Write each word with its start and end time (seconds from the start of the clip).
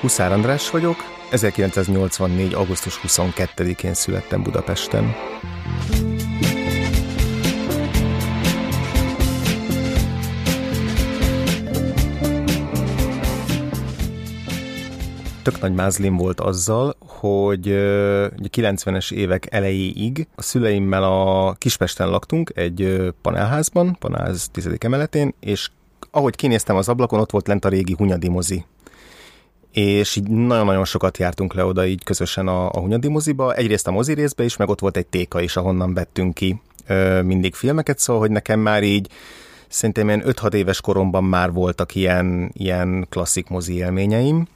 Huszár 0.00 0.32
András 0.32 0.70
vagyok, 0.70 0.96
1984. 1.30 2.54
augusztus 2.54 3.00
22-én 3.06 3.94
születtem 3.94 4.42
Budapesten. 4.42 5.14
tök 15.42 15.60
nagy 15.60 15.74
mázlim 15.74 16.16
volt 16.16 16.40
azzal, 16.40 16.96
hogy 16.98 17.72
a 17.72 18.48
90-es 18.48 19.12
évek 19.12 19.46
elejéig 19.50 20.26
a 20.34 20.42
szüleimmel 20.42 21.02
a 21.02 21.52
Kispesten 21.52 22.08
laktunk 22.10 22.52
egy 22.54 23.12
panelházban, 23.22 23.96
panelház 23.98 24.48
10. 24.52 24.70
emeletén, 24.78 25.34
és 25.40 25.70
ahogy 26.10 26.36
kinéztem 26.36 26.76
az 26.76 26.88
ablakon, 26.88 27.20
ott 27.20 27.30
volt 27.30 27.46
lent 27.46 27.64
a 27.64 27.68
régi 27.68 27.94
Hunyadi 27.98 28.28
mozi 28.28 28.64
és 29.78 30.16
így 30.16 30.28
nagyon-nagyon 30.28 30.84
sokat 30.84 31.18
jártunk 31.18 31.54
le 31.54 31.64
oda 31.64 31.86
így 31.86 32.04
közösen 32.04 32.48
a, 32.48 32.66
a 32.66 32.78
Hunyadi 32.78 33.08
moziba, 33.08 33.54
egyrészt 33.54 33.86
a 33.86 33.90
mozi 33.90 34.14
részbe 34.14 34.44
is, 34.44 34.56
meg 34.56 34.68
ott 34.68 34.80
volt 34.80 34.96
egy 34.96 35.06
téka 35.06 35.40
is, 35.40 35.56
ahonnan 35.56 35.94
vettünk 35.94 36.34
ki 36.34 36.60
ö, 36.86 37.22
mindig 37.22 37.54
filmeket, 37.54 37.98
szóval, 37.98 38.22
hogy 38.22 38.30
nekem 38.30 38.60
már 38.60 38.82
így 38.82 39.08
szerintem 39.68 40.08
ilyen 40.08 40.22
5-6 40.26 40.52
éves 40.52 40.80
koromban 40.80 41.24
már 41.24 41.52
voltak 41.52 41.94
ilyen, 41.94 42.50
ilyen 42.52 43.06
klasszik 43.10 43.48
mozi 43.48 43.74
élményeim, 43.74 44.46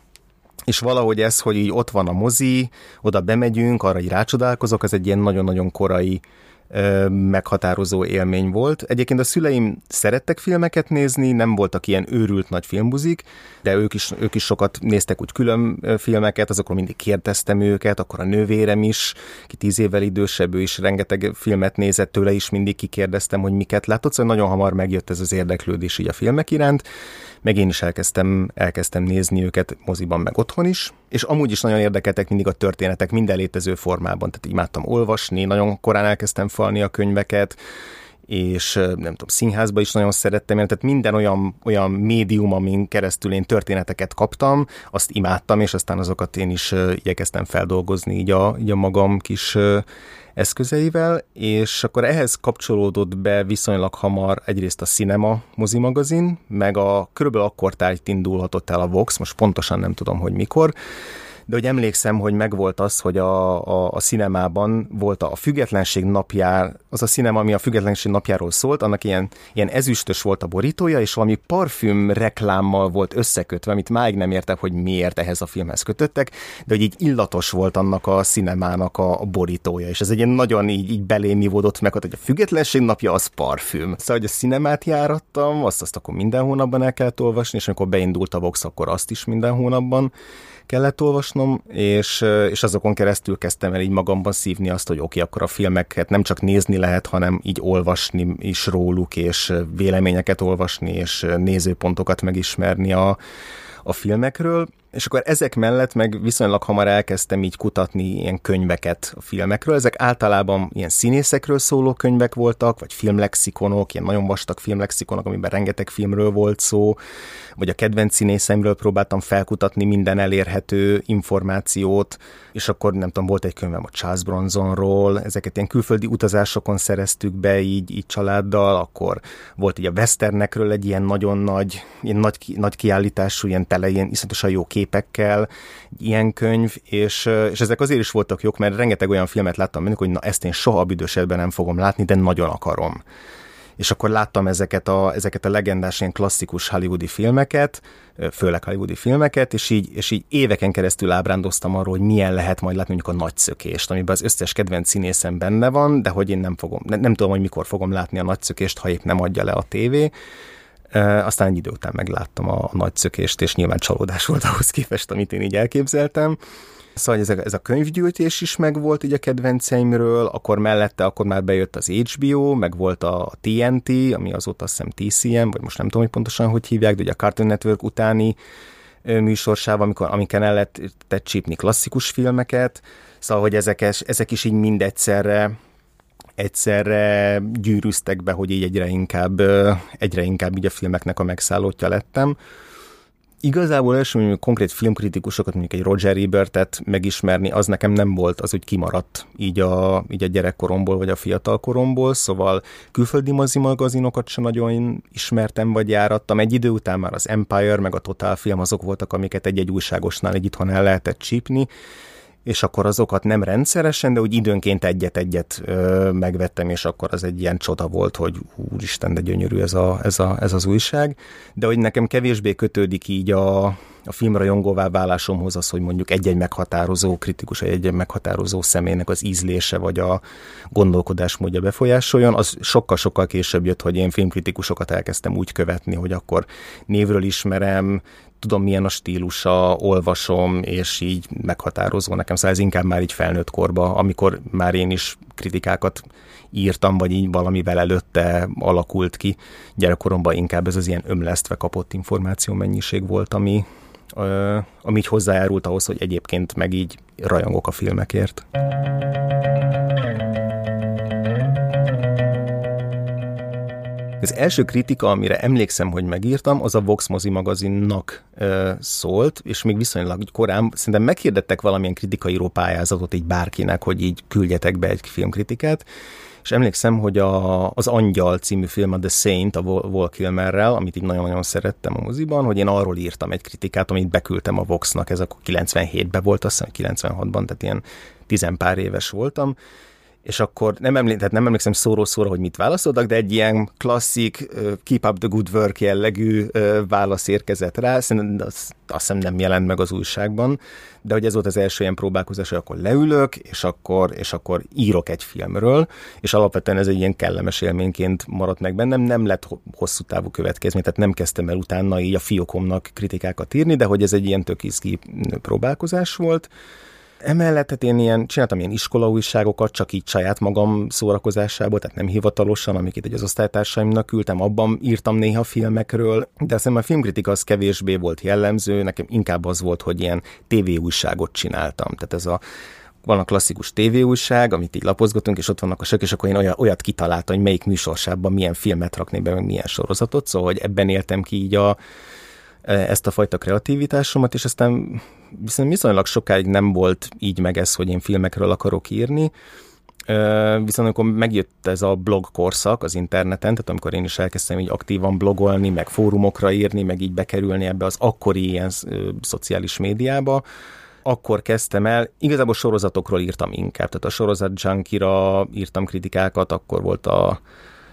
és 0.65 0.79
valahogy 0.79 1.21
ez, 1.21 1.41
hogy 1.41 1.57
így 1.57 1.71
ott 1.73 1.91
van 1.91 2.09
a 2.09 2.13
mozi, 2.13 2.71
oda 3.01 3.21
bemegyünk, 3.21 3.83
arra 3.83 4.01
így 4.01 4.09
rácsodálkozok, 4.09 4.85
ez 4.85 4.93
egy 4.93 5.07
ilyen 5.07 5.19
nagyon-nagyon 5.19 5.71
korai 5.71 6.21
meghatározó 7.09 8.05
élmény 8.05 8.51
volt. 8.51 8.83
Egyébként 8.83 9.21
a 9.21 9.25
szüleim 9.25 9.83
szerettek 9.89 10.39
filmeket 10.39 10.89
nézni, 10.89 11.33
nem 11.33 11.55
voltak 11.55 11.87
ilyen 11.87 12.07
őrült 12.11 12.51
nagy 12.51 12.67
filmbuzik, 12.67 13.23
de 13.63 13.75
ők 13.75 13.95
is, 13.95 14.13
ők 14.19 14.35
is 14.35 14.45
sokat 14.45 14.79
néztek 14.80 15.21
úgy 15.21 15.33
külön 15.33 15.80
filmeket, 15.99 16.51
azokról 16.51 16.77
mindig 16.77 16.97
kérdeztem 16.97 17.61
őket, 17.61 18.01
akkor 18.01 18.21
a 18.21 18.24
nővérem 18.24 18.83
is, 18.83 19.15
ki 19.46 19.57
tíz 19.57 19.79
évvel 19.79 20.02
idősebb, 20.02 20.55
ő 20.55 20.61
is 20.61 20.79
rengeteg 20.79 21.30
filmet 21.35 21.77
nézett, 21.77 22.13
tőle 22.13 22.33
is 22.33 22.51
mindig 22.51 22.77
kikérdeztem, 22.77 23.41
hogy 23.41 23.52
miket 23.52 23.87
látott, 23.87 24.13
szóval 24.13 24.35
nagyon 24.35 24.51
hamar 24.51 24.73
megjött 24.73 25.11
ez 25.11 25.21
az 25.21 25.33
érdeklődés 25.33 25.99
így 25.99 26.09
a 26.09 26.13
filmek 26.13 26.51
iránt, 26.51 26.83
meg 27.43 27.57
én 27.57 27.68
is 27.68 27.82
elkezdtem, 27.82 28.48
elkezdtem 28.54 29.02
nézni 29.02 29.45
őket 29.45 29.76
moziban, 29.85 30.21
meg 30.21 30.38
otthon 30.38 30.66
is, 30.66 30.93
és 31.09 31.23
amúgy 31.23 31.51
is 31.51 31.60
nagyon 31.60 31.79
érdekeltek 31.79 32.29
mindig 32.29 32.46
a 32.46 32.52
történetek 32.52 33.10
minden 33.10 33.37
létező 33.37 33.74
formában, 33.74 34.30
tehát 34.30 34.46
imádtam 34.46 34.82
olvasni, 34.87 35.45
nagyon 35.45 35.80
korán 35.80 36.04
elkezdtem 36.04 36.49
falni 36.49 36.82
a 36.82 36.88
könyveket, 36.88 37.57
és 38.26 38.74
nem 38.74 38.95
tudom, 38.95 39.26
színházba 39.26 39.80
is 39.80 39.93
nagyon 39.93 40.10
szerettem, 40.10 40.57
tehát 40.57 40.82
minden 40.82 41.15
olyan, 41.15 41.54
olyan 41.65 41.90
médium, 41.90 42.52
amin 42.52 42.88
keresztül 42.88 43.32
én 43.32 43.45
történeteket 43.45 44.15
kaptam, 44.15 44.66
azt 44.90 45.10
imádtam, 45.10 45.60
és 45.60 45.74
aztán 45.74 45.99
azokat 45.99 46.37
én 46.37 46.51
is 46.51 46.74
igyekeztem 46.95 47.45
feldolgozni 47.45 48.18
így 48.18 48.30
a, 48.30 48.56
így 48.60 48.71
a 48.71 48.77
magam 48.77 49.18
kis 49.18 49.56
eszközeivel, 50.35 51.25
és 51.33 51.85
akkor 51.85 52.05
ehhez 52.05 52.35
kapcsolódott 52.35 53.16
be 53.16 53.45
viszonylag 53.45 53.95
hamar 53.95 54.43
egyrészt 54.45 54.83
a 54.83 54.85
Cinema 54.85 55.43
mozimagazin, 55.55 56.39
meg 56.49 56.77
a 56.77 57.09
körülbelül 57.13 57.47
akkor 57.47 57.74
tájt 57.74 58.09
indulhatott 58.09 58.71
el 58.71 58.80
a 58.80 58.87
Vox, 58.87 59.19
most 59.19 59.35
pontosan 59.35 59.79
nem 59.79 59.93
tudom, 59.93 60.19
hogy 60.19 60.33
mikor, 60.33 60.74
de 61.53 61.59
hogy 61.59 61.67
emlékszem, 61.67 62.19
hogy 62.19 62.35
megvolt 62.35 62.81
az, 62.81 63.01
hogy 63.01 63.19
a, 63.19 63.67
a, 63.67 63.91
a 63.91 64.00
cinemában 64.00 64.89
volt 64.91 65.22
a, 65.22 65.33
a 65.33 65.37
függetlenség 65.37 66.05
napjár, 66.05 66.77
az 66.91 67.03
a 67.03 67.06
cinema, 67.06 67.41
ami 67.41 67.53
a 67.53 67.59
függetlenség 67.59 68.12
napjáról 68.12 68.50
szólt, 68.50 68.83
annak 68.83 69.05
ilyen, 69.05 69.28
ilyen 69.53 69.69
ezüstös 69.69 70.23
volt 70.23 70.43
a 70.43 70.47
borítója, 70.47 71.00
és 71.00 71.15
valami 71.15 71.34
parfüm 71.47 72.11
reklámmal 72.11 72.89
volt 72.89 73.17
összekötve, 73.17 73.73
amit 73.73 73.89
máig 73.89 74.17
nem 74.17 74.31
értek, 74.31 74.59
hogy 74.59 74.73
miért 74.73 75.19
ehhez 75.19 75.41
a 75.41 75.47
filmhez 75.47 75.83
kötöttek, 75.83 76.31
de 76.67 76.75
hogy 76.75 76.83
így 76.83 76.95
illatos 76.99 77.50
volt 77.50 77.77
annak 77.77 78.06
a 78.06 78.23
cinemának 78.23 78.99
a, 78.99 79.21
a 79.21 79.25
borítója, 79.25 79.89
és 79.89 80.00
ez 80.00 80.11
egy 80.11 80.17
ilyen 80.17 80.28
nagyon 80.28 80.69
így, 80.69 80.91
így 80.91 81.03
belémivódott 81.03 81.81
meg, 81.81 81.93
hogy 81.93 82.09
a 82.12 82.17
függetlenség 82.17 82.81
napja 82.81 83.12
az 83.12 83.27
parfüm. 83.27 83.95
Szóval, 83.99 84.17
hogy 84.17 84.25
a 84.25 84.33
cinemát 84.33 84.85
járattam, 84.85 85.65
azt, 85.65 85.83
azt 85.83 85.97
akkor 85.97 86.15
minden 86.15 86.43
hónapban 86.43 86.83
el 86.83 86.93
kellett 86.93 87.21
olvasni, 87.21 87.59
és 87.59 87.67
amikor 87.67 87.89
beindult 87.89 88.35
a 88.35 88.39
Vox, 88.41 88.65
akkor 88.65 88.89
azt 88.89 89.11
is 89.11 89.25
minden 89.25 89.55
hónapban 89.55 90.12
kellett 90.67 91.00
olvasnom, 91.00 91.62
és, 91.69 92.25
és 92.50 92.62
azokon 92.62 92.95
keresztül 92.95 93.39
kezdtem 93.39 93.75
el 93.75 93.81
így 93.81 93.91
magamban 93.91 94.33
szívni 94.33 94.71
azt, 94.71 94.89
hogy 94.89 94.97
oké, 94.97 95.05
okay, 95.05 95.23
akkor 95.23 95.43
a 95.43 95.47
filmeket 95.47 96.09
nem 96.09 96.23
csak 96.23 96.41
nézni 96.41 96.77
lehet, 96.77 97.06
hanem 97.06 97.41
így 97.43 97.59
olvasni 97.61 98.34
is 98.39 98.67
róluk, 98.67 99.17
és 99.17 99.53
véleményeket 99.77 100.41
olvasni, 100.41 100.93
és 100.93 101.27
nézőpontokat 101.37 102.23
megismerni 102.23 102.93
a, 102.93 103.17
a 103.83 103.93
filmekről, 103.93 104.67
és 104.93 105.07
akkor 105.07 105.23
ezek 105.25 105.55
mellett 105.55 105.95
meg 105.95 106.23
viszonylag 106.23 106.63
hamar 106.63 106.87
elkezdtem 106.89 107.43
így 107.43 107.57
kutatni 107.57 108.05
ilyen 108.05 108.41
könyveket 108.41 109.13
a 109.17 109.21
filmekről. 109.21 109.75
Ezek 109.75 109.95
általában 109.99 110.71
ilyen 110.73 110.89
színészekről 110.89 111.59
szóló 111.59 111.93
könyvek 111.93 112.35
voltak, 112.35 112.79
vagy 112.79 112.93
filmlexikonok, 112.93 113.95
ilyen 113.95 114.07
nagyon 114.07 114.27
vastag 114.27 114.59
filmlexikonok, 114.59 115.27
amiben 115.27 115.51
rengeteg 115.51 115.89
filmről 115.89 116.31
volt 116.31 116.61
szó, 116.61 116.95
vagy 117.57 117.69
a 117.69 117.73
kedvenc 117.73 118.15
színészemről 118.15 118.75
próbáltam 118.75 119.21
felkutatni 119.21 119.85
minden 119.85 120.19
elérhető 120.19 121.03
információt, 121.07 122.17
és 122.53 122.69
akkor 122.69 122.93
nem 122.93 123.09
tudom, 123.09 123.27
volt 123.27 123.45
egy 123.45 123.55
könyvem 123.55 123.85
a 123.85 123.91
Charles 123.91 124.25
Bronsonról, 124.25 125.21
ezeket 125.21 125.57
ilyen 125.57 125.69
külföldi 125.69 126.07
utazásokon 126.07 126.77
szereztük 126.77 127.33
be 127.33 127.61
így, 127.61 127.91
így 127.91 128.07
családdal, 128.07 128.77
akkor 128.77 129.21
volt 129.57 129.79
így 129.79 129.87
a 129.87 129.93
Westernekről 129.97 130.71
egy 130.71 130.85
ilyen 130.85 131.03
nagyon 131.03 131.39
nagy, 131.39 131.83
ilyen 132.03 132.17
nagy, 132.17 132.55
nagy 132.57 132.77
kiállítású, 132.77 133.49
ilyen 133.49 133.67
tele, 133.67 133.89
ilyen 133.89 134.09
iszonyatosan 134.11 134.51
jó 134.51 134.65
képekkel, 134.82 135.48
ilyen 135.98 136.32
könyv, 136.32 136.76
és, 136.84 137.31
és 137.50 137.60
ezek 137.60 137.81
azért 137.81 138.00
is 138.00 138.10
voltak 138.10 138.43
jók, 138.43 138.59
mert 138.59 138.76
rengeteg 138.76 139.10
olyan 139.10 139.26
filmet 139.26 139.56
láttam 139.56 139.82
mondjuk, 139.82 140.03
hogy 140.03 140.10
na 140.10 140.28
ezt 140.28 140.44
én 140.44 140.53
soha 140.53 140.84
büdösebben 140.84 141.38
nem 141.38 141.50
fogom 141.50 141.78
látni, 141.78 142.04
de 142.04 142.15
nagyon 142.15 142.48
akarom 142.48 143.03
és 143.76 143.91
akkor 143.91 144.10
láttam 144.10 144.47
ezeket 144.47 144.88
a, 144.88 145.15
ezeket 145.15 145.44
a 145.44 145.48
legendás, 145.48 146.00
ilyen 146.00 146.12
klasszikus 146.12 146.69
hollywoodi 146.69 147.06
filmeket, 147.06 147.82
főleg 148.32 148.65
hollywoodi 148.65 148.94
filmeket, 148.94 149.54
és 149.54 149.70
így, 149.70 149.88
és 149.94 150.10
így 150.10 150.25
éveken 150.28 150.72
keresztül 150.72 151.10
ábrándoztam 151.10 151.76
arról, 151.76 151.97
hogy 151.97 152.06
milyen 152.06 152.34
lehet 152.34 152.60
majd 152.60 152.76
látni 152.76 152.94
mondjuk 152.94 153.16
a 153.16 153.25
nagyszökést, 153.25 153.91
amiben 153.91 154.14
az 154.14 154.22
összes 154.22 154.53
kedvenc 154.53 154.88
színészem 154.88 155.38
benne 155.38 155.69
van, 155.69 156.03
de 156.03 156.10
hogy 156.10 156.31
én 156.31 156.38
nem 156.38 156.56
fogom, 156.56 156.81
nem, 156.84 157.00
nem 157.00 157.14
tudom, 157.14 157.32
hogy 157.32 157.41
mikor 157.41 157.66
fogom 157.66 157.93
látni 157.93 158.19
a 158.19 158.22
nagyszökést, 158.22 158.78
ha 158.78 158.88
épp 158.88 159.03
nem 159.03 159.20
adja 159.20 159.44
le 159.44 159.53
a 159.53 159.62
tévé. 159.69 160.10
Aztán 161.01 161.49
egy 161.49 161.57
idő 161.57 161.71
után 161.71 161.93
megláttam 161.95 162.49
a, 162.49 162.65
a 162.65 162.71
nagyszökést, 162.73 163.41
és 163.41 163.55
nyilván 163.55 163.79
csalódás 163.79 164.27
volt 164.27 164.45
ahhoz 164.45 164.71
képest, 164.71 165.11
amit 165.11 165.33
én 165.33 165.43
így 165.43 165.57
elképzeltem. 165.57 166.39
Szóval 166.95 167.21
ez 167.21 167.29
a, 167.29 167.45
ez 167.45 167.55
a 167.55 167.59
könyvgyűjtés 167.59 168.41
is 168.41 168.57
megvolt 168.57 169.05
így 169.05 169.13
a 169.13 169.19
kedvenceimről, 169.19 170.27
akkor 170.27 170.59
mellette 170.59 171.05
akkor 171.05 171.27
már 171.27 171.45
bejött 171.45 171.77
az 171.77 171.87
HBO, 171.87 172.55
meg 172.55 172.77
volt 172.77 173.03
a 173.03 173.33
TNT, 173.41 173.89
ami 174.15 174.33
azóta 174.33 174.65
azt 174.65 174.77
hiszem 174.77 174.91
TCM, 174.91 175.51
vagy 175.51 175.61
most 175.61 175.79
nem 175.79 175.87
tudom, 175.87 176.03
hogy 176.03 176.13
pontosan 176.13 176.49
hogy 176.49 176.67
hívják, 176.67 176.95
de 176.95 177.03
ugye 177.03 177.13
a 177.13 177.15
Cartoon 177.15 177.49
Network 177.49 177.83
utáni 177.83 178.35
műsorsával, 179.03 179.85
amikor, 179.85 180.09
amiken 180.11 180.43
el 180.43 180.53
lehetett 180.53 181.25
csípni 181.25 181.55
klasszikus 181.55 182.11
filmeket, 182.11 182.83
szóval, 183.19 183.43
hogy 183.43 183.55
ezek, 183.55 183.81
ezek 183.81 184.31
is 184.31 184.45
így 184.45 184.53
mind 184.53 184.83
egyszerre 184.83 185.51
egyszerre 186.34 187.43
gyűrűztek 187.53 188.22
be, 188.22 188.32
hogy 188.32 188.50
így 188.50 188.62
egyre 188.62 188.87
inkább, 188.87 189.41
egyre 189.98 190.22
inkább 190.22 190.56
így 190.56 190.66
a 190.66 190.70
filmeknek 190.70 191.19
a 191.19 191.22
megszállótja 191.22 191.88
lettem. 191.88 192.37
Igazából 193.44 193.97
első 193.97 194.28
hogy 194.28 194.38
konkrét 194.38 194.72
filmkritikusokat, 194.72 195.54
mondjuk 195.54 195.81
egy 195.81 195.87
Roger 195.87 196.16
Ebertet 196.16 196.82
megismerni, 196.84 197.50
az 197.50 197.66
nekem 197.66 197.93
nem 197.93 198.15
volt, 198.15 198.41
az 198.41 198.54
úgy 198.54 198.65
kimaradt 198.65 199.26
így 199.37 199.60
a, 199.60 200.04
így 200.09 200.22
a 200.22 200.26
gyerekkoromból, 200.26 200.97
vagy 200.97 201.09
a 201.09 201.16
fiatalkoromból, 201.16 202.15
szóval 202.15 202.62
külföldi 202.91 203.31
mozi 203.31 203.59
magazinokat 203.59 204.28
sem 204.28 204.44
nagyon 204.44 205.03
ismertem, 205.12 205.72
vagy 205.72 205.88
járattam. 205.88 206.41
Egy 206.41 206.53
idő 206.53 206.69
után 206.69 207.00
már 207.00 207.12
az 207.12 207.28
Empire, 207.28 207.81
meg 207.81 207.94
a 207.94 207.99
Total 207.99 208.37
Film 208.37 208.60
azok 208.60 208.82
voltak, 208.82 209.12
amiket 209.12 209.46
egy-egy 209.46 209.70
újságosnál 209.70 210.35
egy 210.35 210.44
itthon 210.44 210.70
el 210.70 210.82
lehetett 210.82 211.19
csípni, 211.19 211.67
és 212.44 212.62
akkor 212.62 212.87
azokat 212.87 213.25
nem 213.25 213.43
rendszeresen, 213.43 214.15
de 214.15 214.21
úgy 214.21 214.35
időnként 214.35 214.85
egyet-egyet 214.85 215.62
megvettem, 216.12 216.69
és 216.69 216.85
akkor 216.85 217.09
az 217.12 217.25
egy 217.25 217.41
ilyen 217.41 217.56
csoda 217.56 217.87
volt, 217.89 218.17
hogy 218.17 218.37
úristen, 218.73 219.15
de 219.15 219.21
gyönyörű 219.21 219.61
ez, 219.61 219.75
a, 219.75 220.00
ez, 220.03 220.19
a, 220.19 220.37
ez 220.41 220.53
az 220.53 220.67
újság. 220.67 221.17
De 221.55 221.67
hogy 221.67 221.79
nekem 221.79 222.06
kevésbé 222.06 222.55
kötődik 222.55 223.09
így 223.09 223.31
a, 223.31 223.65
a 224.05 224.12
filmrajongóvá 224.12 224.89
válásomhoz 224.89 225.56
az, 225.56 225.69
hogy 225.69 225.81
mondjuk 225.81 226.11
egy-egy 226.11 226.37
meghatározó 226.37 227.19
kritikus, 227.19 227.62
egy-egy 227.62 227.93
meghatározó 227.93 228.62
személynek 228.62 229.09
az 229.09 229.25
ízlése 229.25 229.79
vagy 229.79 229.99
a 229.99 230.21
gondolkodásmódja 230.69 231.61
befolyásoljon, 231.61 232.35
az 232.35 232.56
sokkal-sokkal 232.61 233.27
később 233.27 233.67
jött, 233.67 233.83
hogy 233.83 233.97
én 233.97 234.11
filmkritikusokat 234.11 234.91
elkezdtem 234.91 235.37
úgy 235.37 235.53
követni, 235.53 235.95
hogy 235.95 236.12
akkor 236.12 236.47
névről 236.87 237.23
ismerem, 237.23 238.03
tudom 238.43 238.62
milyen 238.62 238.85
a 238.85 238.89
stílusa, 238.89 239.77
olvasom, 239.77 240.62
és 240.62 241.00
így 241.00 241.27
meghatározó 241.43 242.15
nekem. 242.15 242.37
Szóval 242.37 242.50
ez 242.50 242.59
inkább 242.59 242.85
már 242.85 243.03
így 243.03 243.12
felnőtt 243.12 243.50
korba, 243.50 243.94
amikor 243.94 244.41
már 244.50 244.75
én 244.75 244.91
is 244.91 245.19
kritikákat 245.35 246.03
írtam, 246.50 246.99
vagy 246.99 247.12
így 247.12 247.33
valamivel 247.33 247.79
előtte 247.79 248.49
alakult 248.59 249.17
ki. 249.17 249.37
Gyerekkoromban 249.75 250.35
inkább 250.35 250.67
ez 250.67 250.77
az 250.77 250.87
ilyen 250.87 251.03
ömlesztve 251.06 251.55
kapott 251.55 251.93
információ 251.93 252.55
mennyiség 252.55 253.06
volt, 253.06 253.35
ami, 253.35 253.65
ami 254.83 254.99
így 254.99 255.06
hozzájárult 255.06 255.67
ahhoz, 255.67 255.85
hogy 255.85 255.97
egyébként 256.00 256.55
meg 256.55 256.73
így 256.73 256.99
rajongok 257.17 257.67
a 257.67 257.71
filmekért. 257.71 258.47
Az 264.23 264.35
első 264.35 264.65
kritika, 264.65 265.11
amire 265.11 265.39
emlékszem, 265.39 265.91
hogy 265.91 266.05
megírtam, 266.05 266.63
az 266.63 266.75
a 266.75 266.81
Vox 266.81 267.07
Mozi 267.07 267.31
magazinnak 267.31 268.23
ö, 268.37 268.71
szólt, 268.81 269.41
és 269.45 269.63
még 269.63 269.77
viszonylag 269.77 270.31
korán 270.33 270.73
szerintem 270.75 271.03
meghirdettek 271.03 271.61
valamilyen 271.61 271.95
kritikai 271.95 272.41
pályázatot 272.53 273.15
így 273.15 273.25
bárkinek, 273.25 273.83
hogy 273.83 274.03
így 274.03 274.23
küldjetek 274.29 274.79
be 274.79 274.89
egy 274.89 275.01
filmkritikát, 275.03 275.85
és 276.43 276.51
emlékszem, 276.51 276.99
hogy 276.99 277.19
a, 277.19 277.71
az 277.71 277.87
Angyal 277.87 278.39
című 278.39 278.67
film, 278.67 278.93
a 278.93 278.99
The 278.99 279.09
Saint, 279.09 279.57
a 279.57 279.61
Wall 279.61 280.09
Kilmerrel, 280.11 280.75
amit 280.75 280.97
így 280.97 281.03
nagyon-nagyon 281.03 281.43
szerettem 281.43 281.97
a 281.97 282.03
moziban, 282.03 282.45
hogy 282.45 282.59
én 282.59 282.69
arról 282.69 282.97
írtam 282.97 283.33
egy 283.33 283.41
kritikát, 283.41 283.91
amit 283.91 284.09
beküldtem 284.09 284.59
a 284.59 284.63
Voxnak, 284.63 285.11
ez 285.11 285.21
akkor 285.21 285.41
97-ben 285.47 286.23
volt, 286.23 286.45
azt 286.45 286.65
hiszem 286.75 286.93
96-ban, 286.95 287.31
tehát 287.31 287.63
ilyen 287.63 287.83
tizenpár 288.27 288.79
éves 288.79 289.11
voltam, 289.11 289.57
és 290.23 290.41
akkor 290.41 290.75
nem, 290.79 290.97
emlé- 290.97 291.17
tehát 291.17 291.33
nem 291.33 291.47
emlékszem 291.47 291.73
szóró-szóra, 291.73 292.29
hogy 292.29 292.39
mit 292.39 292.57
válaszoltak, 292.57 293.07
de 293.07 293.15
egy 293.15 293.33
ilyen 293.33 293.71
klasszik 293.77 294.49
uh, 294.55 294.73
keep 294.83 295.07
up 295.07 295.19
the 295.19 295.29
good 295.29 295.49
work 295.53 295.81
jellegű 295.81 296.47
uh, 296.55 296.79
válasz 296.89 297.29
érkezett 297.29 297.79
rá, 297.79 298.01
szerintem 298.01 298.47
az, 298.47 298.71
azt 298.87 299.07
hiszem 299.07 299.17
nem 299.17 299.39
jelent 299.39 299.67
meg 299.67 299.81
az 299.81 299.93
újságban, 299.93 300.61
de 301.03 301.15
hogy 301.15 301.25
ez 301.25 301.33
volt 301.35 301.47
az 301.47 301.57
első 301.57 301.83
ilyen 301.83 301.95
próbálkozás, 301.95 302.49
hogy 302.49 302.59
akkor 302.59 302.77
leülök, 302.77 303.37
és 303.37 303.65
akkor, 303.65 304.13
és 304.17 304.33
akkor 304.33 304.63
írok 304.75 305.09
egy 305.09 305.23
filmről, 305.23 305.87
és 306.21 306.35
alapvetően 306.35 306.79
ez 306.79 306.87
egy 306.87 306.97
ilyen 306.97 307.17
kellemes 307.17 307.61
élményként 307.61 308.25
maradt 308.27 308.61
meg 308.61 308.75
bennem, 308.75 309.01
nem 309.01 309.27
lett 309.27 309.49
hosszú 309.77 310.05
távú 310.05 310.31
következmény, 310.31 310.83
tehát 310.83 310.99
nem 310.99 311.13
kezdtem 311.13 311.49
el 311.49 311.57
utána 311.57 312.01
így 312.01 312.15
a 312.15 312.19
fiókomnak 312.19 312.91
kritikákat 312.93 313.55
írni, 313.55 313.75
de 313.75 313.85
hogy 313.85 314.03
ez 314.03 314.13
egy 314.13 314.27
ilyen 314.27 314.45
tök 314.45 314.61
próbálkozás 315.41 316.17
volt, 316.17 316.49
Emellett 317.25 317.71
hát 317.71 317.83
én 317.83 317.99
ilyen, 317.99 318.27
csináltam 318.27 318.59
ilyen 318.59 318.71
iskolaújságokat, 318.71 319.73
csak 319.73 319.93
így 319.93 320.09
saját 320.09 320.41
magam 320.41 320.89
szórakozásából, 320.89 321.79
tehát 321.79 321.97
nem 321.97 322.07
hivatalosan, 322.07 322.77
amiket 322.77 323.05
egy 323.05 323.13
az 323.13 323.23
osztálytársaimnak 323.23 324.07
küldtem, 324.07 324.41
abban 324.41 324.79
írtam 324.83 325.17
néha 325.17 325.43
filmekről, 325.43 326.29
de 326.39 326.55
azt 326.55 326.67
a 326.67 326.83
filmkritika 326.83 327.31
az 327.31 327.43
kevésbé 327.43 327.97
volt 327.97 328.21
jellemző, 328.21 328.83
nekem 328.83 329.07
inkább 329.09 329.45
az 329.45 329.61
volt, 329.61 329.83
hogy 329.83 330.01
ilyen 330.01 330.23
tévéújságot 330.49 331.33
csináltam. 331.33 331.93
Tehát 331.95 332.13
ez 332.13 332.27
a 332.27 332.41
van 333.05 333.19
a 333.19 333.25
klasszikus 333.25 333.73
tévéújság, 333.73 334.53
amit 334.53 334.77
így 334.77 334.83
lapozgatunk, 334.83 335.39
és 335.39 335.49
ott 335.49 335.61
vannak 335.61 335.81
a 335.81 335.85
sök, 335.85 336.03
és 336.03 336.13
akkor 336.13 336.29
én 336.29 336.37
olyat, 336.37 336.59
olyat 336.59 336.81
kitaláltam, 336.81 337.35
hogy 337.35 337.45
melyik 337.45 337.65
műsorsában 337.65 338.33
milyen 338.33 338.55
filmet 338.55 338.97
rakni 338.97 339.21
be, 339.21 339.35
meg 339.35 339.45
milyen 339.45 339.67
sorozatot, 339.67 340.27
szóval 340.27 340.49
hogy 340.49 340.59
ebben 340.59 340.89
éltem 340.89 341.23
ki 341.23 341.37
így 341.37 341.55
a, 341.55 341.77
E, 342.63 342.73
ezt 342.73 343.07
a 343.07 343.11
fajta 343.11 343.39
kreativitásomat, 343.39 344.35
és 344.35 344.45
aztán 344.45 345.01
viszont 345.38 345.69
viszonylag 345.69 346.06
sokáig 346.06 346.46
nem 346.46 346.73
volt 346.73 347.08
így 347.19 347.38
meg 347.38 347.58
ez, 347.58 347.75
hogy 347.75 347.88
én 347.88 348.00
filmekről 348.00 348.50
akarok 348.50 348.90
írni, 348.90 349.31
Viszont 350.64 350.79
amikor 350.79 351.05
megjött 351.05 351.67
ez 351.67 351.82
a 351.82 351.94
blog 351.94 352.31
korszak 352.32 352.82
az 352.82 352.94
interneten, 352.94 353.55
tehát 353.55 353.70
amikor 353.70 353.94
én 353.94 354.05
is 354.05 354.19
elkezdtem 354.19 354.58
így 354.58 354.70
aktívan 354.70 355.19
blogolni, 355.19 355.69
meg 355.69 355.88
fórumokra 355.88 356.52
írni, 356.52 356.82
meg 356.82 357.00
így 357.00 357.12
bekerülni 357.12 357.64
ebbe 357.64 357.84
az 357.84 357.96
akkori 357.99 358.49
ilyen 358.49 358.70
szociális 359.20 359.76
médiába, 359.76 360.43
akkor 361.02 361.43
kezdtem 361.43 361.87
el, 361.87 362.08
igazából 362.19 362.55
sorozatokról 362.55 363.20
írtam 363.20 363.52
inkább, 363.52 363.88
tehát 363.88 364.05
a 364.05 364.08
sorozat 364.11 364.62
junkie 364.62 365.46
írtam 365.52 365.85
kritikákat, 365.85 366.52
akkor 366.52 366.82
volt 366.82 367.06
a 367.06 367.40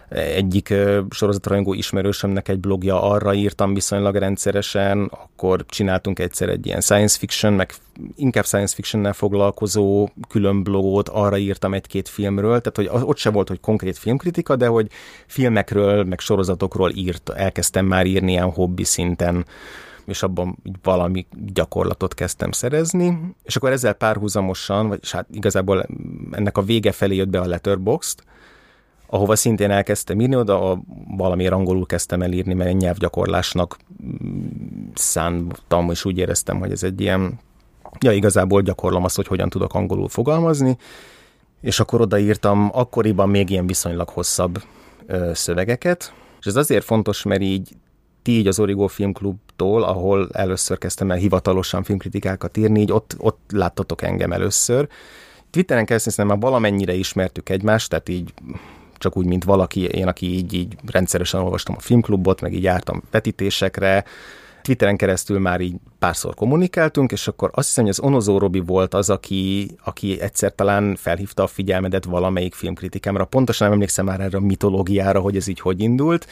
egyik 0.09 0.73
sorozatrajongó 1.09 1.73
ismerősömnek 1.73 2.47
egy 2.47 2.59
blogja, 2.59 3.01
arra 3.01 3.33
írtam 3.33 3.73
viszonylag 3.73 4.15
rendszeresen, 4.15 5.11
akkor 5.11 5.65
csináltunk 5.65 6.19
egyszer 6.19 6.49
egy 6.49 6.65
ilyen 6.65 6.81
science 6.81 7.17
fiction, 7.17 7.53
meg 7.53 7.73
inkább 8.15 8.45
science 8.45 8.75
fiction-nel 8.75 9.13
foglalkozó 9.13 10.09
külön 10.29 10.63
blogot, 10.63 11.09
arra 11.09 11.37
írtam 11.37 11.73
egy-két 11.73 12.09
filmről, 12.09 12.61
tehát 12.61 12.91
hogy 12.91 13.03
ott 13.07 13.17
se 13.17 13.29
volt, 13.29 13.47
hogy 13.47 13.59
konkrét 13.59 13.97
filmkritika, 13.97 14.55
de 14.55 14.67
hogy 14.67 14.87
filmekről, 15.25 16.03
meg 16.03 16.19
sorozatokról 16.19 16.91
írt, 16.91 17.29
elkezdtem 17.29 17.85
már 17.85 18.05
írni 18.05 18.31
ilyen 18.31 18.51
hobbi 18.51 18.83
szinten, 18.83 19.45
és 20.05 20.23
abban 20.23 20.57
valami 20.83 21.25
gyakorlatot 21.53 22.13
kezdtem 22.13 22.51
szerezni, 22.51 23.19
és 23.43 23.55
akkor 23.55 23.71
ezzel 23.71 23.93
párhuzamosan, 23.93 24.87
vagy 24.87 25.11
hát 25.11 25.27
igazából 25.31 25.85
ennek 26.31 26.57
a 26.57 26.61
vége 26.61 26.91
felé 26.91 27.15
jött 27.15 27.29
be 27.29 27.39
a 27.39 27.47
Letterboxd, 27.47 28.19
ahova 29.09 29.35
szintén 29.35 29.71
elkezdtem 29.71 30.19
írni, 30.19 30.35
oda 30.35 30.71
a, 30.71 30.81
valamiért 31.17 31.53
angolul 31.53 31.85
kezdtem 31.85 32.21
el 32.21 32.31
írni, 32.31 32.53
mert 32.53 32.69
egy 32.69 32.75
nyelvgyakorlásnak 32.75 33.77
mm, 34.03 34.87
szántam, 34.93 35.91
és 35.91 36.05
úgy 36.05 36.17
éreztem, 36.17 36.59
hogy 36.59 36.71
ez 36.71 36.83
egy 36.83 37.01
ilyen, 37.01 37.39
ja 37.99 38.11
igazából 38.11 38.61
gyakorlom 38.61 39.03
azt, 39.03 39.15
hogy 39.15 39.27
hogyan 39.27 39.49
tudok 39.49 39.73
angolul 39.73 40.09
fogalmazni, 40.09 40.77
és 41.61 41.79
akkor 41.79 42.01
odaírtam 42.01 42.69
akkoriban 42.73 43.29
még 43.29 43.49
ilyen 43.49 43.67
viszonylag 43.67 44.09
hosszabb 44.09 44.63
ö, 45.05 45.31
szövegeket, 45.33 46.13
és 46.39 46.45
ez 46.45 46.55
azért 46.55 46.85
fontos, 46.85 47.23
mert 47.23 47.41
így 47.41 47.69
ti 48.21 48.37
így 48.37 48.47
az 48.47 48.59
Origo 48.59 48.87
Filmklubtól, 48.87 49.83
ahol 49.83 50.29
először 50.31 50.77
kezdtem 50.77 51.11
el 51.11 51.17
hivatalosan 51.17 51.83
filmkritikákat 51.83 52.57
írni, 52.57 52.79
így 52.79 52.91
ott, 52.91 53.15
ott 53.17 53.39
láttatok 53.51 54.01
engem 54.01 54.31
először. 54.31 54.87
Twitteren 55.49 55.85
keresztül 55.85 56.25
már 56.25 56.39
valamennyire 56.39 56.93
ismertük 56.93 57.49
egymást, 57.49 57.89
tehát 57.89 58.09
így 58.09 58.33
csak 58.99 59.17
úgy, 59.17 59.25
mint 59.25 59.43
valaki, 59.43 59.81
én, 59.81 60.07
aki 60.07 60.33
így, 60.33 60.53
így 60.53 60.75
rendszeresen 60.91 61.41
olvastam 61.41 61.75
a 61.77 61.81
filmklubot, 61.81 62.41
meg 62.41 62.53
így 62.53 62.63
jártam 62.63 63.01
vetítésekre, 63.11 64.03
Twitteren 64.61 64.97
keresztül 64.97 65.39
már 65.39 65.61
így 65.61 65.75
párszor 65.99 66.33
kommunikáltunk, 66.35 67.11
és 67.11 67.27
akkor 67.27 67.49
azt 67.53 67.67
hiszem, 67.67 67.83
hogy 67.83 67.93
az 67.93 67.99
Onozó 67.99 68.37
Robi 68.37 68.59
volt 68.59 68.93
az, 68.93 69.09
aki, 69.09 69.71
aki 69.83 70.21
egyszer 70.21 70.55
talán 70.55 70.95
felhívta 70.95 71.43
a 71.43 71.47
figyelmedet 71.47 72.05
valamelyik 72.05 72.53
filmkritikámra. 72.53 73.25
Pontosan 73.25 73.65
nem 73.67 73.75
emlékszem 73.75 74.05
már 74.05 74.19
erre 74.19 74.37
a 74.37 74.41
mitológiára, 74.41 75.19
hogy 75.19 75.35
ez 75.35 75.47
így 75.47 75.59
hogy 75.59 75.81
indult. 75.81 76.27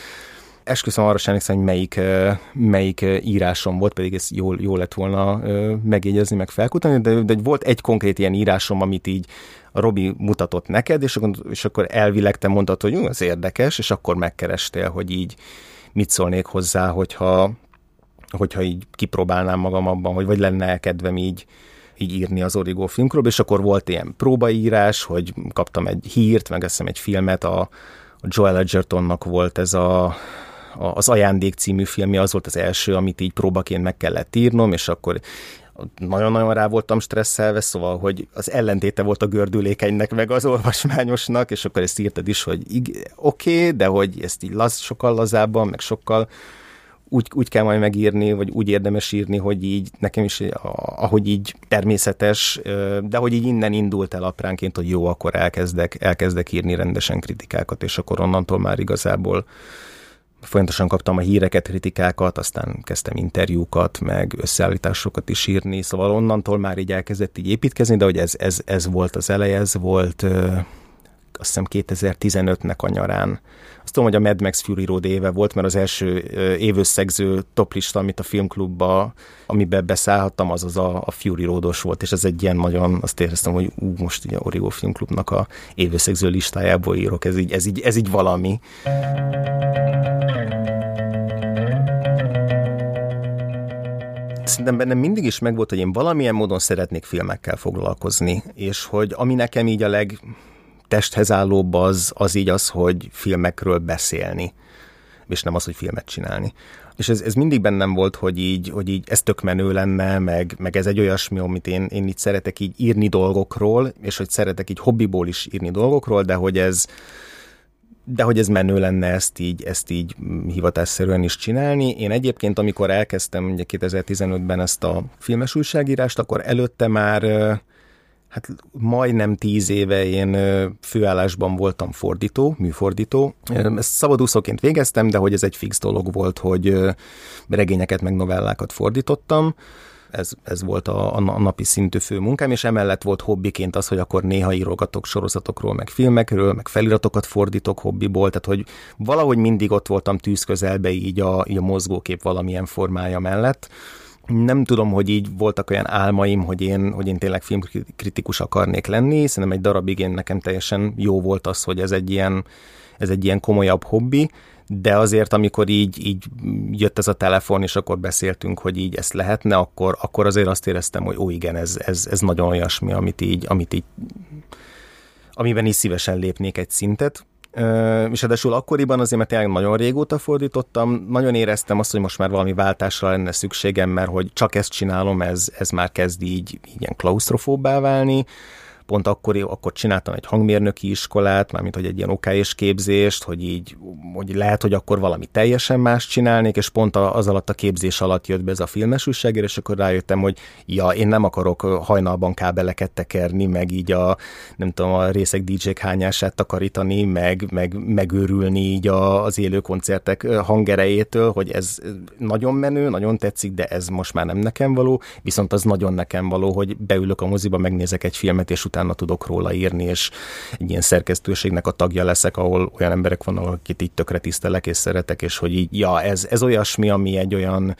Esküszöm 0.63 1.05
arra 1.05 1.17
sem 1.17 1.33
emlékszem, 1.33 1.55
hogy 1.55 1.65
melyik, 1.65 1.99
melyik 2.53 3.05
írásom 3.23 3.77
volt, 3.77 3.93
pedig 3.93 4.13
ez 4.13 4.27
jól, 4.31 4.57
jól 4.59 4.77
lett 4.77 4.93
volna 4.93 5.41
megjegyezni, 5.83 6.35
meg 6.35 6.49
felkutatni, 6.49 7.01
de, 7.01 7.21
de 7.21 7.35
volt 7.43 7.63
egy 7.63 7.81
konkrét 7.81 8.19
ilyen 8.19 8.33
írásom, 8.33 8.81
amit 8.81 9.07
így 9.07 9.25
Robi 9.79 10.13
mutatott 10.17 10.67
neked, 10.67 11.03
és 11.03 11.15
akkor, 11.15 11.31
és 11.49 11.65
akkor 11.65 11.87
elvileg 11.89 12.35
te 12.35 12.47
mondtad, 12.47 12.81
hogy 12.81 12.93
az 12.93 13.21
érdekes, 13.21 13.77
és 13.77 13.91
akkor 13.91 14.15
megkerestél, 14.15 14.89
hogy 14.89 15.11
így 15.11 15.35
mit 15.93 16.09
szólnék 16.09 16.45
hozzá, 16.45 16.89
hogyha, 16.89 17.51
hogyha 18.29 18.61
így 18.61 18.83
kipróbálnám 18.91 19.59
magam 19.59 19.87
abban, 19.87 20.13
hogy 20.13 20.25
vagy 20.25 20.39
lenne 20.39 20.77
kedvem 20.77 21.17
így, 21.17 21.45
így 21.97 22.13
írni 22.13 22.41
az 22.41 22.55
Origo 22.55 22.87
filmkről, 22.87 23.25
és 23.25 23.39
akkor 23.39 23.61
volt 23.61 23.89
ilyen 23.89 24.13
próbaírás, 24.17 25.03
hogy 25.03 25.33
kaptam 25.53 25.87
egy 25.87 26.05
hírt, 26.05 26.49
meg 26.49 26.63
azt 26.63 26.81
egy 26.81 26.99
filmet, 26.99 27.43
a, 27.43 27.59
a 28.19 28.27
Joel 28.27 28.57
Edgertonnak 28.57 29.23
volt 29.23 29.57
ez 29.57 29.73
a 29.73 30.15
az 30.79 31.09
Ajándék 31.09 31.53
című 31.53 31.83
filmje 31.83 32.21
az 32.21 32.31
volt 32.31 32.45
az 32.45 32.57
első, 32.57 32.95
amit 32.95 33.21
így 33.21 33.33
próbaként 33.33 33.83
meg 33.83 33.97
kellett 33.97 34.35
írnom, 34.35 34.71
és 34.71 34.87
akkor 34.87 35.19
nagyon-nagyon 35.95 36.53
rá 36.53 36.67
voltam 36.67 36.99
stresszelve, 36.99 37.61
szóval, 37.61 37.97
hogy 37.97 38.27
az 38.33 38.51
ellentéte 38.51 39.01
volt 39.01 39.21
a 39.21 39.27
gördülékenynek, 39.27 40.15
meg 40.15 40.31
az 40.31 40.45
olvasmányosnak, 40.45 41.51
és 41.51 41.65
akkor 41.65 41.81
ezt 41.81 41.99
írtad 41.99 42.27
is, 42.27 42.43
hogy 42.43 42.61
oké, 43.15 43.59
okay, 43.59 43.71
de 43.71 43.85
hogy 43.85 44.21
ezt 44.21 44.43
így 44.43 44.53
laz, 44.53 44.77
sokkal 44.77 45.13
lazábban, 45.13 45.67
meg 45.67 45.79
sokkal 45.79 46.27
úgy, 47.09 47.27
úgy 47.33 47.49
kell 47.49 47.63
majd 47.63 47.79
megírni, 47.79 48.33
vagy 48.33 48.49
úgy 48.49 48.69
érdemes 48.69 49.11
írni, 49.11 49.37
hogy 49.37 49.63
így 49.63 49.89
nekem 49.99 50.23
is, 50.23 50.41
ahogy 50.95 51.27
így 51.27 51.55
természetes, 51.67 52.59
de 53.03 53.17
hogy 53.17 53.33
így 53.33 53.45
innen 53.45 53.73
indult 53.73 54.13
el 54.13 54.23
apránként, 54.23 54.75
hogy 54.75 54.89
jó, 54.89 55.05
akkor 55.05 55.35
elkezdek, 55.35 55.97
elkezdek 55.99 56.51
írni 56.51 56.75
rendesen 56.75 57.19
kritikákat, 57.19 57.83
és 57.83 57.97
akkor 57.97 58.19
onnantól 58.19 58.59
már 58.59 58.79
igazából 58.79 59.45
folyamatosan 60.47 60.87
kaptam 60.87 61.17
a 61.17 61.21
híreket, 61.21 61.67
kritikákat, 61.67 62.37
aztán 62.37 62.79
kezdtem 62.83 63.17
interjúkat, 63.17 63.99
meg 63.99 64.33
összeállításokat 64.37 65.29
is 65.29 65.47
írni, 65.47 65.81
szóval 65.81 66.11
onnantól 66.11 66.57
már 66.57 66.77
így 66.77 66.91
elkezdett 66.91 67.37
így 67.37 67.49
építkezni, 67.49 67.97
de 67.97 68.05
hogy 68.05 68.17
ez, 68.17 68.33
ez, 68.37 68.59
ez 68.65 68.87
volt 68.87 69.15
az 69.15 69.29
eleje, 69.29 69.57
ez 69.57 69.73
volt 69.77 70.25
azt 71.39 71.47
hiszem 71.47 71.65
2015-nek 71.69 72.77
a 72.77 72.89
nyarán. 72.89 73.39
Azt 73.83 73.93
tudom, 73.93 74.09
hogy 74.09 74.17
a 74.17 74.27
Mad 74.27 74.41
Max 74.41 74.61
Fury 74.61 74.85
Road 74.85 75.05
éve 75.05 75.29
volt, 75.29 75.53
mert 75.53 75.67
az 75.67 75.75
első 75.75 76.17
évösszegző 76.59 77.43
toplista, 77.53 77.99
amit 77.99 78.19
a 78.19 78.23
filmklubba, 78.23 79.13
amiben 79.45 79.85
beszállhattam, 79.85 80.51
az 80.51 80.63
az 80.63 80.77
a, 80.77 81.01
a 81.05 81.11
Fury 81.11 81.43
Roados 81.43 81.81
volt, 81.81 82.01
és 82.01 82.11
ez 82.11 82.25
egy 82.25 82.43
ilyen 82.43 82.55
nagyon, 82.55 82.97
azt 83.01 83.19
éreztem, 83.19 83.53
hogy 83.53 83.71
ú, 83.75 83.93
most 83.97 84.25
ugye 84.25 84.37
Origo 84.39 84.69
Filmklubnak 84.69 85.29
a 85.29 85.47
évösszegző 85.75 86.27
listájából 86.27 86.95
írok, 86.95 87.25
ez 87.25 87.37
így, 87.37 87.51
ez 87.51 87.65
így, 87.65 87.79
ez 87.79 87.95
így 87.95 88.09
valami. 88.09 88.59
Szerintem 94.43 94.77
bennem 94.77 94.97
mindig 94.97 95.23
is 95.23 95.39
megvolt, 95.39 95.69
hogy 95.69 95.79
én 95.79 95.91
valamilyen 95.91 96.35
módon 96.35 96.59
szeretnék 96.59 97.05
filmekkel 97.05 97.55
foglalkozni, 97.55 98.43
és 98.53 98.85
hogy 98.85 99.13
ami 99.15 99.33
nekem 99.33 99.67
így 99.67 99.83
a 99.83 99.87
leg 99.87 100.19
testhez 100.87 101.31
állóbb 101.31 101.73
az, 101.73 102.11
az 102.15 102.35
így 102.35 102.49
az, 102.49 102.69
hogy 102.69 103.07
filmekről 103.11 103.77
beszélni. 103.77 104.53
és 105.27 105.43
nem 105.43 105.55
az, 105.55 105.63
hogy 105.63 105.75
filmet 105.75 106.05
csinálni. 106.05 106.53
És 106.97 107.09
ez, 107.09 107.21
ez 107.21 107.33
mindig 107.33 107.61
bennem 107.61 107.93
volt, 107.93 108.15
hogy 108.15 108.39
így, 108.39 108.69
hogy 108.69 108.89
így 108.89 109.03
ez 109.09 109.21
tök 109.21 109.41
menő 109.41 109.71
lenne, 109.71 110.19
meg, 110.19 110.55
meg 110.57 110.77
ez 110.77 110.85
egy 110.85 110.99
olyasmi, 110.99 111.39
amit 111.39 111.67
én, 111.67 111.85
én 111.85 112.07
így 112.07 112.17
szeretek 112.17 112.59
így 112.59 112.73
írni 112.77 113.07
dolgokról, 113.07 113.93
és 114.01 114.17
hogy 114.17 114.29
szeretek 114.29 114.69
így 114.69 114.79
hobbiból 114.79 115.27
is 115.27 115.47
írni 115.51 115.71
dolgokról, 115.71 116.23
de 116.23 116.33
hogy 116.33 116.57
ez, 116.57 116.85
de 118.03 118.23
hogy 118.23 118.39
ez 118.39 118.47
menő 118.47 118.79
lenne 118.79 119.07
ezt 119.07 119.39
így, 119.39 119.63
ezt 119.63 119.89
így 119.89 120.15
hivatásszerűen 120.47 121.23
is 121.23 121.37
csinálni. 121.37 121.89
Én 121.89 122.11
egyébként, 122.11 122.59
amikor 122.59 122.89
elkezdtem 122.89 123.51
ugye 123.51 123.63
2015-ben 123.67 124.59
ezt 124.59 124.83
a 124.83 125.03
filmes 125.17 125.55
újságírást, 125.55 126.19
akkor 126.19 126.41
előtte 126.45 126.87
már 126.87 127.23
hát 128.37 128.55
majdnem 128.71 129.35
tíz 129.35 129.69
éve 129.69 130.05
én 130.05 130.37
főállásban 130.81 131.55
voltam 131.55 131.91
fordító, 131.91 132.55
műfordító. 132.57 133.33
Ezt 133.75 133.91
szabadúszóként 133.91 134.59
végeztem, 134.59 135.09
de 135.09 135.17
hogy 135.17 135.33
ez 135.33 135.43
egy 135.43 135.55
fix 135.55 135.79
dolog 135.79 136.13
volt, 136.13 136.39
hogy 136.39 136.77
regényeket 137.49 138.01
meg 138.01 138.15
novellákat 138.15 138.71
fordítottam 138.71 139.55
ez, 140.11 140.31
ez 140.43 140.63
volt 140.63 140.87
a, 140.87 141.15
a 141.15 141.19
napi 141.19 141.63
szintű 141.63 141.99
fő 141.99 142.19
munkám, 142.19 142.51
és 142.51 142.63
emellett 142.63 143.03
volt 143.03 143.21
hobbiként 143.21 143.75
az, 143.75 143.87
hogy 143.87 143.99
akkor 143.99 144.23
néha 144.23 144.53
írogatok 144.53 145.05
sorozatokról, 145.05 145.73
meg 145.73 145.89
filmekről, 145.89 146.53
meg 146.53 146.67
feliratokat 146.67 147.25
fordítok 147.25 147.79
hobbiból, 147.79 148.29
tehát 148.29 148.45
hogy 148.45 148.73
valahogy 148.97 149.37
mindig 149.37 149.71
ott 149.71 149.87
voltam 149.87 150.17
tűz 150.17 150.43
közelbe 150.43 150.89
így 150.89 151.19
a, 151.19 151.45
így 151.47 151.57
a 151.57 151.61
mozgókép 151.61 152.21
valamilyen 152.21 152.65
formája 152.65 153.19
mellett. 153.19 153.69
Nem 154.27 154.63
tudom, 154.63 154.91
hogy 154.91 155.09
így 155.09 155.37
voltak 155.37 155.69
olyan 155.69 155.87
álmaim, 155.89 156.43
hogy 156.43 156.61
én, 156.61 156.91
hogy 156.91 157.07
én 157.07 157.17
tényleg 157.17 157.43
filmkritikus 157.43 158.39
akarnék 158.39 158.85
lenni, 158.85 159.27
szerintem 159.27 159.57
egy 159.57 159.63
darabig 159.63 159.99
én 159.99 160.11
nekem 160.11 160.39
teljesen 160.39 160.93
jó 160.95 161.21
volt 161.21 161.47
az, 161.47 161.63
hogy 161.63 161.79
ez 161.79 161.91
egy 161.91 162.09
ilyen, 162.09 162.45
ez 162.97 163.09
egy 163.09 163.25
ilyen 163.25 163.39
komolyabb 163.39 163.83
hobbi, 163.83 164.29
de 164.67 164.97
azért, 164.97 165.33
amikor 165.33 165.69
így, 165.69 166.05
így 166.05 166.25
jött 166.71 166.97
ez 166.97 167.07
a 167.07 167.13
telefon, 167.13 167.61
és 167.61 167.75
akkor 167.75 167.99
beszéltünk, 167.99 168.59
hogy 168.59 168.77
így 168.77 168.95
ezt 168.95 169.13
lehetne, 169.13 169.55
akkor, 169.55 169.97
akkor 170.01 170.25
azért 170.25 170.47
azt 170.47 170.67
éreztem, 170.67 171.03
hogy 171.03 171.17
ó 171.17 171.29
igen, 171.29 171.55
ez, 171.55 171.77
ez, 171.85 172.07
ez 172.11 172.19
nagyon 172.19 172.47
olyasmi, 172.47 172.93
amit 172.93 173.21
így, 173.21 173.45
amit 173.47 173.73
így 173.73 173.83
amiben 175.31 175.65
is 175.65 175.75
szívesen 175.75 176.17
lépnék 176.17 176.57
egy 176.57 176.69
szintet. 176.69 177.25
És 178.11 178.21
ráadásul 178.21 178.53
akkoriban 178.53 178.99
azért, 178.99 179.17
mert 179.17 179.29
tényleg 179.29 179.49
nagyon 179.49 179.77
régóta 179.77 180.17
fordítottam, 180.17 181.05
nagyon 181.09 181.35
éreztem 181.35 181.79
azt, 181.79 181.91
hogy 181.91 181.99
most 181.99 182.17
már 182.17 182.29
valami 182.29 182.53
váltásra 182.53 183.09
lenne 183.09 183.31
szükségem, 183.31 183.89
mert 183.89 184.09
hogy 184.09 184.33
csak 184.33 184.55
ezt 184.55 184.71
csinálom, 184.71 185.21
ez, 185.21 185.47
ez 185.57 185.69
már 185.69 185.91
kezd 185.91 186.21
így, 186.21 186.59
ilyen 186.79 186.95
klaustrofóbbá 186.95 187.79
válni, 187.79 188.25
pont 188.87 189.07
akkor, 189.07 189.37
akkor 189.37 189.71
csináltam 189.71 190.13
egy 190.13 190.25
hangmérnöki 190.25 190.89
iskolát, 190.89 191.51
mármint 191.51 191.75
hogy 191.75 191.85
egy 191.85 191.97
ilyen 191.97 192.09
okályos 192.09 192.55
képzést, 192.55 193.23
hogy 193.23 193.43
így, 193.43 193.77
hogy 194.13 194.35
lehet, 194.35 194.61
hogy 194.61 194.73
akkor 194.73 194.99
valami 194.99 195.25
teljesen 195.25 195.79
más 195.79 196.07
csinálnék, 196.07 196.55
és 196.55 196.69
pont 196.69 196.95
az 196.95 197.27
alatt 197.27 197.49
a 197.49 197.53
képzés 197.53 198.01
alatt 198.01 198.27
jött 198.27 198.43
be 198.43 198.51
ez 198.51 198.59
a 198.59 198.65
filmes 198.65 199.07
újságír, 199.07 199.43
és 199.43 199.57
akkor 199.57 199.77
rájöttem, 199.77 200.19
hogy 200.19 200.37
ja, 200.65 200.87
én 200.87 201.07
nem 201.07 201.23
akarok 201.23 201.61
hajnalban 201.61 202.33
kábeleket 202.33 202.91
tekerni, 202.91 203.45
meg 203.45 203.71
így 203.71 203.91
a, 203.91 204.17
nem 204.55 204.71
tudom, 204.71 204.93
a 204.93 205.09
részek 205.09 205.43
DJ-k 205.43 205.79
hányását 205.79 206.35
takarítani, 206.35 207.03
meg, 207.03 207.51
meg 207.51 207.73
megőrülni 207.85 208.59
így 208.59 208.87
a, 208.87 209.23
az 209.23 209.39
élő 209.39 209.59
koncertek 209.59 210.27
hangerejétől, 210.27 211.31
hogy 211.31 211.51
ez 211.51 211.77
nagyon 212.17 212.53
menő, 212.53 212.89
nagyon 212.89 213.17
tetszik, 213.17 213.51
de 213.53 213.65
ez 213.65 213.87
most 213.87 214.13
már 214.13 214.25
nem 214.25 214.37
nekem 214.37 214.73
való, 214.73 215.01
viszont 215.21 215.53
az 215.53 215.63
nagyon 215.63 215.93
nekem 215.93 216.29
való, 216.29 216.51
hogy 216.53 216.77
beülök 216.77 217.21
a 217.21 217.25
moziba, 217.25 217.57
megnézek 217.57 218.03
egy 218.03 218.17
filmet, 218.17 218.51
és 218.51 218.65
utána 218.65 218.76
utána 218.77 218.93
tudok 218.93 219.25
róla 219.25 219.53
írni, 219.53 219.83
és 219.83 220.11
egy 220.59 220.69
ilyen 220.69 220.81
szerkesztőségnek 220.81 221.67
a 221.67 221.71
tagja 221.71 222.03
leszek, 222.03 222.37
ahol 222.37 222.71
olyan 222.79 222.91
emberek 222.91 223.23
vannak, 223.23 223.45
akit 223.45 223.81
így 223.81 223.91
tökre 223.91 224.17
tisztelek 224.17 224.67
és 224.67 224.77
szeretek, 224.77 225.21
és 225.21 225.37
hogy 225.37 225.53
így, 225.53 225.77
ja, 225.79 226.01
ez, 226.01 226.27
ez 226.29 226.43
olyasmi, 226.43 226.89
ami 226.89 227.17
egy 227.17 227.35
olyan 227.35 227.75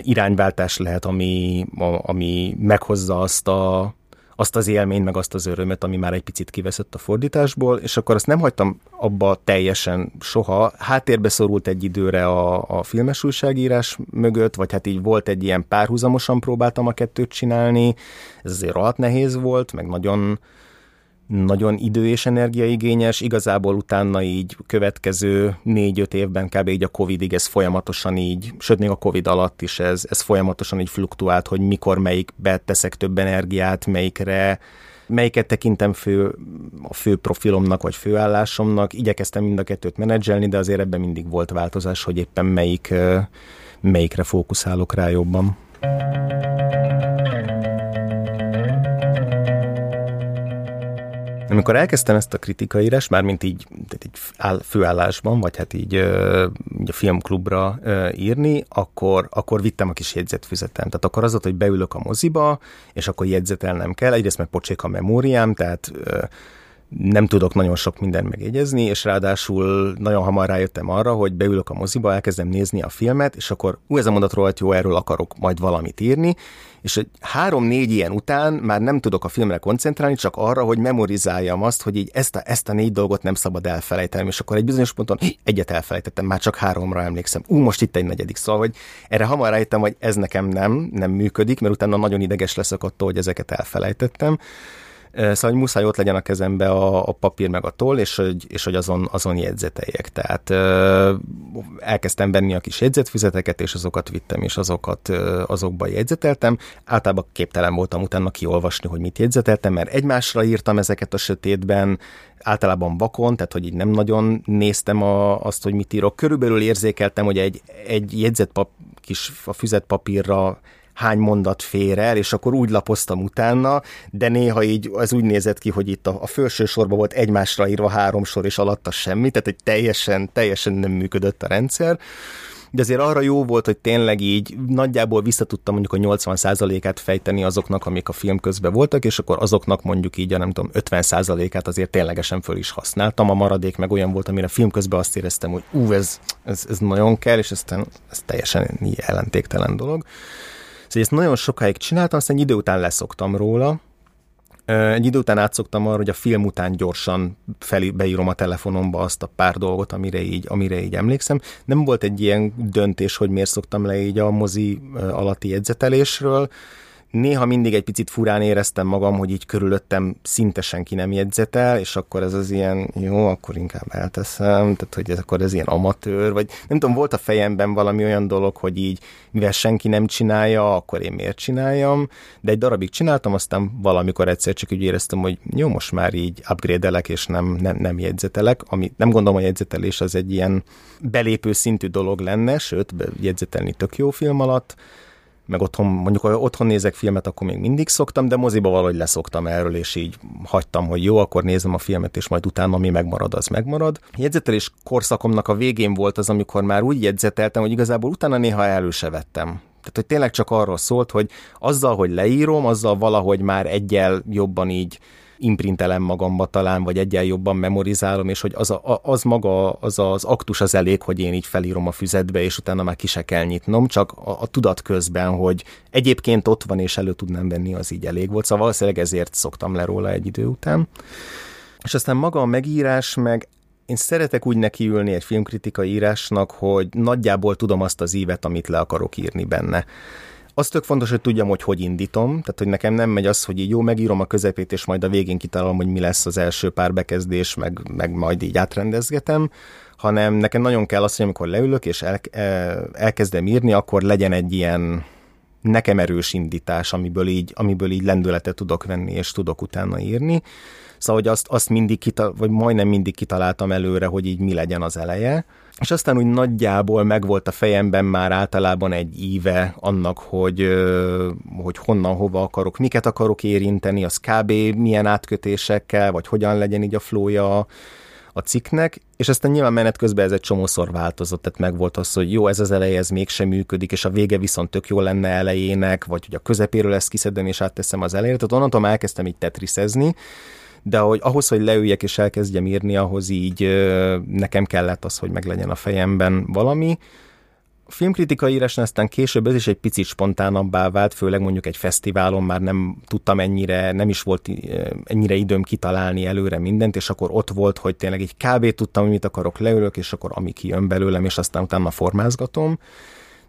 irányváltás 0.00 0.76
lehet, 0.76 1.04
ami, 1.04 1.66
ami 2.02 2.56
meghozza 2.58 3.20
azt 3.20 3.48
a, 3.48 3.94
azt 4.36 4.56
az 4.56 4.68
élményt, 4.68 5.04
meg 5.04 5.16
azt 5.16 5.34
az 5.34 5.46
örömet, 5.46 5.84
ami 5.84 5.96
már 5.96 6.12
egy 6.12 6.22
picit 6.22 6.50
kiveszett 6.50 6.94
a 6.94 6.98
fordításból, 6.98 7.78
és 7.78 7.96
akkor 7.96 8.14
azt 8.14 8.26
nem 8.26 8.38
hagytam 8.38 8.80
abba 8.90 9.40
teljesen 9.44 10.12
soha. 10.20 10.72
Háttérbe 10.78 11.28
szorult 11.28 11.68
egy 11.68 11.84
időre 11.84 12.26
a, 12.26 12.64
a 12.78 12.82
filmes 12.82 13.24
újságírás 13.24 13.98
mögött, 14.10 14.54
vagy 14.54 14.72
hát 14.72 14.86
így 14.86 15.02
volt 15.02 15.28
egy 15.28 15.42
ilyen 15.42 15.68
párhuzamosan 15.68 16.40
próbáltam 16.40 16.86
a 16.86 16.92
kettőt 16.92 17.32
csinálni, 17.32 17.94
ez 18.42 18.50
azért 18.50 18.74
rohadt 18.74 18.98
nehéz 18.98 19.36
volt, 19.36 19.72
meg 19.72 19.86
nagyon, 19.86 20.38
nagyon 21.26 21.76
idő 21.76 22.06
és 22.06 22.26
energiaigényes, 22.26 23.20
igazából 23.20 23.74
utána 23.74 24.22
így 24.22 24.56
következő 24.66 25.56
négy-öt 25.62 26.14
évben 26.14 26.48
kb. 26.48 26.68
így 26.68 26.82
a 26.82 26.88
Covidig 26.88 27.34
ez 27.34 27.46
folyamatosan 27.46 28.16
így, 28.16 28.52
sőt 28.58 28.78
még 28.78 28.90
a 28.90 28.94
Covid 28.94 29.26
alatt 29.26 29.62
is 29.62 29.78
ez, 29.78 30.04
ez 30.08 30.20
folyamatosan 30.20 30.80
így 30.80 30.88
fluktuált, 30.88 31.46
hogy 31.48 31.60
mikor 31.60 31.98
melyikbe 31.98 32.56
teszek 32.56 32.94
több 32.94 33.18
energiát, 33.18 33.86
melyikre, 33.86 34.58
melyiket 35.06 35.46
tekintem 35.46 35.92
fő, 35.92 36.34
a 36.82 36.94
fő 36.94 37.16
profilomnak 37.16 37.82
vagy 37.82 37.94
főállásomnak. 37.94 38.92
Igyekeztem 38.92 39.44
mind 39.44 39.58
a 39.58 39.62
kettőt 39.62 39.96
menedzselni, 39.96 40.48
de 40.48 40.58
azért 40.58 40.80
ebben 40.80 41.00
mindig 41.00 41.30
volt 41.30 41.50
változás, 41.50 42.04
hogy 42.04 42.18
éppen 42.18 42.46
melyik, 42.46 42.94
melyikre 43.80 44.22
fókuszálok 44.22 44.94
rá 44.94 45.08
jobban. 45.08 45.56
Amikor 51.56 51.76
elkezdtem 51.76 52.16
ezt 52.16 52.34
a 52.34 52.38
kritikaírást, 52.38 53.10
mármint 53.10 53.42
így, 53.42 53.66
így 54.04 54.10
áll, 54.36 54.60
főállásban, 54.64 55.40
vagy 55.40 55.56
hát 55.56 55.72
így, 55.72 55.92
így 56.80 56.88
a 56.88 56.92
filmklubra 56.92 57.78
írni, 58.16 58.64
akkor, 58.68 59.28
akkor 59.30 59.62
vittem 59.62 59.88
a 59.88 59.92
kis 59.92 60.14
jegyzetfüzetem. 60.14 60.84
Tehát 60.84 61.04
akkor 61.04 61.24
az 61.24 61.30
volt, 61.30 61.44
hogy 61.44 61.54
beülök 61.54 61.94
a 61.94 62.00
moziba, 62.04 62.58
és 62.92 63.08
akkor 63.08 63.26
jegyzetelnem 63.26 63.92
kell. 63.92 64.12
Egyrészt 64.12 64.38
meg 64.38 64.46
pocsék 64.46 64.82
a 64.82 64.88
memóriám, 64.88 65.54
tehát 65.54 65.92
nem 66.88 67.26
tudok 67.26 67.54
nagyon 67.54 67.76
sok 67.76 68.00
mindent 68.00 68.28
megjegyezni, 68.28 68.82
és 68.82 69.04
ráadásul 69.04 69.94
nagyon 69.98 70.22
hamar 70.22 70.48
rájöttem 70.48 70.90
arra, 70.90 71.12
hogy 71.12 71.32
beülök 71.32 71.70
a 71.70 71.74
moziba, 71.74 72.12
elkezdem 72.14 72.48
nézni 72.48 72.82
a 72.82 72.88
filmet, 72.88 73.36
és 73.36 73.50
akkor 73.50 73.78
ú, 73.86 73.98
ez 73.98 74.06
a 74.06 74.10
mondat 74.10 74.32
rohadt 74.32 74.60
jó, 74.60 74.72
erről 74.72 74.94
akarok 74.94 75.38
majd 75.38 75.60
valamit 75.60 76.00
írni, 76.00 76.34
és 76.86 77.00
három-négy 77.20 77.90
ilyen 77.90 78.12
után 78.12 78.52
már 78.52 78.80
nem 78.80 79.00
tudok 79.00 79.24
a 79.24 79.28
filmre 79.28 79.58
koncentrálni, 79.58 80.14
csak 80.14 80.36
arra, 80.36 80.64
hogy 80.64 80.78
memorizáljam 80.78 81.62
azt, 81.62 81.82
hogy 81.82 81.96
így 81.96 82.10
ezt 82.12 82.36
a, 82.36 82.42
ezt 82.44 82.68
a 82.68 82.72
négy 82.72 82.92
dolgot 82.92 83.22
nem 83.22 83.34
szabad 83.34 83.66
elfelejtenem, 83.66 84.26
és 84.26 84.40
akkor 84.40 84.56
egy 84.56 84.64
bizonyos 84.64 84.92
ponton 84.92 85.18
egyet 85.44 85.70
elfelejtettem, 85.70 86.26
már 86.26 86.40
csak 86.40 86.56
háromra 86.56 87.02
emlékszem. 87.02 87.42
Ú, 87.46 87.56
most 87.56 87.82
itt 87.82 87.96
egy 87.96 88.04
negyedik, 88.04 88.36
szóval, 88.36 88.60
hogy 88.60 88.74
erre 89.08 89.24
hamar 89.24 89.50
rájöttem, 89.50 89.80
hogy 89.80 89.96
ez 89.98 90.14
nekem 90.14 90.46
nem, 90.46 90.88
nem 90.92 91.10
működik, 91.10 91.60
mert 91.60 91.74
utána 91.74 91.96
nagyon 91.96 92.20
ideges 92.20 92.54
leszek 92.54 92.82
attól, 92.82 93.08
hogy 93.08 93.18
ezeket 93.18 93.50
elfelejtettem. 93.50 94.38
Szóval, 95.16 95.50
hogy 95.50 95.54
muszáj 95.54 95.84
ott 95.84 95.96
legyen 95.96 96.14
a 96.14 96.20
kezembe 96.20 96.68
a, 96.70 97.08
a 97.08 97.12
papír 97.12 97.48
meg 97.48 97.64
a 97.64 97.70
toll, 97.70 97.98
és 97.98 98.16
hogy, 98.16 98.44
és 98.48 98.64
hogy 98.64 98.74
azon, 98.74 99.08
azon 99.12 99.36
jegyzeteljek. 99.36 100.08
Tehát 100.08 100.50
elkezdtem 101.78 102.32
venni 102.32 102.54
a 102.54 102.60
kis 102.60 102.80
jegyzetfüzeteket, 102.80 103.60
és 103.60 103.74
azokat 103.74 104.08
vittem, 104.08 104.42
és 104.42 104.56
azokat 104.56 105.08
azokba 105.46 105.86
jegyzeteltem. 105.86 106.58
Általában 106.84 107.26
képtelen 107.32 107.74
voltam 107.74 108.02
utána 108.02 108.30
kiolvasni, 108.30 108.88
hogy 108.88 109.00
mit 109.00 109.18
jegyzeteltem, 109.18 109.72
mert 109.72 109.92
egymásra 109.92 110.44
írtam 110.44 110.78
ezeket 110.78 111.14
a 111.14 111.16
sötétben, 111.16 111.98
általában 112.42 112.96
vakon, 112.96 113.36
tehát 113.36 113.52
hogy 113.52 113.66
így 113.66 113.74
nem 113.74 113.88
nagyon 113.88 114.42
néztem 114.44 115.02
a, 115.02 115.40
azt, 115.40 115.62
hogy 115.62 115.74
mit 115.74 115.92
írok. 115.92 116.16
Körülbelül 116.16 116.60
érzékeltem, 116.60 117.24
hogy 117.24 117.38
egy, 117.38 117.62
egy 117.86 118.20
jegyzetpap, 118.20 118.68
kis 119.00 119.32
a 119.44 119.52
füzetpapírra 119.52 120.60
hány 120.96 121.18
mondat 121.18 121.62
fér 121.62 121.98
el, 121.98 122.16
és 122.16 122.32
akkor 122.32 122.54
úgy 122.54 122.70
lapoztam 122.70 123.22
utána, 123.22 123.82
de 124.10 124.28
néha 124.28 124.62
így 124.62 124.90
az 124.92 125.12
úgy 125.12 125.24
nézett 125.24 125.58
ki, 125.58 125.70
hogy 125.70 125.88
itt 125.88 126.06
a, 126.06 126.22
a 126.22 126.26
felső 126.26 126.64
sorban 126.64 126.98
volt 126.98 127.12
egymásra 127.12 127.68
írva 127.68 127.88
három 127.88 128.24
sor, 128.24 128.44
és 128.44 128.58
alatta 128.58 128.90
semmi, 128.90 129.30
tehát 129.30 129.48
egy 129.48 129.56
teljesen, 129.64 130.30
teljesen 130.32 130.72
nem 130.72 130.90
működött 130.90 131.42
a 131.42 131.46
rendszer 131.46 131.98
de 132.70 132.82
azért 132.82 133.00
arra 133.00 133.20
jó 133.20 133.44
volt, 133.44 133.64
hogy 133.64 133.76
tényleg 133.76 134.20
így 134.20 134.56
nagyjából 134.66 135.22
visszatudtam 135.22 135.74
mondjuk 135.74 136.06
a 136.06 136.16
80%-át 136.16 137.00
fejteni 137.00 137.44
azoknak, 137.44 137.86
amik 137.86 138.08
a 138.08 138.12
film 138.12 138.38
közben 138.38 138.72
voltak, 138.72 139.04
és 139.04 139.18
akkor 139.18 139.36
azoknak 139.40 139.82
mondjuk 139.82 140.16
így 140.16 140.32
a 140.32 140.38
nem 140.38 140.52
tudom, 140.52 140.70
50%-át 140.74 141.66
azért 141.66 141.90
ténylegesen 141.90 142.40
föl 142.40 142.56
is 142.56 142.70
használtam. 142.70 143.30
A 143.30 143.34
maradék 143.34 143.76
meg 143.76 143.90
olyan 143.90 144.12
volt, 144.12 144.28
amire 144.28 144.46
a 144.46 144.48
film 144.48 144.70
közben 144.70 144.98
azt 144.98 145.16
éreztem, 145.16 145.50
hogy 145.50 145.62
ú, 145.70 145.92
ez, 145.92 146.20
ez, 146.44 146.66
ez 146.68 146.78
nagyon 146.78 147.18
kell, 147.18 147.38
és 147.38 147.50
aztán 147.50 147.86
ez 148.10 148.22
teljesen 148.26 148.78
így 148.84 148.98
ellentéktelen 149.06 149.76
dolog. 149.76 150.04
Szóval 150.88 151.02
ezt 151.02 151.10
nagyon 151.10 151.36
sokáig 151.36 151.76
csináltam, 151.76 152.18
aztán 152.18 152.36
egy 152.36 152.42
idő 152.42 152.54
után 152.54 152.80
leszoktam 152.80 153.36
róla, 153.36 153.80
egy 154.66 155.06
idő 155.06 155.18
után 155.18 155.38
átszoktam 155.38 155.86
arra, 155.86 155.96
hogy 155.96 156.08
a 156.08 156.12
film 156.12 156.44
után 156.44 156.72
gyorsan 156.72 157.36
fel, 157.58 157.90
beírom 157.90 158.28
a 158.28 158.34
telefonomba 158.34 158.98
azt 158.98 159.22
a 159.22 159.30
pár 159.36 159.56
dolgot, 159.56 159.92
amire 159.92 160.22
így, 160.22 160.44
amire 160.48 160.82
így 160.82 160.94
emlékszem. 160.94 161.40
Nem 161.64 161.84
volt 161.84 162.02
egy 162.02 162.20
ilyen 162.20 162.52
döntés, 162.56 163.16
hogy 163.16 163.30
miért 163.30 163.50
szoktam 163.50 163.84
le 163.84 164.00
így 164.00 164.18
a 164.18 164.30
mozi 164.30 164.80
alatti 164.94 165.48
jegyzetelésről, 165.48 166.48
néha 167.10 167.46
mindig 167.46 167.74
egy 167.74 167.82
picit 167.82 168.10
furán 168.10 168.42
éreztem 168.42 168.86
magam, 168.86 169.18
hogy 169.18 169.30
így 169.30 169.46
körülöttem 169.46 170.16
szinte 170.22 170.60
senki 170.60 170.94
nem 170.94 171.12
jegyzetel, 171.12 171.78
és 171.78 171.96
akkor 171.96 172.22
ez 172.22 172.34
az 172.34 172.50
ilyen, 172.50 172.90
jó, 172.94 173.26
akkor 173.26 173.56
inkább 173.56 173.86
elteszem, 173.88 174.74
tehát 174.74 174.94
hogy 174.94 175.10
ez 175.10 175.18
akkor 175.18 175.40
ez 175.40 175.52
ilyen 175.52 175.66
amatőr, 175.66 176.32
vagy 176.32 176.50
nem 176.68 176.78
tudom, 176.78 176.94
volt 176.94 177.12
a 177.12 177.18
fejemben 177.18 177.74
valami 177.74 178.04
olyan 178.04 178.26
dolog, 178.26 178.56
hogy 178.56 178.78
így, 178.78 178.98
mivel 179.30 179.52
senki 179.52 179.88
nem 179.88 180.06
csinálja, 180.06 180.76
akkor 180.76 181.02
én 181.02 181.12
miért 181.12 181.36
csináljam, 181.36 182.08
de 182.40 182.50
egy 182.50 182.58
darabig 182.58 182.90
csináltam, 182.90 183.34
aztán 183.34 183.80
valamikor 183.82 184.28
egyszer 184.28 184.54
csak 184.54 184.72
úgy 184.72 184.82
éreztem, 184.82 185.18
hogy 185.18 185.38
jó, 185.54 185.68
most 185.68 185.92
már 185.92 186.14
így 186.14 186.42
upgrade-elek, 186.48 187.08
és 187.08 187.26
nem, 187.26 187.56
nem, 187.60 187.76
nem 187.76 187.98
jegyzetelek, 187.98 188.62
ami 188.66 188.92
nem 188.96 189.10
gondolom, 189.10 189.34
hogy 189.34 189.44
jegyzetelés 189.44 190.00
az 190.00 190.14
egy 190.14 190.32
ilyen 190.32 190.62
belépő 191.00 191.52
szintű 191.52 191.86
dolog 191.86 192.20
lenne, 192.20 192.58
sőt, 192.58 192.94
jegyzetelni 193.20 193.72
tök 193.72 193.96
jó 193.96 194.10
film 194.10 194.40
alatt, 194.40 194.74
meg 195.46 195.60
otthon, 195.60 195.86
mondjuk 195.86 196.22
ha 196.22 196.38
otthon 196.38 196.66
nézek 196.66 196.94
filmet, 196.94 197.26
akkor 197.26 197.46
még 197.46 197.58
mindig 197.58 197.88
szoktam, 197.88 198.28
de 198.28 198.36
moziba 198.36 198.68
valahogy 198.68 198.96
leszoktam 198.96 199.46
erről, 199.46 199.76
és 199.76 199.94
így 199.94 200.18
hagytam, 200.44 200.86
hogy 200.86 201.04
jó, 201.04 201.16
akkor 201.16 201.42
nézem 201.42 201.74
a 201.74 201.78
filmet, 201.78 202.16
és 202.16 202.28
majd 202.28 202.46
utána 202.46 202.78
mi 202.78 202.90
megmarad, 202.90 203.34
az 203.34 203.46
megmarad. 203.46 204.00
Jegyzetelés 204.16 204.72
korszakomnak 204.84 205.48
a 205.48 205.54
végén 205.54 205.94
volt 205.94 206.18
az, 206.18 206.28
amikor 206.30 206.62
már 206.62 206.82
úgy 206.82 207.02
jegyzeteltem, 207.02 207.62
hogy 207.62 207.70
igazából 207.70 208.10
utána 208.10 208.36
néha 208.36 208.64
elő 208.64 208.90
se 208.90 209.10
vettem. 209.10 209.46
Tehát, 209.46 209.94
hogy 209.94 210.06
tényleg 210.06 210.30
csak 210.30 210.50
arról 210.50 210.76
szólt, 210.76 211.10
hogy 211.10 211.30
azzal, 211.58 211.96
hogy 211.96 212.10
leírom, 212.10 212.66
azzal 212.66 212.96
valahogy 212.96 213.40
már 213.40 213.66
egyel 213.66 214.22
jobban 214.30 214.70
így 214.70 214.98
imprintelem 215.38 216.02
magamba 216.02 216.46
talán, 216.46 216.84
vagy 216.84 216.98
egyen 216.98 217.24
jobban 217.24 217.56
memorizálom, 217.56 218.28
és 218.28 218.40
hogy 218.40 218.52
az, 218.56 218.70
a, 218.70 219.00
az 219.02 219.22
maga, 219.22 219.72
az 219.72 219.98
az 219.98 220.24
aktus 220.24 220.60
az 220.60 220.74
elég, 220.74 221.02
hogy 221.02 221.18
én 221.18 221.34
így 221.34 221.46
felírom 221.46 221.86
a 221.86 221.92
füzetbe, 221.92 222.42
és 222.42 222.58
utána 222.58 222.82
már 222.82 222.96
ki 222.96 223.06
se 223.06 223.22
kell 223.22 223.44
nyitnom, 223.44 223.86
csak 223.86 224.12
a, 224.12 224.40
a 224.40 224.46
tudat 224.46 224.82
közben, 224.82 225.34
hogy 225.34 225.64
egyébként 225.90 226.48
ott 226.48 226.62
van, 226.62 226.78
és 226.78 226.96
elő 226.96 227.12
tudnám 227.12 227.48
venni, 227.48 227.74
az 227.74 227.92
így 227.92 228.06
elég 228.06 228.30
volt. 228.30 228.44
Szóval 228.44 228.62
valószínűleg 228.64 228.98
ezért 228.98 229.34
szoktam 229.34 229.74
le 229.74 229.84
róla 229.84 230.10
egy 230.10 230.26
idő 230.26 230.46
után. 230.46 230.88
És 231.82 231.94
aztán 231.94 232.16
maga 232.16 232.40
a 232.40 232.46
megírás, 232.46 233.14
meg 233.14 233.48
én 233.86 233.96
szeretek 233.96 234.46
úgy 234.46 234.56
nekiülni 234.56 235.12
egy 235.12 235.24
filmkritikai 235.24 235.90
írásnak, 235.90 236.50
hogy 236.50 236.88
nagyjából 236.92 237.56
tudom 237.56 237.80
azt 237.80 238.00
az 238.00 238.14
ívet, 238.14 238.44
amit 238.44 238.68
le 238.68 238.78
akarok 238.78 239.16
írni 239.16 239.44
benne. 239.44 239.84
Az 240.58 240.68
tök 240.68 240.84
fontos, 240.84 241.10
hogy 241.10 241.20
tudjam, 241.20 241.48
hogy 241.48 241.62
hogy 241.62 241.80
indítom, 241.80 242.28
tehát 242.28 242.58
hogy 242.58 242.68
nekem 242.68 242.94
nem 242.94 243.10
megy 243.10 243.26
az, 243.26 243.44
hogy 243.44 243.58
így 243.58 243.68
jó, 243.68 243.80
megírom 243.80 244.20
a 244.20 244.24
közepét, 244.24 244.72
és 244.72 244.84
majd 244.84 245.04
a 245.04 245.08
végén 245.08 245.38
kitalálom, 245.38 245.76
hogy 245.76 245.86
mi 245.86 246.00
lesz 246.00 246.26
az 246.26 246.38
első 246.38 246.70
pár 246.70 246.92
bekezdés, 246.92 247.54
meg, 247.54 247.80
meg 247.96 248.10
majd 248.10 248.42
így 248.42 248.58
átrendezgetem, 248.58 249.50
hanem 249.96 250.34
nekem 250.34 250.62
nagyon 250.62 250.86
kell 250.86 251.02
az, 251.02 251.16
hogy 251.16 251.24
amikor 251.24 251.48
leülök 251.48 251.86
és 251.86 252.02
el, 252.02 252.20
elkezdem 252.92 253.46
írni, 253.46 253.72
akkor 253.72 254.02
legyen 254.02 254.32
egy 254.32 254.52
ilyen 254.52 255.04
nekem 255.60 255.98
erős 255.98 256.32
indítás, 256.32 256.92
amiből 256.92 257.26
így, 257.26 257.52
amiből 257.54 257.90
így 257.90 258.02
lendületet 258.02 258.54
tudok 258.54 258.84
venni, 258.84 259.12
és 259.12 259.30
tudok 259.30 259.62
utána 259.62 260.00
írni. 260.00 260.42
Szóval, 260.98 261.22
hogy 261.22 261.30
azt, 261.30 261.46
azt 261.48 261.68
mindig, 261.68 261.98
kital, 261.98 262.34
vagy 262.38 262.50
majdnem 262.50 262.88
mindig 262.88 263.14
kitaláltam 263.14 263.72
előre, 263.72 264.06
hogy 264.06 264.26
így 264.26 264.38
mi 264.38 264.54
legyen 264.54 264.82
az 264.82 264.96
eleje 264.96 265.44
és 265.80 265.90
aztán 265.90 266.16
úgy 266.16 266.26
nagyjából 266.26 267.04
megvolt 267.04 267.48
a 267.48 267.52
fejemben 267.52 268.04
már 268.04 268.32
általában 268.32 268.92
egy 268.92 269.22
íve 269.22 269.74
annak, 269.80 270.18
hogy, 270.18 270.68
hogy 271.62 271.76
honnan, 271.78 272.16
hova 272.16 272.42
akarok, 272.42 272.78
miket 272.78 273.06
akarok 273.06 273.42
érinteni, 273.42 274.04
az 274.04 274.16
kb. 274.16 274.50
milyen 274.76 275.06
átkötésekkel, 275.06 276.12
vagy 276.12 276.26
hogyan 276.26 276.58
legyen 276.58 276.82
így 276.82 276.94
a 276.94 277.00
flója 277.00 277.66
a 278.32 278.40
cikknek, 278.40 279.00
és 279.16 279.28
aztán 279.28 279.50
nyilván 279.50 279.72
menet 279.72 279.96
közben 279.96 280.24
ez 280.24 280.32
egy 280.32 280.40
csomószor 280.40 280.90
változott, 280.90 281.42
tehát 281.42 281.58
meg 281.58 281.76
volt 281.76 281.96
az, 281.96 282.12
hogy 282.12 282.32
jó, 282.32 282.46
ez 282.46 282.60
az 282.60 282.70
eleje, 282.70 282.98
ez 282.98 283.08
mégsem 283.08 283.48
működik, 283.48 283.92
és 283.92 284.04
a 284.04 284.10
vége 284.10 284.38
viszont 284.38 284.70
tök 284.70 284.88
jó 284.88 285.00
lenne 285.00 285.28
elejének, 285.28 286.04
vagy 286.04 286.24
hogy 286.24 286.34
a 286.34 286.38
közepéről 286.38 286.94
ezt 286.94 287.08
kiszedem, 287.08 287.46
és 287.46 287.60
átteszem 287.60 288.00
az 288.00 288.14
elejére, 288.14 288.36
tehát 288.36 288.52
onnantól 288.52 288.80
már 288.80 288.90
elkezdtem 288.90 289.26
így 289.26 289.36
tetrisezni, 289.36 290.14
de 290.88 290.98
hogy 290.98 291.20
ahhoz, 291.22 291.48
hogy 291.48 291.60
leüljek 291.60 292.02
és 292.02 292.18
elkezdjem 292.18 292.66
írni, 292.66 292.96
ahhoz 292.96 293.28
így 293.28 293.60
nekem 294.26 294.64
kellett 294.64 295.04
az, 295.04 295.18
hogy 295.18 295.30
meglegyen 295.30 295.70
a 295.70 295.74
fejemben 295.74 296.44
valami. 296.46 296.98
A 297.84 297.90
filmkritika 297.90 298.48
írásnál 298.48 298.84
aztán 298.84 299.08
később 299.08 299.46
ez 299.46 299.54
is 299.54 299.66
egy 299.66 299.76
picit 299.76 300.04
spontánabbá 300.06 300.90
vált, 300.90 301.14
főleg 301.14 301.40
mondjuk 301.40 301.66
egy 301.66 301.76
fesztiválon 301.76 302.42
már 302.42 302.60
nem 302.60 302.96
tudtam 303.06 303.40
ennyire, 303.40 303.92
nem 303.92 304.08
is 304.08 304.22
volt 304.22 304.48
ennyire 305.04 305.34
időm 305.34 305.62
kitalálni 305.62 306.26
előre 306.26 306.58
mindent, 306.58 306.96
és 306.96 307.10
akkor 307.10 307.28
ott 307.32 307.50
volt, 307.50 307.78
hogy 307.78 307.96
tényleg 307.96 308.20
egy 308.20 308.36
kb. 308.36 308.70
tudtam, 308.70 309.02
hogy 309.02 309.12
mit 309.12 309.24
akarok, 309.24 309.58
leülök, 309.58 309.96
és 309.96 310.12
akkor 310.12 310.30
ami 310.34 310.52
kijön 310.52 310.88
belőlem, 310.88 311.24
és 311.24 311.38
aztán 311.38 311.62
utána 311.62 311.90
formázgatom 311.90 312.78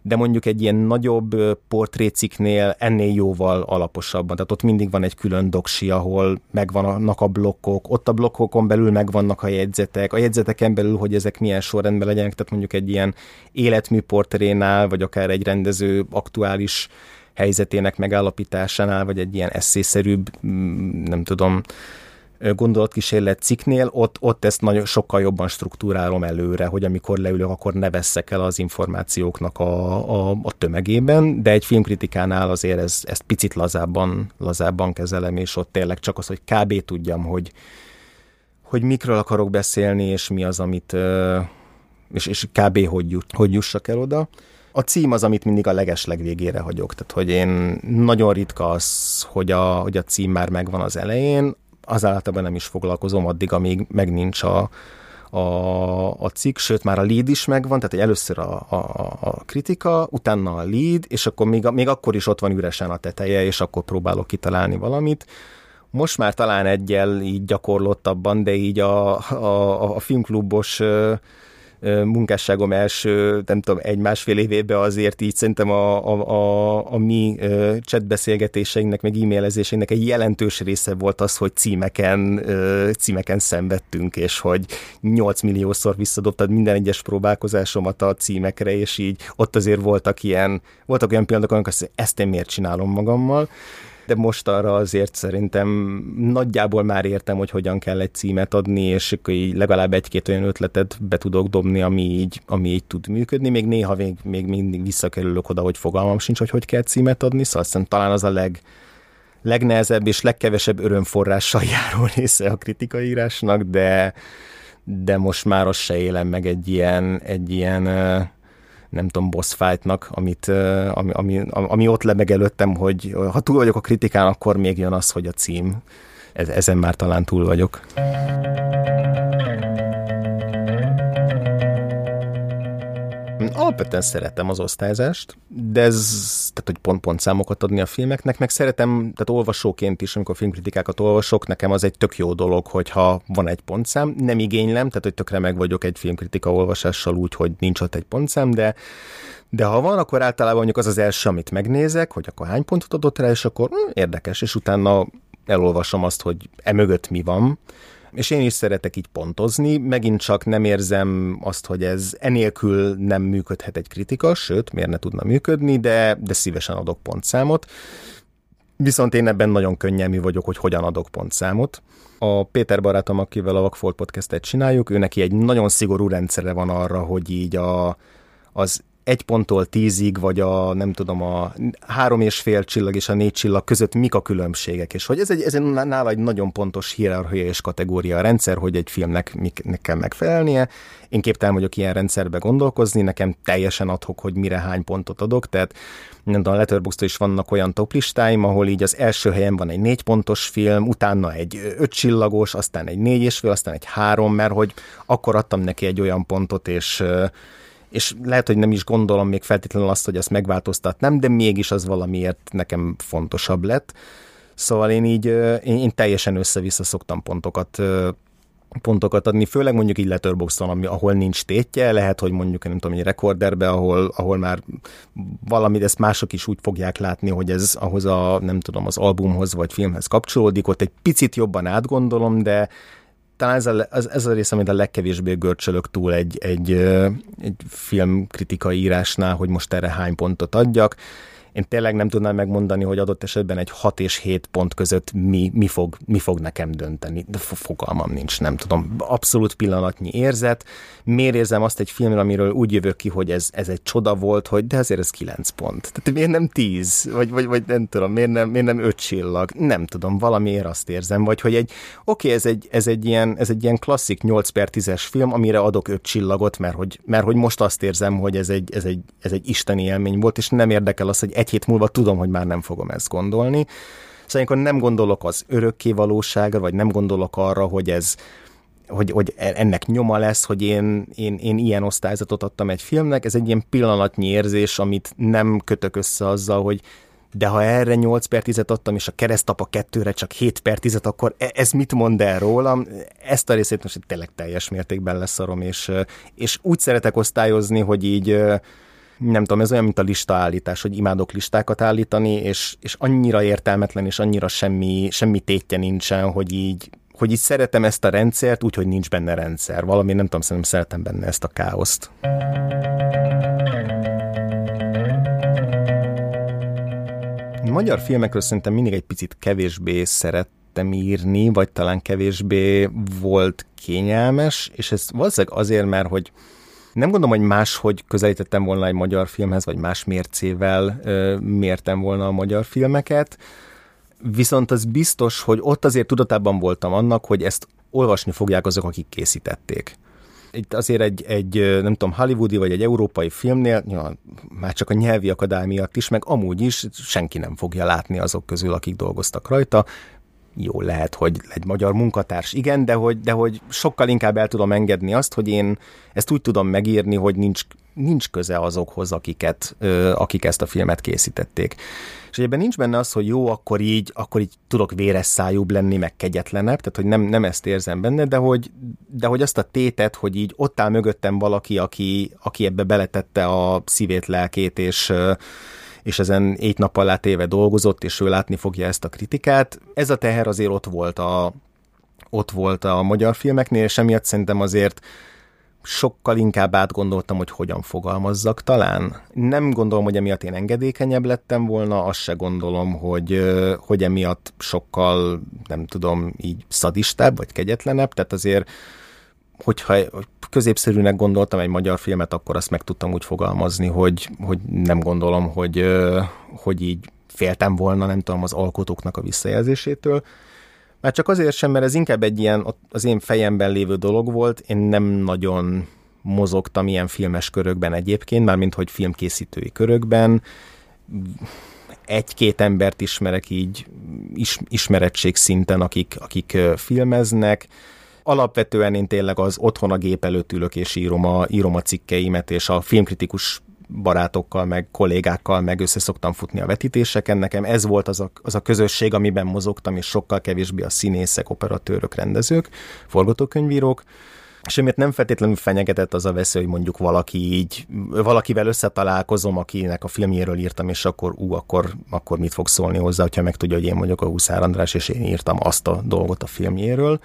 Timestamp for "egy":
0.46-0.62, 5.02-5.14, 12.72-12.88, 15.30-15.42, 19.18-19.34, 31.50-31.64, 79.98-80.06, 98.00-98.14, 116.46-116.68, 117.20-117.50, 141.84-141.98, 143.48-143.60, 145.84-145.98, 147.94-148.04, 163.76-163.88, 175.20-175.32, 179.08-179.22, 185.30-185.42, 185.54-185.62, 186.10-186.18, 188.76-188.90, 199.70-199.80, 201.32-201.74, 202.88-202.98, 203.74-203.84, 205.86-206.00, 222.98-223.04, 230.80-230.90, 236.14-236.38, 236.38-236.72, 237.42-237.54, 243.58-243.70, 251.80-251.90, 253.68-253.82, 261.54-261.70, 262.46-262.68, 262.86-263.04, 263.50-263.62, 268.48-268.74, 268.84-269.00, 269.32-269.48, 271.32-271.47, 282.70-282.82, 283.34-283.46, 318.92-319.02, 328.86-328.94, 341.00-341.24, 341.26-341.80, 342.72-342.82, 351.54-351.64, 376.60-376.78, 401.60-401.68, 412.22-412.38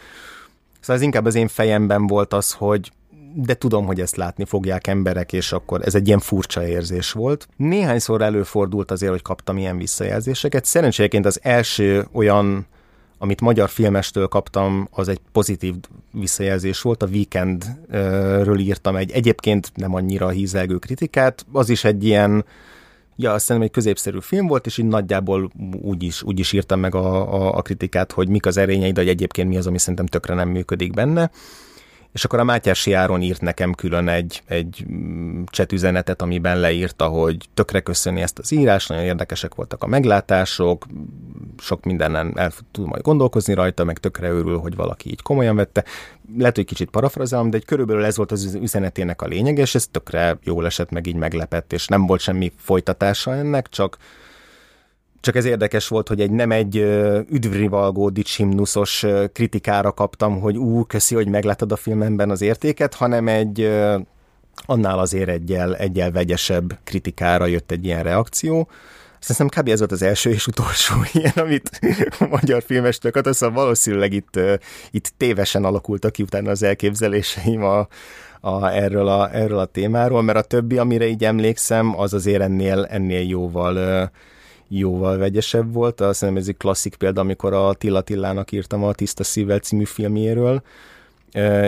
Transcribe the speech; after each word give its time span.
Szóval 0.84 0.96
ez 0.96 1.02
inkább 1.02 1.26
az 1.26 1.36
én 1.36 1.48
fejemben 1.48 2.08
volt 2.08 2.34
az, 2.34 2.52
hogy 2.52 2.92
de 3.36 3.54
tudom, 3.54 3.86
hogy 3.86 4.00
ezt 4.00 4.16
látni 4.16 4.46
fogják 4.46 4.88
emberek, 4.88 5.34
és 5.34 5.52
akkor 5.52 5.82
ez 5.84 5.96
egy 5.96 6.08
ilyen 6.08 6.20
furcsa 6.20 6.68
érzés 6.68 7.12
volt. 7.12 7.48
Néhányszor 7.58 8.22
előfordult 8.22 8.92
azért, 8.92 9.12
hogy 9.12 9.22
kaptam 9.22 9.58
ilyen 9.58 9.78
visszajelzéseket. 9.78 10.66
Szerencséként 10.66 11.26
az 11.26 11.40
első 11.42 12.08
olyan 12.12 12.66
amit 13.18 13.42
magyar 13.42 13.70
filmestől 13.70 14.28
kaptam, 14.28 14.88
az 14.92 15.08
egy 15.08 15.20
pozitív 15.32 15.76
visszajelzés 16.12 16.82
volt. 16.82 17.04
A 17.04 17.08
Weekendről 17.08 18.60
írtam 18.60 18.96
egy 18.96 19.12
egyébként 19.12 19.72
nem 19.76 19.94
annyira 19.96 20.30
hízelgő 20.30 20.78
kritikát. 20.78 21.46
Az 21.52 21.70
is 21.70 21.84
egy 21.84 22.06
ilyen, 22.06 22.46
ja, 23.16 23.34
azt 23.34 23.48
hiszem 23.48 23.62
egy 23.62 23.72
középszerű 23.72 24.18
film 24.22 24.48
volt, 24.48 24.66
és 24.66 24.78
így 24.78 24.86
nagyjából 24.86 25.52
úgy 25.82 26.04
is, 26.04 26.24
úgy 26.24 26.40
is 26.40 26.52
írtam 26.52 26.80
meg 26.80 26.96
a, 26.96 27.34
a, 27.34 27.58
a 27.58 27.62
kritikát, 27.62 28.12
hogy 28.12 28.30
mik 28.30 28.46
az 28.46 28.58
erényei, 28.58 28.92
de 28.92 29.00
hogy 29.00 29.10
egyébként 29.10 29.50
mi 29.50 29.58
az, 29.58 29.68
ami 29.68 29.78
szerintem 29.78 30.06
tökre 30.06 30.34
nem 30.34 30.50
működik 30.50 30.94
benne. 30.94 31.32
És 32.12 32.26
akkor 32.26 32.40
a 32.40 32.44
Mátyási 32.44 32.94
Áron 32.94 33.22
írt 33.22 33.42
nekem 33.42 33.74
külön 33.74 34.08
egy, 34.08 34.42
egy 34.46 34.86
csetüzenetet, 35.46 36.22
amiben 36.22 36.60
leírta, 36.60 37.08
hogy 37.08 37.50
tökre 37.54 37.80
köszöni 37.80 38.22
ezt 38.22 38.40
az 38.40 38.52
írást, 38.52 38.90
nagyon 38.90 39.04
érdekesek 39.04 39.56
voltak 39.56 39.84
a 39.84 39.88
meglátások, 39.88 40.86
sok 41.64 41.84
mindenen 41.84 42.34
el 42.36 42.52
tud 42.72 42.88
majd 42.88 43.02
gondolkozni 43.02 43.54
rajta, 43.54 43.84
meg 43.84 43.98
tökre 43.98 44.30
örül, 44.30 44.58
hogy 44.58 44.76
valaki 44.76 45.10
így 45.10 45.22
komolyan 45.22 45.56
vette. 45.56 45.84
Lehet, 46.38 46.56
hogy 46.56 46.66
kicsit 46.66 46.90
parafrazálom, 46.90 47.50
de 47.50 47.58
egy 47.58 47.66
körülbelül 47.66 48.06
ez 48.06 48.18
volt 48.18 48.32
az 48.32 48.58
üzenetének 48.62 49.22
a 49.22 49.28
lényeg, 49.28 49.58
és 49.58 49.76
ez 49.76 49.88
tökre 49.88 50.38
jól 50.44 50.66
esett, 50.66 50.90
meg 50.90 51.08
így 51.08 51.16
meglepett, 51.16 51.74
és 51.74 51.88
nem 51.88 52.06
volt 52.06 52.22
semmi 52.22 52.52
folytatása 52.58 53.36
ennek, 53.36 53.70
csak 53.70 53.98
csak 55.24 55.36
ez 55.36 55.46
érdekes 55.46 55.88
volt, 55.88 56.08
hogy 56.08 56.22
egy 56.22 56.32
nem 56.32 56.52
egy 56.52 56.76
üdvrivalgó 57.30 58.10
dicsimnuszos 58.10 59.06
kritikára 59.34 59.92
kaptam, 59.92 60.40
hogy 60.40 60.58
ú, 60.58 60.86
köszi, 60.86 61.16
hogy 61.16 61.28
meglátod 61.28 61.72
a 61.72 61.76
filmemben 61.76 62.30
az 62.30 62.42
értéket, 62.42 62.94
hanem 62.94 63.28
egy 63.28 63.70
annál 64.66 65.00
azért 65.00 65.30
egyel, 65.30 65.76
egyel 65.76 66.12
vegyesebb 66.12 66.78
kritikára 66.84 67.46
jött 67.46 67.72
egy 67.72 67.86
ilyen 67.86 68.04
reakció. 68.04 68.68
Azt 69.28 69.44
kb. 69.44 69.68
ez 69.68 69.80
volt 69.80 69.92
az 69.92 70.02
első 70.02 70.30
és 70.30 70.48
utolsó 70.48 70.96
ilyen, 71.14 71.34
amit 71.36 71.80
a 72.20 72.28
magyar 72.30 72.64
filmestől 72.64 73.12
kaptam, 73.12 73.34
szóval 73.34 73.64
valószínűleg 73.64 74.14
itt, 74.14 74.40
itt 74.92 75.14
tévesen 75.18 75.66
alakultak 75.66 76.12
ki 76.12 76.24
utána 76.24 76.50
az 76.50 76.64
elképzeléseim 76.64 77.64
a, 77.64 77.88
a, 78.40 78.68
erről, 78.68 79.08
a, 79.08 79.36
erről 79.36 79.60
a 79.60 79.66
témáról, 79.66 80.22
mert 80.22 80.38
a 80.38 80.42
többi, 80.42 80.78
amire 80.78 81.08
így 81.08 81.24
emlékszem, 81.24 82.00
az 82.00 82.14
azért 82.14 82.42
ennél, 82.42 82.88
ennél 82.90 83.28
jóval 83.28 84.12
jóval 84.68 85.18
vegyesebb 85.18 85.74
volt. 85.74 86.02
Azt 86.02 86.20
hiszem 86.20 86.38
ez 86.38 86.48
egy 86.48 86.58
klasszik 86.58 86.96
példa, 86.96 87.22
amikor 87.22 87.54
a 87.54 87.74
Tilla 87.74 88.02
Tillának 88.02 88.52
írtam 88.52 88.84
a 88.84 88.94
Tiszta 88.94 89.24
Szívvel 89.24 89.60
című 89.60 89.84
filmjéről, 89.84 90.64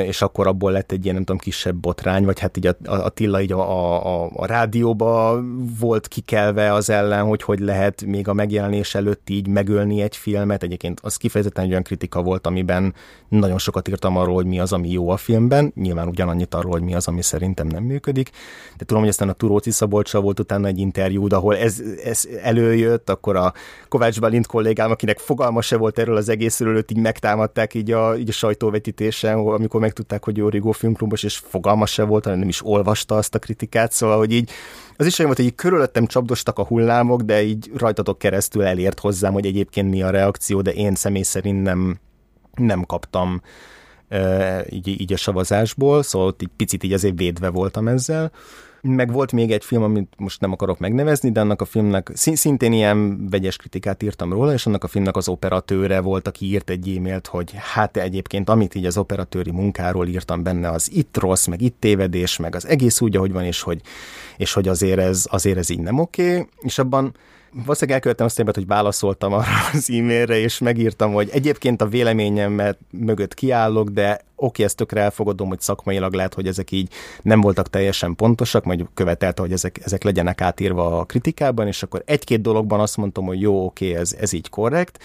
és 0.05 0.21
akkor 0.21 0.47
abból 0.47 0.71
lett 0.71 0.91
egy 0.91 1.03
ilyen, 1.03 1.15
nem 1.15 1.23
tudom, 1.23 1.41
kisebb 1.41 1.75
botrány, 1.75 2.25
vagy 2.25 2.39
hát 2.39 2.57
így 2.57 2.67
a, 2.67 2.75
Attila 2.83 3.41
így 3.41 3.51
a, 3.51 3.59
a, 3.59 4.29
a 4.33 4.45
rádióba 4.45 5.43
volt 5.79 6.07
kikelve 6.07 6.73
az 6.73 6.89
ellen, 6.89 7.25
hogy 7.25 7.43
hogy 7.43 7.59
lehet 7.59 8.05
még 8.05 8.27
a 8.27 8.33
megjelenés 8.33 8.95
előtt 8.95 9.29
így 9.29 9.47
megölni 9.47 10.01
egy 10.01 10.15
filmet. 10.15 10.63
Egyébként 10.63 10.99
az 11.03 11.15
kifejezetten 11.15 11.63
egy 11.63 11.69
olyan 11.69 11.83
kritika 11.83 12.21
volt, 12.21 12.47
amiben 12.47 12.93
nagyon 13.29 13.57
sokat 13.57 13.87
írtam 13.87 14.17
arról, 14.17 14.35
hogy 14.35 14.45
mi 14.45 14.59
az, 14.59 14.73
ami 14.73 14.89
jó 14.91 15.09
a 15.09 15.17
filmben, 15.17 15.71
nyilván 15.75 16.07
ugyanannyit 16.07 16.53
arról, 16.53 16.71
hogy 16.71 16.81
mi 16.81 16.95
az, 16.95 17.07
ami 17.07 17.21
szerintem 17.21 17.67
nem 17.67 17.83
működik. 17.83 18.29
De 18.77 18.85
tudom, 18.85 19.01
hogy 19.01 19.11
aztán 19.11 19.29
a 19.29 19.33
Turóci 19.33 19.71
Szabolcsa 19.71 20.21
volt 20.21 20.39
utána 20.39 20.67
egy 20.67 20.79
interjú, 20.79 21.27
ahol 21.29 21.57
ez, 21.57 21.81
ez 22.03 22.27
előjött, 22.41 23.09
akkor 23.09 23.35
a 23.35 23.53
Kovács 23.89 24.19
Balint 24.19 24.47
kollégám, 24.47 24.91
akinek 24.91 25.19
fogalma 25.19 25.61
se 25.61 25.77
volt 25.77 25.99
erről 25.99 26.15
az 26.15 26.29
egészről, 26.29 26.75
őt 26.75 26.91
így 26.91 26.97
megtámadták 26.97 27.73
így 27.73 27.91
a, 27.91 28.17
így 28.17 28.29
a 28.29 28.31
sajtóvetítésen, 28.31 29.54
amikor 29.55 29.79
megtudták, 29.79 30.23
hogy 30.23 30.41
Origo 30.41 30.71
filmklubos, 30.71 31.23
és 31.23 31.37
fogalma 31.37 31.85
se 31.85 32.03
volt, 32.03 32.23
hanem 32.23 32.39
nem 32.39 32.47
is 32.47 32.65
olvasta 32.65 33.15
azt 33.15 33.35
a 33.35 33.39
kritikát, 33.39 33.91
szóval, 33.91 34.17
hogy 34.17 34.31
így 34.31 34.51
az 34.97 35.05
is 35.05 35.19
olyan 35.19 35.31
volt, 35.31 35.37
hogy 35.37 35.51
így 35.51 35.61
körülöttem 35.61 36.05
csapdostak 36.05 36.59
a 36.59 36.65
hullámok, 36.65 37.21
de 37.21 37.43
így 37.43 37.71
rajtatok 37.75 38.17
keresztül 38.17 38.63
elért 38.63 38.99
hozzám, 38.99 39.33
hogy 39.33 39.45
egyébként 39.45 39.89
mi 39.89 40.01
a 40.01 40.09
reakció, 40.09 40.61
de 40.61 40.71
én 40.71 40.95
személy 40.95 41.21
szerint 41.21 41.63
nem, 41.63 41.99
nem 42.55 42.83
kaptam 42.83 43.41
így, 44.69 44.87
így 44.87 45.13
a 45.13 45.17
savazásból, 45.17 46.03
szóval 46.03 46.27
ott 46.27 46.41
így 46.41 46.49
picit 46.55 46.83
így 46.83 46.93
azért 46.93 47.17
védve 47.17 47.49
voltam 47.49 47.87
ezzel. 47.87 48.31
Meg 48.87 49.11
volt 49.11 49.31
még 49.31 49.51
egy 49.51 49.63
film, 49.63 49.83
amit 49.83 50.13
most 50.17 50.41
nem 50.41 50.51
akarok 50.51 50.79
megnevezni, 50.79 51.31
de 51.31 51.39
annak 51.39 51.61
a 51.61 51.65
filmnek 51.65 52.11
szintén 52.13 52.71
ilyen 52.71 53.29
vegyes 53.29 53.57
kritikát 53.57 54.03
írtam 54.03 54.33
róla, 54.33 54.53
és 54.53 54.65
annak 54.65 54.83
a 54.83 54.87
filmnek 54.87 55.15
az 55.15 55.27
operatőre 55.27 55.99
volt, 55.99 56.27
aki 56.27 56.45
írt 56.45 56.69
egy 56.69 56.95
e-mailt, 56.97 57.27
hogy 57.27 57.51
hát 57.73 57.97
egyébként 57.97 58.49
amit 58.49 58.75
így 58.75 58.85
az 58.85 58.97
operatőri 58.97 59.51
munkáról 59.51 60.07
írtam 60.07 60.43
benne, 60.43 60.69
az 60.69 60.91
itt 60.91 61.17
rossz, 61.17 61.45
meg 61.45 61.61
itt 61.61 61.75
tévedés, 61.79 62.37
meg 62.37 62.55
az 62.55 62.67
egész 62.67 63.01
úgy, 63.01 63.15
ahogy 63.15 63.31
van, 63.31 63.43
és 63.43 63.61
hogy, 63.61 63.81
és 64.37 64.53
hogy 64.53 64.67
azért, 64.67 64.99
ez, 64.99 65.25
azért 65.29 65.57
ez 65.57 65.69
így 65.69 65.79
nem 65.79 65.99
oké, 65.99 66.31
okay. 66.31 66.47
és 66.61 66.77
abban 66.77 67.15
valószínűleg 67.63 67.95
elkövettem 67.95 68.25
azt 68.25 68.55
hogy 68.55 68.67
válaszoltam 68.67 69.33
arra 69.33 69.51
az 69.73 69.89
e-mailre, 69.89 70.37
és 70.37 70.59
megírtam, 70.59 71.13
hogy 71.13 71.29
egyébként 71.31 71.81
a 71.81 71.87
véleményemet 71.87 72.77
mögött 72.89 73.33
kiállok, 73.33 73.89
de 73.89 74.21
oké, 74.35 74.63
ezt 74.63 74.75
tökre 74.75 75.01
elfogadom, 75.01 75.47
hogy 75.47 75.59
szakmailag 75.59 76.13
lehet, 76.13 76.33
hogy 76.33 76.47
ezek 76.47 76.71
így 76.71 76.89
nem 77.21 77.41
voltak 77.41 77.69
teljesen 77.69 78.15
pontosak, 78.15 78.63
majd 78.63 78.85
követelte, 78.93 79.41
hogy 79.41 79.51
ezek, 79.51 79.79
ezek 79.83 80.03
legyenek 80.03 80.41
átírva 80.41 80.99
a 80.99 81.05
kritikában, 81.05 81.67
és 81.67 81.83
akkor 81.83 82.01
egy-két 82.05 82.41
dologban 82.41 82.79
azt 82.79 82.97
mondtam, 82.97 83.25
hogy 83.25 83.41
jó, 83.41 83.65
oké, 83.65 83.95
ez, 83.95 84.13
ez 84.19 84.33
így 84.33 84.49
korrekt, 84.49 85.03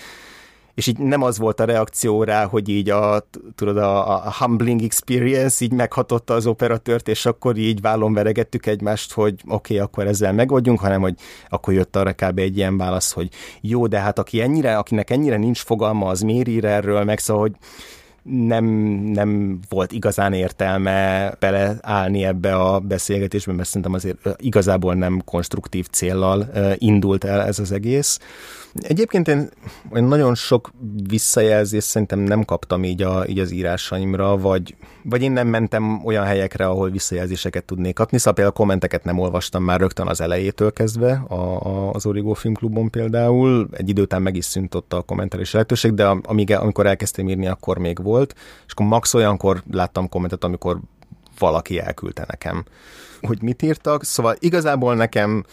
és 0.81 0.87
így 0.87 0.99
nem 0.99 1.23
az 1.23 1.39
volt 1.39 1.61
a 1.61 1.65
reakció 1.65 2.23
rá, 2.23 2.45
hogy 2.45 2.69
így 2.69 2.91
a, 2.91 3.27
tudod, 3.55 3.77
a, 3.77 4.27
a 4.27 4.35
humbling 4.39 4.83
experience 4.83 5.65
így 5.65 5.73
meghatotta 5.73 6.35
az 6.35 6.47
operatőrt, 6.47 7.09
és 7.09 7.27
akkor 7.27 7.57
így 7.57 7.81
vállon 7.81 8.15
veregettük 8.15 8.67
egymást, 8.67 9.13
hogy 9.13 9.33
oké, 9.33 9.75
okay, 9.75 9.79
akkor 9.79 10.07
ezzel 10.07 10.33
megoldjunk, 10.33 10.81
hanem 10.81 11.01
hogy 11.01 11.15
akkor 11.49 11.75
jött 11.75 11.97
arra 11.97 12.13
kb. 12.13 12.39
egy 12.39 12.57
ilyen 12.57 12.77
válasz, 12.77 13.13
hogy 13.13 13.29
jó, 13.61 13.87
de 13.87 13.99
hát 13.99 14.19
aki 14.19 14.41
ennyire, 14.41 14.77
akinek 14.77 15.11
ennyire 15.11 15.37
nincs 15.37 15.61
fogalma, 15.61 16.07
az 16.07 16.21
miért 16.21 16.49
ír 16.49 16.65
erről, 16.65 17.05
meg 17.05 17.19
szóval, 17.19 17.43
hogy 17.43 17.53
nem, 18.23 18.65
nem 19.13 19.61
volt 19.69 19.93
igazán 19.93 20.33
értelme 20.33 21.31
beleállni 21.39 22.25
ebbe 22.25 22.55
a 22.55 22.79
beszélgetésbe, 22.79 23.53
mert 23.53 23.69
szerintem 23.69 23.95
azért 23.95 24.19
igazából 24.37 24.95
nem 24.95 25.23
konstruktív 25.25 25.87
céllal 25.87 26.49
indult 26.75 27.25
el 27.25 27.43
ez 27.43 27.59
az 27.59 27.73
egész. 27.73 28.19
Egyébként 28.75 29.29
én 29.29 29.49
olyan 29.91 30.09
nagyon 30.09 30.35
sok 30.35 30.71
visszajelzést 31.09 31.87
szerintem 31.87 32.19
nem 32.19 32.45
kaptam 32.45 32.85
így, 32.85 33.03
a, 33.03 33.27
így 33.27 33.39
az 33.39 33.51
írásaimra, 33.51 34.39
vagy, 34.39 34.75
vagy 35.03 35.23
én 35.23 35.33
nem 35.33 35.47
mentem 35.49 36.05
olyan 36.05 36.25
helyekre, 36.25 36.67
ahol 36.67 36.91
visszajelzéseket 36.91 37.65
tudnék 37.65 37.95
kapni, 37.95 38.19
szóval 38.19 38.33
például 38.33 38.57
kommenteket 38.57 39.05
nem 39.05 39.19
olvastam 39.19 39.65
már 39.65 39.81
rögtön 39.81 40.07
az 40.07 40.21
elejétől 40.21 40.73
kezdve, 40.73 41.25
a, 41.29 41.35
a, 41.67 41.91
az 41.91 42.07
Origo 42.07 42.33
Filmklubon 42.33 42.91
például, 42.91 43.69
egy 43.73 43.89
idő 43.89 44.03
után 44.03 44.23
meg 44.23 44.37
is 44.37 44.45
szűnt 44.45 44.75
ott 44.75 44.93
a 44.93 45.03
kommentelés 45.03 45.53
lehetőség, 45.53 45.95
de 45.95 46.07
amíg, 46.07 46.53
amikor 46.53 46.87
elkezdtem 46.87 47.29
írni, 47.29 47.47
akkor 47.47 47.79
még 47.79 48.03
volt, 48.03 48.35
és 48.67 48.73
akkor 48.73 48.87
max 48.87 49.15
olyankor 49.15 49.63
láttam 49.71 50.09
kommentet, 50.09 50.45
amikor 50.45 50.81
valaki 51.39 51.81
elküldte 51.81 52.25
nekem, 52.29 52.65
hogy 53.21 53.43
mit 53.43 53.63
írtak, 53.63 54.05
szóval 54.05 54.37
igazából 54.39 54.95
nekem 54.95 55.45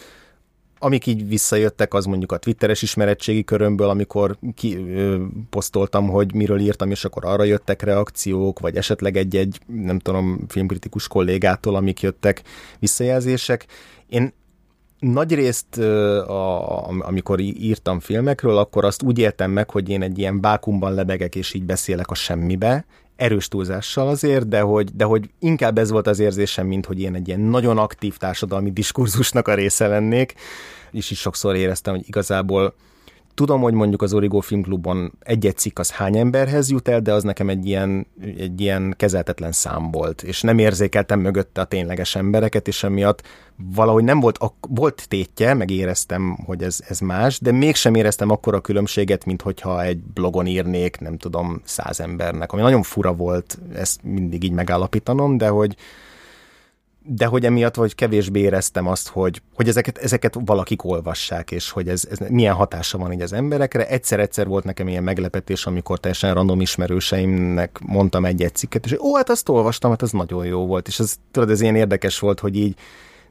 amik 0.80 1.06
így 1.06 1.28
visszajöttek, 1.28 1.94
az 1.94 2.06
mondjuk 2.06 2.32
a 2.32 2.38
twitteres 2.38 2.82
ismeretségi 2.82 3.44
körömből, 3.44 3.90
amikor 3.90 4.38
ki, 4.56 4.78
ö, 4.78 5.24
posztoltam, 5.50 6.08
hogy 6.08 6.34
miről 6.34 6.60
írtam, 6.60 6.92
és 6.92 7.06
akkor 7.06 7.26
arra 7.26 7.44
jöttek 7.44 7.82
reakciók, 7.82 8.60
vagy 8.60 8.76
esetleg 8.76 9.18
egy-egy, 9.18 9.60
nem 9.66 10.00
tudom, 10.00 10.40
filmkritikus 10.48 11.08
kollégától, 11.08 11.76
amik 11.76 12.02
jöttek 12.02 12.42
visszajelzések. 12.80 13.66
Én 14.10 14.34
nagy 15.00 15.34
részt, 15.34 15.78
a, 15.78 16.88
amikor 16.88 17.40
írtam 17.40 18.00
filmekről, 18.00 18.58
akkor 18.58 18.86
azt 18.86 19.04
úgy 19.04 19.20
éltem 19.20 19.52
meg, 19.52 19.70
hogy 19.70 19.90
én 19.90 20.02
egy 20.02 20.18
ilyen 20.18 20.42
vákumban 20.42 20.94
lebegek, 20.94 21.36
és 21.36 21.54
így 21.54 21.64
beszélek 21.64 22.10
a 22.10 22.14
semmibe, 22.14 22.86
erős 23.18 23.48
túlzással 23.48 24.08
azért, 24.08 24.48
de 24.48 24.62
hogy, 24.62 24.96
de 24.96 25.04
hogy 25.04 25.30
inkább 25.40 25.78
ez 25.78 25.90
volt 25.90 26.08
az 26.08 26.20
érzésem, 26.20 26.68
mint 26.68 26.86
hogy 26.86 27.02
én 27.02 27.16
egy 27.16 27.28
ilyen 27.28 27.40
nagyon 27.40 27.78
aktív 27.78 28.18
társadalmi 28.18 28.72
diskurzusnak 28.72 29.48
a 29.48 29.54
része 29.54 29.88
lennék, 29.88 30.34
és 30.92 31.12
is 31.12 31.20
sokszor 31.20 31.56
éreztem, 31.56 31.96
hogy 31.96 32.08
igazából 32.08 32.74
Tudom, 33.38 33.62
hogy 33.62 33.74
mondjuk 33.74 34.02
az 34.02 34.14
Origo 34.14 34.40
Filmklubon 34.40 35.14
egy-egy 35.20 35.58
cikk 35.58 35.80
az 35.80 35.92
hány 35.92 36.18
emberhez 36.18 36.70
jut 36.70 36.88
el, 36.88 37.00
de 37.02 37.14
az 37.14 37.24
nekem 37.24 37.50
egy 37.50 37.66
ilyen, 37.66 38.08
egy 38.38 38.62
ilyen 38.62 38.94
kezeltetlen 38.98 39.52
szám 39.52 39.92
volt, 39.92 40.22
és 40.22 40.42
nem 40.42 40.58
érzékeltem 40.58 41.20
mögötte 41.20 41.62
a 41.62 41.66
tényleges 41.66 42.16
embereket, 42.16 42.68
és 42.68 42.84
emiatt 42.84 43.22
valahogy 43.56 44.04
nem 44.04 44.20
volt, 44.20 44.40
volt 44.70 45.06
tétje, 45.08 45.54
meg 45.54 45.72
éreztem, 45.72 46.38
hogy 46.46 46.64
ez, 46.64 46.80
ez 46.88 47.00
más, 47.00 47.40
de 47.40 47.52
mégsem 47.52 47.96
éreztem 47.96 48.30
akkor 48.30 48.56
a 48.56 48.62
különbséget, 48.62 49.26
mint 49.26 49.42
hogyha 49.42 49.84
egy 49.84 49.98
blogon 49.98 50.48
írnék, 50.48 51.00
nem 51.00 51.18
tudom, 51.18 51.62
száz 51.64 52.00
embernek, 52.00 52.52
ami 52.52 52.62
nagyon 52.62 52.84
fura 52.84 53.14
volt 53.14 53.60
ezt 53.76 54.04
mindig 54.04 54.44
így 54.44 54.52
megállapítanom, 54.52 55.38
de 55.38 55.48
hogy, 55.48 55.76
de 57.10 57.26
hogy 57.26 57.46
emiatt 57.46 57.76
vagy 57.76 57.96
kevésbé 57.96 58.40
éreztem 58.40 58.88
azt, 58.88 59.08
hogy, 59.08 59.42
hogy 59.54 59.68
ezeket, 59.68 59.98
ezeket 59.98 60.38
valakik 60.46 60.84
olvassák, 60.84 61.52
és 61.52 61.70
hogy 61.70 61.88
ez, 61.88 62.08
ez 62.10 62.18
milyen 62.30 62.54
hatása 62.54 62.98
van 62.98 63.12
így 63.12 63.22
az 63.22 63.34
emberekre. 63.34 63.88
Egyszer-egyszer 63.88 64.48
volt 64.48 64.64
nekem 64.64 64.88
ilyen 64.88 65.04
meglepetés, 65.04 65.66
amikor 65.66 66.00
teljesen 66.00 66.34
random 66.34 66.62
ismerőseimnek 66.62 67.80
mondtam 67.86 68.26
egy-egy 68.26 68.56
cikket, 68.56 68.86
és 68.86 69.00
ó, 69.00 69.16
hát 69.16 69.30
azt 69.30 69.50
olvastam, 69.50 69.90
hát 69.92 70.02
az 70.02 70.12
nagyon 70.12 70.46
jó 70.46 70.66
volt, 70.66 70.88
és 70.88 71.00
ez, 71.00 71.16
tudod, 71.32 71.50
ez 71.50 71.62
ilyen 71.62 71.76
érdekes 71.76 72.20
volt, 72.20 72.40
hogy 72.40 72.56
így 72.56 72.76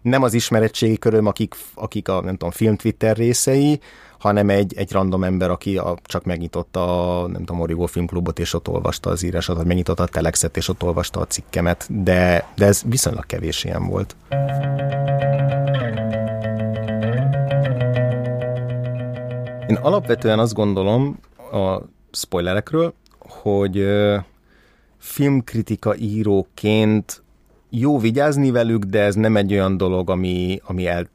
nem 0.03 0.23
az 0.23 0.35
ismeretségi 0.35 0.99
köröm, 0.99 1.27
akik, 1.27 1.55
akik 1.75 2.09
a, 2.09 2.21
nem 2.21 2.37
tudom, 2.37 2.51
film 2.51 2.77
Twitter 2.77 3.17
részei, 3.17 3.81
hanem 4.19 4.51
egy, 4.51 4.75
egy 4.77 4.93
random 4.93 5.25
ember, 5.25 5.51
aki 5.51 5.77
a, 5.77 5.97
csak 6.05 6.25
megnyitotta 6.25 7.21
a, 7.23 7.27
nem 7.27 7.45
tudom, 7.45 7.61
Origo 7.61 7.87
Filmklubot, 7.87 8.39
és 8.39 8.55
ott 8.55 8.69
olvasta 8.69 9.11
az 9.11 9.23
írásot, 9.23 9.57
vagy 9.57 9.67
megnyitotta 9.67 10.03
a 10.03 10.07
Telexet, 10.07 10.57
és 10.57 10.69
ott 10.69 10.83
olvasta 10.83 11.21
a 11.21 11.27
cikkemet, 11.27 11.87
de, 12.03 12.49
de 12.57 12.67
ez 12.67 12.83
viszonylag 12.87 13.27
kevés 13.27 13.65
ilyen 13.65 13.87
volt. 13.87 14.17
Én 19.69 19.77
alapvetően 19.77 20.39
azt 20.39 20.55
gondolom 20.55 21.19
a 21.53 21.81
spoilerekről, 22.13 22.95
hogy 23.19 23.87
filmkritika 24.99 25.97
íróként 25.97 27.23
jó 27.71 27.99
vigyázni 27.99 28.51
velük, 28.51 28.85
de 28.85 29.01
ez 29.01 29.15
nem 29.15 29.37
egy 29.37 29.53
olyan 29.53 29.77
dolog, 29.77 30.11
ami, 30.11 30.61
ami 30.65 30.87
el, 30.87 31.09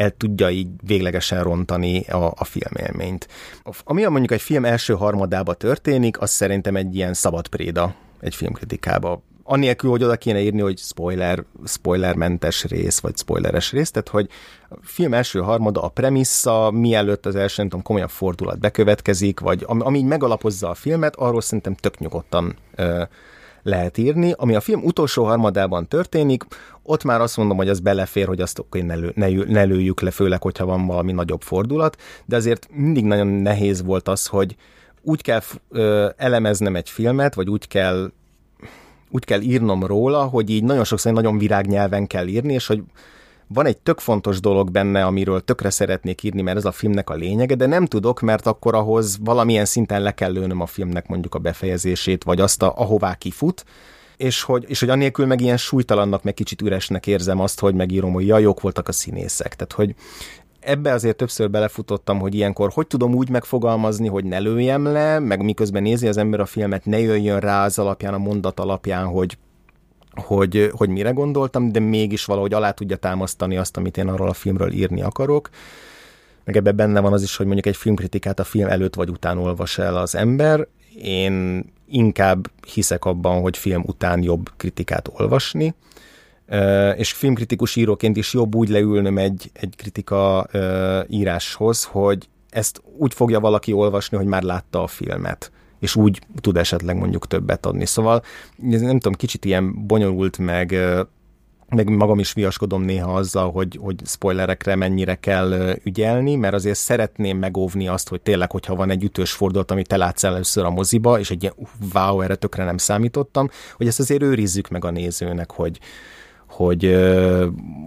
el 0.00 0.10
tudja 0.10 0.50
így 0.50 0.68
véglegesen 0.82 1.42
rontani 1.42 2.00
a, 2.00 2.32
a 2.36 2.44
filmélményt. 2.44 3.28
Ami 3.84 4.04
mondjuk 4.04 4.30
egy 4.30 4.40
film 4.40 4.64
első 4.64 4.94
harmadába 4.94 5.54
történik, 5.54 6.20
az 6.20 6.30
szerintem 6.30 6.76
egy 6.76 6.94
ilyen 6.94 7.14
szabad 7.14 7.48
préda 7.48 7.94
egy 8.20 8.34
filmkritikába. 8.34 9.22
Annélkül, 9.42 9.90
hogy 9.90 10.04
oda 10.04 10.16
kéne 10.16 10.40
írni, 10.40 10.60
hogy 10.60 10.78
spoiler, 10.78 11.44
spoilermentes 11.64 12.64
rész, 12.64 12.98
vagy 12.98 13.16
spoileres 13.16 13.72
rész, 13.72 13.90
tehát 13.90 14.08
hogy 14.08 14.28
a 14.68 14.74
film 14.82 15.14
első 15.14 15.40
harmada 15.40 15.82
a 15.82 15.88
premissza, 15.88 16.70
mielőtt 16.70 17.26
az 17.26 17.36
első, 17.36 17.54
nem 17.56 17.68
tudom, 17.68 17.84
komolyabb 17.84 18.10
fordulat 18.10 18.60
bekövetkezik, 18.60 19.40
vagy 19.40 19.64
ami, 19.66 19.82
ami 19.82 19.98
így 19.98 20.04
megalapozza 20.04 20.68
a 20.68 20.74
filmet, 20.74 21.16
arról 21.16 21.40
szerintem 21.40 21.74
tök 21.74 21.98
nyugodtan 21.98 22.56
ö, 22.74 23.02
lehet 23.62 23.98
írni. 23.98 24.34
Ami 24.36 24.54
a 24.54 24.60
film 24.60 24.84
utolsó 24.84 25.24
harmadában 25.24 25.88
történik, 25.88 26.44
ott 26.82 27.04
már 27.04 27.20
azt 27.20 27.36
mondom, 27.36 27.56
hogy 27.56 27.68
az 27.68 27.80
belefér, 27.80 28.26
hogy 28.26 28.40
azt 28.40 28.58
okay, 28.58 28.82
ne, 28.82 28.94
lő, 28.94 29.12
ne, 29.14 29.28
ne 29.28 29.62
lőjük 29.62 30.00
le, 30.00 30.10
főleg, 30.10 30.42
hogyha 30.42 30.64
van 30.64 30.86
valami 30.86 31.12
nagyobb 31.12 31.42
fordulat, 31.42 31.96
de 32.24 32.36
azért 32.36 32.68
mindig 32.72 33.04
nagyon 33.04 33.26
nehéz 33.26 33.82
volt 33.82 34.08
az, 34.08 34.26
hogy 34.26 34.56
úgy 35.02 35.22
kell 35.22 35.40
ö, 35.70 36.08
elemeznem 36.16 36.76
egy 36.76 36.90
filmet, 36.90 37.34
vagy 37.34 37.50
úgy 37.50 37.68
kell 37.68 38.10
úgy 39.10 39.24
kell 39.24 39.40
írnom 39.40 39.84
róla, 39.84 40.24
hogy 40.24 40.50
így 40.50 40.64
nagyon 40.64 40.84
sokszor 40.84 41.12
nagyon 41.12 41.38
virágnyelven 41.38 42.06
kell 42.06 42.26
írni, 42.26 42.52
és 42.52 42.66
hogy 42.66 42.82
van 43.52 43.66
egy 43.66 43.78
tök 43.78 43.98
fontos 43.98 44.40
dolog 44.40 44.70
benne, 44.70 45.04
amiről 45.04 45.40
tökre 45.40 45.70
szeretnék 45.70 46.22
írni, 46.22 46.42
mert 46.42 46.56
ez 46.56 46.64
a 46.64 46.72
filmnek 46.72 47.10
a 47.10 47.14
lényege, 47.14 47.54
de 47.54 47.66
nem 47.66 47.86
tudok, 47.86 48.20
mert 48.20 48.46
akkor 48.46 48.74
ahhoz 48.74 49.18
valamilyen 49.20 49.64
szinten 49.64 50.02
le 50.02 50.14
kell 50.14 50.32
lőnöm 50.32 50.60
a 50.60 50.66
filmnek 50.66 51.08
mondjuk 51.08 51.34
a 51.34 51.38
befejezését, 51.38 52.24
vagy 52.24 52.40
azt, 52.40 52.62
a, 52.62 52.72
ahová 52.76 53.14
kifut, 53.14 53.64
és 54.16 54.42
hogy, 54.42 54.64
és 54.68 54.80
hogy 54.80 54.88
annélkül 54.88 55.26
meg 55.26 55.40
ilyen 55.40 55.56
súlytalannak, 55.56 56.22
meg 56.22 56.34
kicsit 56.34 56.62
üresnek 56.62 57.06
érzem 57.06 57.40
azt, 57.40 57.60
hogy 57.60 57.74
megírom, 57.74 58.12
hogy 58.12 58.26
jaj, 58.26 58.42
jók 58.42 58.60
voltak 58.60 58.88
a 58.88 58.92
színészek. 58.92 59.54
Tehát, 59.54 59.72
hogy 59.72 59.94
ebbe 60.60 60.92
azért 60.92 61.16
többször 61.16 61.50
belefutottam, 61.50 62.18
hogy 62.18 62.34
ilyenkor 62.34 62.70
hogy 62.72 62.86
tudom 62.86 63.14
úgy 63.14 63.30
megfogalmazni, 63.30 64.08
hogy 64.08 64.24
ne 64.24 64.38
lőjem 64.38 64.84
le, 64.84 65.18
meg 65.18 65.44
miközben 65.44 65.82
nézi 65.82 66.06
az 66.08 66.16
ember 66.16 66.40
a 66.40 66.46
filmet, 66.46 66.84
ne 66.84 66.98
jöjjön 66.98 67.40
rá 67.40 67.64
az 67.64 67.78
alapján, 67.78 68.14
a 68.14 68.18
mondat 68.18 68.60
alapján, 68.60 69.06
hogy 69.06 69.38
hogy, 70.20 70.70
hogy 70.72 70.88
mire 70.88 71.10
gondoltam, 71.10 71.72
de 71.72 71.80
mégis 71.80 72.24
valahogy 72.24 72.54
alá 72.54 72.70
tudja 72.70 72.96
támasztani 72.96 73.56
azt, 73.56 73.76
amit 73.76 73.96
én 73.96 74.08
arról 74.08 74.28
a 74.28 74.32
filmről 74.32 74.72
írni 74.72 75.02
akarok. 75.02 75.50
Meg 76.44 76.56
ebben 76.56 76.76
benne 76.76 77.00
van 77.00 77.12
az 77.12 77.22
is, 77.22 77.36
hogy 77.36 77.46
mondjuk 77.46 77.66
egy 77.66 77.76
filmkritikát 77.76 78.38
a 78.38 78.44
film 78.44 78.68
előtt 78.68 78.94
vagy 78.94 79.08
után 79.08 79.38
olvas 79.38 79.78
el 79.78 79.96
az 79.96 80.14
ember. 80.14 80.66
Én 81.02 81.64
inkább 81.88 82.50
hiszek 82.72 83.04
abban, 83.04 83.40
hogy 83.40 83.56
film 83.56 83.82
után 83.86 84.22
jobb 84.22 84.50
kritikát 84.56 85.10
olvasni, 85.12 85.74
és 86.96 87.12
filmkritikus 87.12 87.76
íróként 87.76 88.16
is 88.16 88.32
jobb 88.32 88.54
úgy 88.54 88.68
leülnöm 88.68 89.18
egy, 89.18 89.50
egy 89.52 89.74
kritika 89.76 90.48
íráshoz, 91.08 91.84
hogy 91.84 92.28
ezt 92.50 92.82
úgy 92.96 93.14
fogja 93.14 93.40
valaki 93.40 93.72
olvasni, 93.72 94.16
hogy 94.16 94.26
már 94.26 94.42
látta 94.42 94.82
a 94.82 94.86
filmet 94.86 95.50
és 95.80 95.96
úgy 95.96 96.20
tud 96.40 96.56
esetleg 96.56 96.96
mondjuk 96.96 97.26
többet 97.26 97.66
adni. 97.66 97.86
Szóval 97.86 98.22
ez 98.70 98.80
nem 98.80 98.98
tudom, 98.98 99.12
kicsit 99.12 99.44
ilyen 99.44 99.86
bonyolult, 99.86 100.38
meg 100.38 100.74
meg 101.70 101.88
magam 101.88 102.18
is 102.18 102.32
viaskodom 102.32 102.82
néha 102.82 103.14
azzal, 103.14 103.50
hogy, 103.50 103.78
hogy 103.80 103.94
spoilerekre 104.04 104.76
mennyire 104.76 105.14
kell 105.14 105.76
ügyelni, 105.84 106.34
mert 106.34 106.54
azért 106.54 106.78
szeretném 106.78 107.38
megóvni 107.38 107.88
azt, 107.88 108.08
hogy 108.08 108.20
tényleg, 108.20 108.50
hogyha 108.50 108.74
van 108.74 108.90
egy 108.90 109.02
ütős 109.02 109.32
fordulat, 109.32 109.70
amit 109.70 109.88
te 109.88 109.96
látsz 109.96 110.24
először 110.24 110.64
a 110.64 110.70
moziba, 110.70 111.18
és 111.18 111.30
egy 111.30 111.42
ilyen 111.42 111.54
wow, 111.94 112.20
erre 112.20 112.34
tökre 112.34 112.64
nem 112.64 112.76
számítottam, 112.76 113.50
hogy 113.76 113.86
ezt 113.86 114.00
azért 114.00 114.22
őrizzük 114.22 114.68
meg 114.68 114.84
a 114.84 114.90
nézőnek, 114.90 115.50
hogy, 115.50 115.78
hogy, 116.50 116.96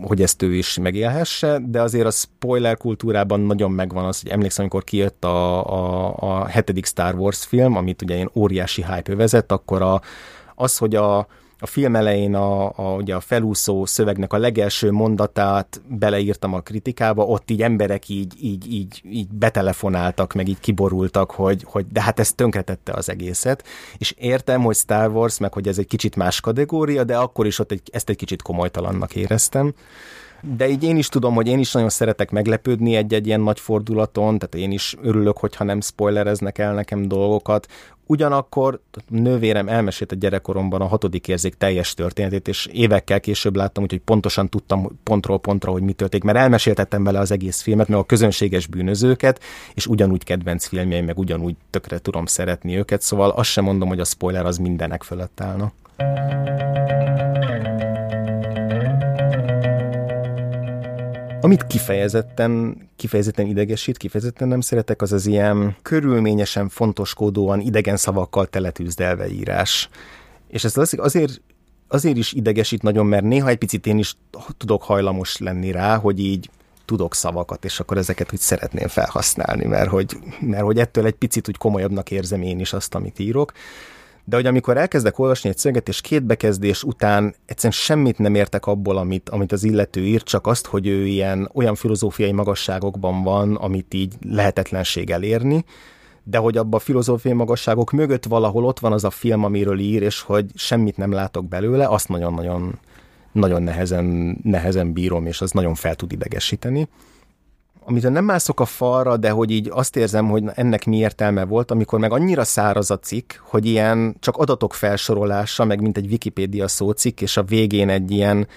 hogy 0.02 0.22
ezt 0.22 0.42
ő 0.42 0.54
is 0.54 0.78
megélhesse, 0.78 1.60
de 1.66 1.82
azért 1.82 2.06
a 2.06 2.12
spoiler 2.12 2.78
kultúrában 2.78 3.40
nagyon 3.40 3.72
megvan 3.72 4.06
az, 4.06 4.22
hogy 4.22 4.32
emlékszem, 4.32 4.62
amikor 4.62 4.84
kijött 4.84 5.24
a, 5.24 5.66
a, 5.66 6.14
a 6.18 6.46
hetedik 6.46 6.86
Star 6.86 7.16
Wars 7.16 7.46
film, 7.46 7.76
amit 7.76 8.02
ugye 8.02 8.16
ilyen 8.16 8.32
óriási 8.36 8.84
hype 8.84 9.16
vezet, 9.16 9.52
akkor 9.52 9.82
a, 9.82 10.02
az, 10.56 10.78
hogy 10.78 10.96
a, 10.96 11.28
a 11.64 11.66
film 11.66 11.96
elején 11.96 12.36
a, 12.36 12.66
a, 12.76 12.96
ugye 12.96 13.16
a 13.16 13.20
felúszó 13.20 13.86
szövegnek 13.86 14.34
a 14.34 14.38
legelső 14.38 14.92
mondatát 14.92 15.82
beleírtam 15.88 16.54
a 16.54 16.60
kritikába, 16.60 17.26
ott 17.26 17.50
így 17.50 17.62
emberek 17.62 18.10
így, 18.10 18.34
így, 18.42 18.74
így, 18.74 19.02
így 19.10 19.28
betelefonáltak, 19.28 20.34
meg 20.34 20.48
így 20.48 20.60
kiborultak, 20.60 21.32
hogy, 21.32 21.66
hogy 21.68 21.86
de 21.88 22.02
hát 22.02 22.20
ez 22.20 22.34
tönkretette 22.34 22.92
az 22.94 23.10
egészet, 23.10 23.64
és 23.98 24.14
értem, 24.18 24.62
hogy 24.62 24.76
Star 24.76 25.10
Wars, 25.10 25.38
meg 25.38 25.54
hogy 25.54 25.68
ez 25.68 25.78
egy 25.78 25.88
kicsit 25.88 26.16
más 26.16 26.42
kategória, 26.42 27.04
de 27.04 27.18
akkor 27.18 27.46
is 27.46 27.60
ott 27.60 27.72
egy, 27.72 27.82
ezt 27.92 28.10
egy 28.10 28.16
kicsit 28.16 28.42
komolytalannak 28.42 29.16
éreztem 29.16 29.74
de 30.46 30.70
így 30.70 30.84
én 30.84 30.98
is 30.98 31.08
tudom, 31.08 31.34
hogy 31.34 31.48
én 31.48 31.60
is 31.60 31.72
nagyon 31.72 31.90
szeretek 31.90 32.32
meglepődni 32.32 32.96
egy-egy 32.96 33.28
ilyen 33.28 33.42
nagy 33.42 33.60
fordulaton, 33.60 34.40
tehát 34.40 34.56
én 34.56 34.72
is 34.72 34.96
örülök, 35.02 35.38
hogyha 35.38 35.64
nem 35.64 35.82
spoilereznek 35.82 36.58
el 36.58 36.74
nekem 36.74 37.08
dolgokat. 37.08 37.68
Ugyanakkor 38.06 38.80
nővérem 39.08 39.68
elmesélte 39.68 40.16
gyerekkoromban 40.16 40.82
a 40.82 40.86
hatodik 40.86 41.28
érzék 41.28 41.56
teljes 41.56 41.94
történetét, 41.94 42.48
és 42.48 42.66
évekkel 42.66 43.20
később 43.20 43.56
láttam, 43.56 43.84
úgyhogy 43.84 44.00
pontosan 44.00 44.50
tudtam 44.50 45.00
pontról 45.04 45.40
pontra, 45.40 45.72
hogy 45.72 45.82
mi 45.82 45.94
történik, 45.94 46.26
mert 46.26 46.38
elmeséltettem 46.38 47.04
vele 47.04 47.20
az 47.20 47.32
egész 47.32 47.62
filmet, 47.62 47.88
meg 47.88 47.98
a 47.98 48.04
közönséges 48.04 48.68
bűnözőket, 48.68 49.40
és 49.74 49.88
ugyanúgy 49.88 50.24
kedvenc 50.24 50.66
filmjeim, 50.66 51.06
meg 51.06 51.18
ugyanúgy 51.18 51.56
tökre 51.70 52.00
tudom 52.00 52.26
szeretni 52.26 52.78
őket, 52.78 53.02
szóval 53.02 53.30
azt 53.30 53.50
sem 53.50 53.64
mondom, 53.64 53.88
hogy 53.88 54.00
a 54.00 54.06
spoiler 54.06 54.46
az 54.46 54.58
mindenek 54.58 55.04
fölött 55.04 55.42
állna. 55.42 55.72
Amit 61.44 61.68
kifejezetten, 61.68 62.78
kifejezetten 62.96 63.46
idegesít, 63.46 63.98
kifejezetten 63.98 64.48
nem 64.48 64.62
szeretek, 64.62 65.02
az 65.02 65.12
az 65.12 65.26
ilyen 65.26 65.76
körülményesen 65.82 66.70
fontoskodóan 66.70 67.60
idegen 67.60 67.98
szavakkal 67.98 68.48
teletűzdelve 68.48 69.30
írás. 69.30 69.90
És 70.48 70.64
ez 70.64 70.78
azért, 70.78 71.42
azért 71.88 72.18
is 72.18 72.34
idegesít 72.34 72.82
nagyon, 72.82 73.06
mert 73.06 73.24
néha 73.24 73.50
egy 73.50 73.58
picit 73.58 73.88
én 73.88 73.98
is 73.98 74.16
tudok 74.58 74.84
hajlamos 74.84 75.38
lenni 75.38 75.72
rá, 75.72 75.98
hogy 75.98 76.20
így 76.20 76.50
tudok 76.86 77.16
szavakat, 77.16 77.66
és 77.66 77.80
akkor 77.80 77.98
ezeket 77.98 78.34
úgy 78.34 78.40
szeretném 78.40 78.88
felhasználni, 78.88 79.66
mert 79.66 79.90
hogy, 79.90 80.18
mert 80.40 80.64
hogy 80.64 80.80
ettől 80.80 81.06
egy 81.06 81.16
picit 81.16 81.48
úgy 81.48 81.58
komolyabbnak 81.58 82.12
érzem 82.12 82.42
én 82.42 82.60
is 82.60 82.74
azt, 82.74 82.96
amit 82.96 83.20
írok 83.20 83.52
de 84.26 84.36
hogy 84.36 84.46
amikor 84.46 84.78
elkezdek 84.78 85.20
olvasni 85.20 85.50
egy 85.50 85.58
szöveget, 85.58 85.88
és 85.88 86.02
két 86.02 86.24
bekezdés 86.24 86.84
után 86.84 87.36
egyszerűen 87.46 87.74
semmit 87.74 88.18
nem 88.18 88.36
értek 88.36 88.66
abból, 88.66 88.98
amit, 88.98 89.30
amit 89.30 89.52
az 89.52 89.64
illető 89.64 90.02
írt, 90.02 90.26
csak 90.26 90.48
azt, 90.48 90.66
hogy 90.66 90.88
ő 90.88 91.06
ilyen 91.06 91.50
olyan 91.54 91.76
filozófiai 91.76 92.32
magasságokban 92.32 93.24
van, 93.24 93.56
amit 93.56 93.94
így 93.94 94.14
lehetetlenség 94.22 95.10
elérni, 95.10 95.66
de 96.24 96.38
hogy 96.38 96.58
abban 96.58 96.80
a 96.80 96.84
filozófiai 96.84 97.36
magasságok 97.36 97.92
mögött 97.92 98.26
valahol 98.26 98.66
ott 98.66 98.80
van 98.80 98.92
az 98.92 99.04
a 99.04 99.10
film, 99.10 99.44
amiről 99.44 99.80
ír, 99.80 100.02
és 100.02 100.22
hogy 100.22 100.46
semmit 100.54 100.98
nem 100.98 101.12
látok 101.12 101.48
belőle, 101.48 101.88
azt 101.88 102.10
nagyon-nagyon 102.10 102.80
nagyon 103.32 103.64
nehezen, 103.64 104.38
nehezen 104.44 104.94
bírom, 104.94 105.26
és 105.26 105.42
az 105.42 105.52
nagyon 105.52 105.76
fel 105.76 105.96
tud 105.96 106.12
idegesíteni. 106.12 106.88
Amitől 107.86 108.12
nem 108.12 108.26
mászok 108.26 108.60
a 108.60 108.66
falra, 108.66 109.18
de 109.18 109.30
hogy 109.30 109.52
így 109.52 109.70
azt 109.72 109.96
érzem, 109.96 110.30
hogy 110.30 110.44
ennek 110.54 110.86
mi 110.86 110.98
értelme 110.98 111.46
volt, 111.46 111.72
amikor 111.72 112.00
meg 112.00 112.12
annyira 112.12 112.44
száraz 112.44 112.92
a 112.92 113.00
cikk, 113.00 113.34
hogy 113.40 113.66
ilyen 113.66 114.16
csak 114.20 114.38
adatok 114.38 114.74
felsorolása, 114.74 115.66
meg 115.66 115.82
mint 115.82 115.98
egy 115.98 116.12
Wikipédia 116.12 116.68
szócikk, 116.68 117.22
és 117.22 117.38
a 117.38 117.44
végén 117.44 117.90
egy 117.90 118.12
ilyen 118.12 118.48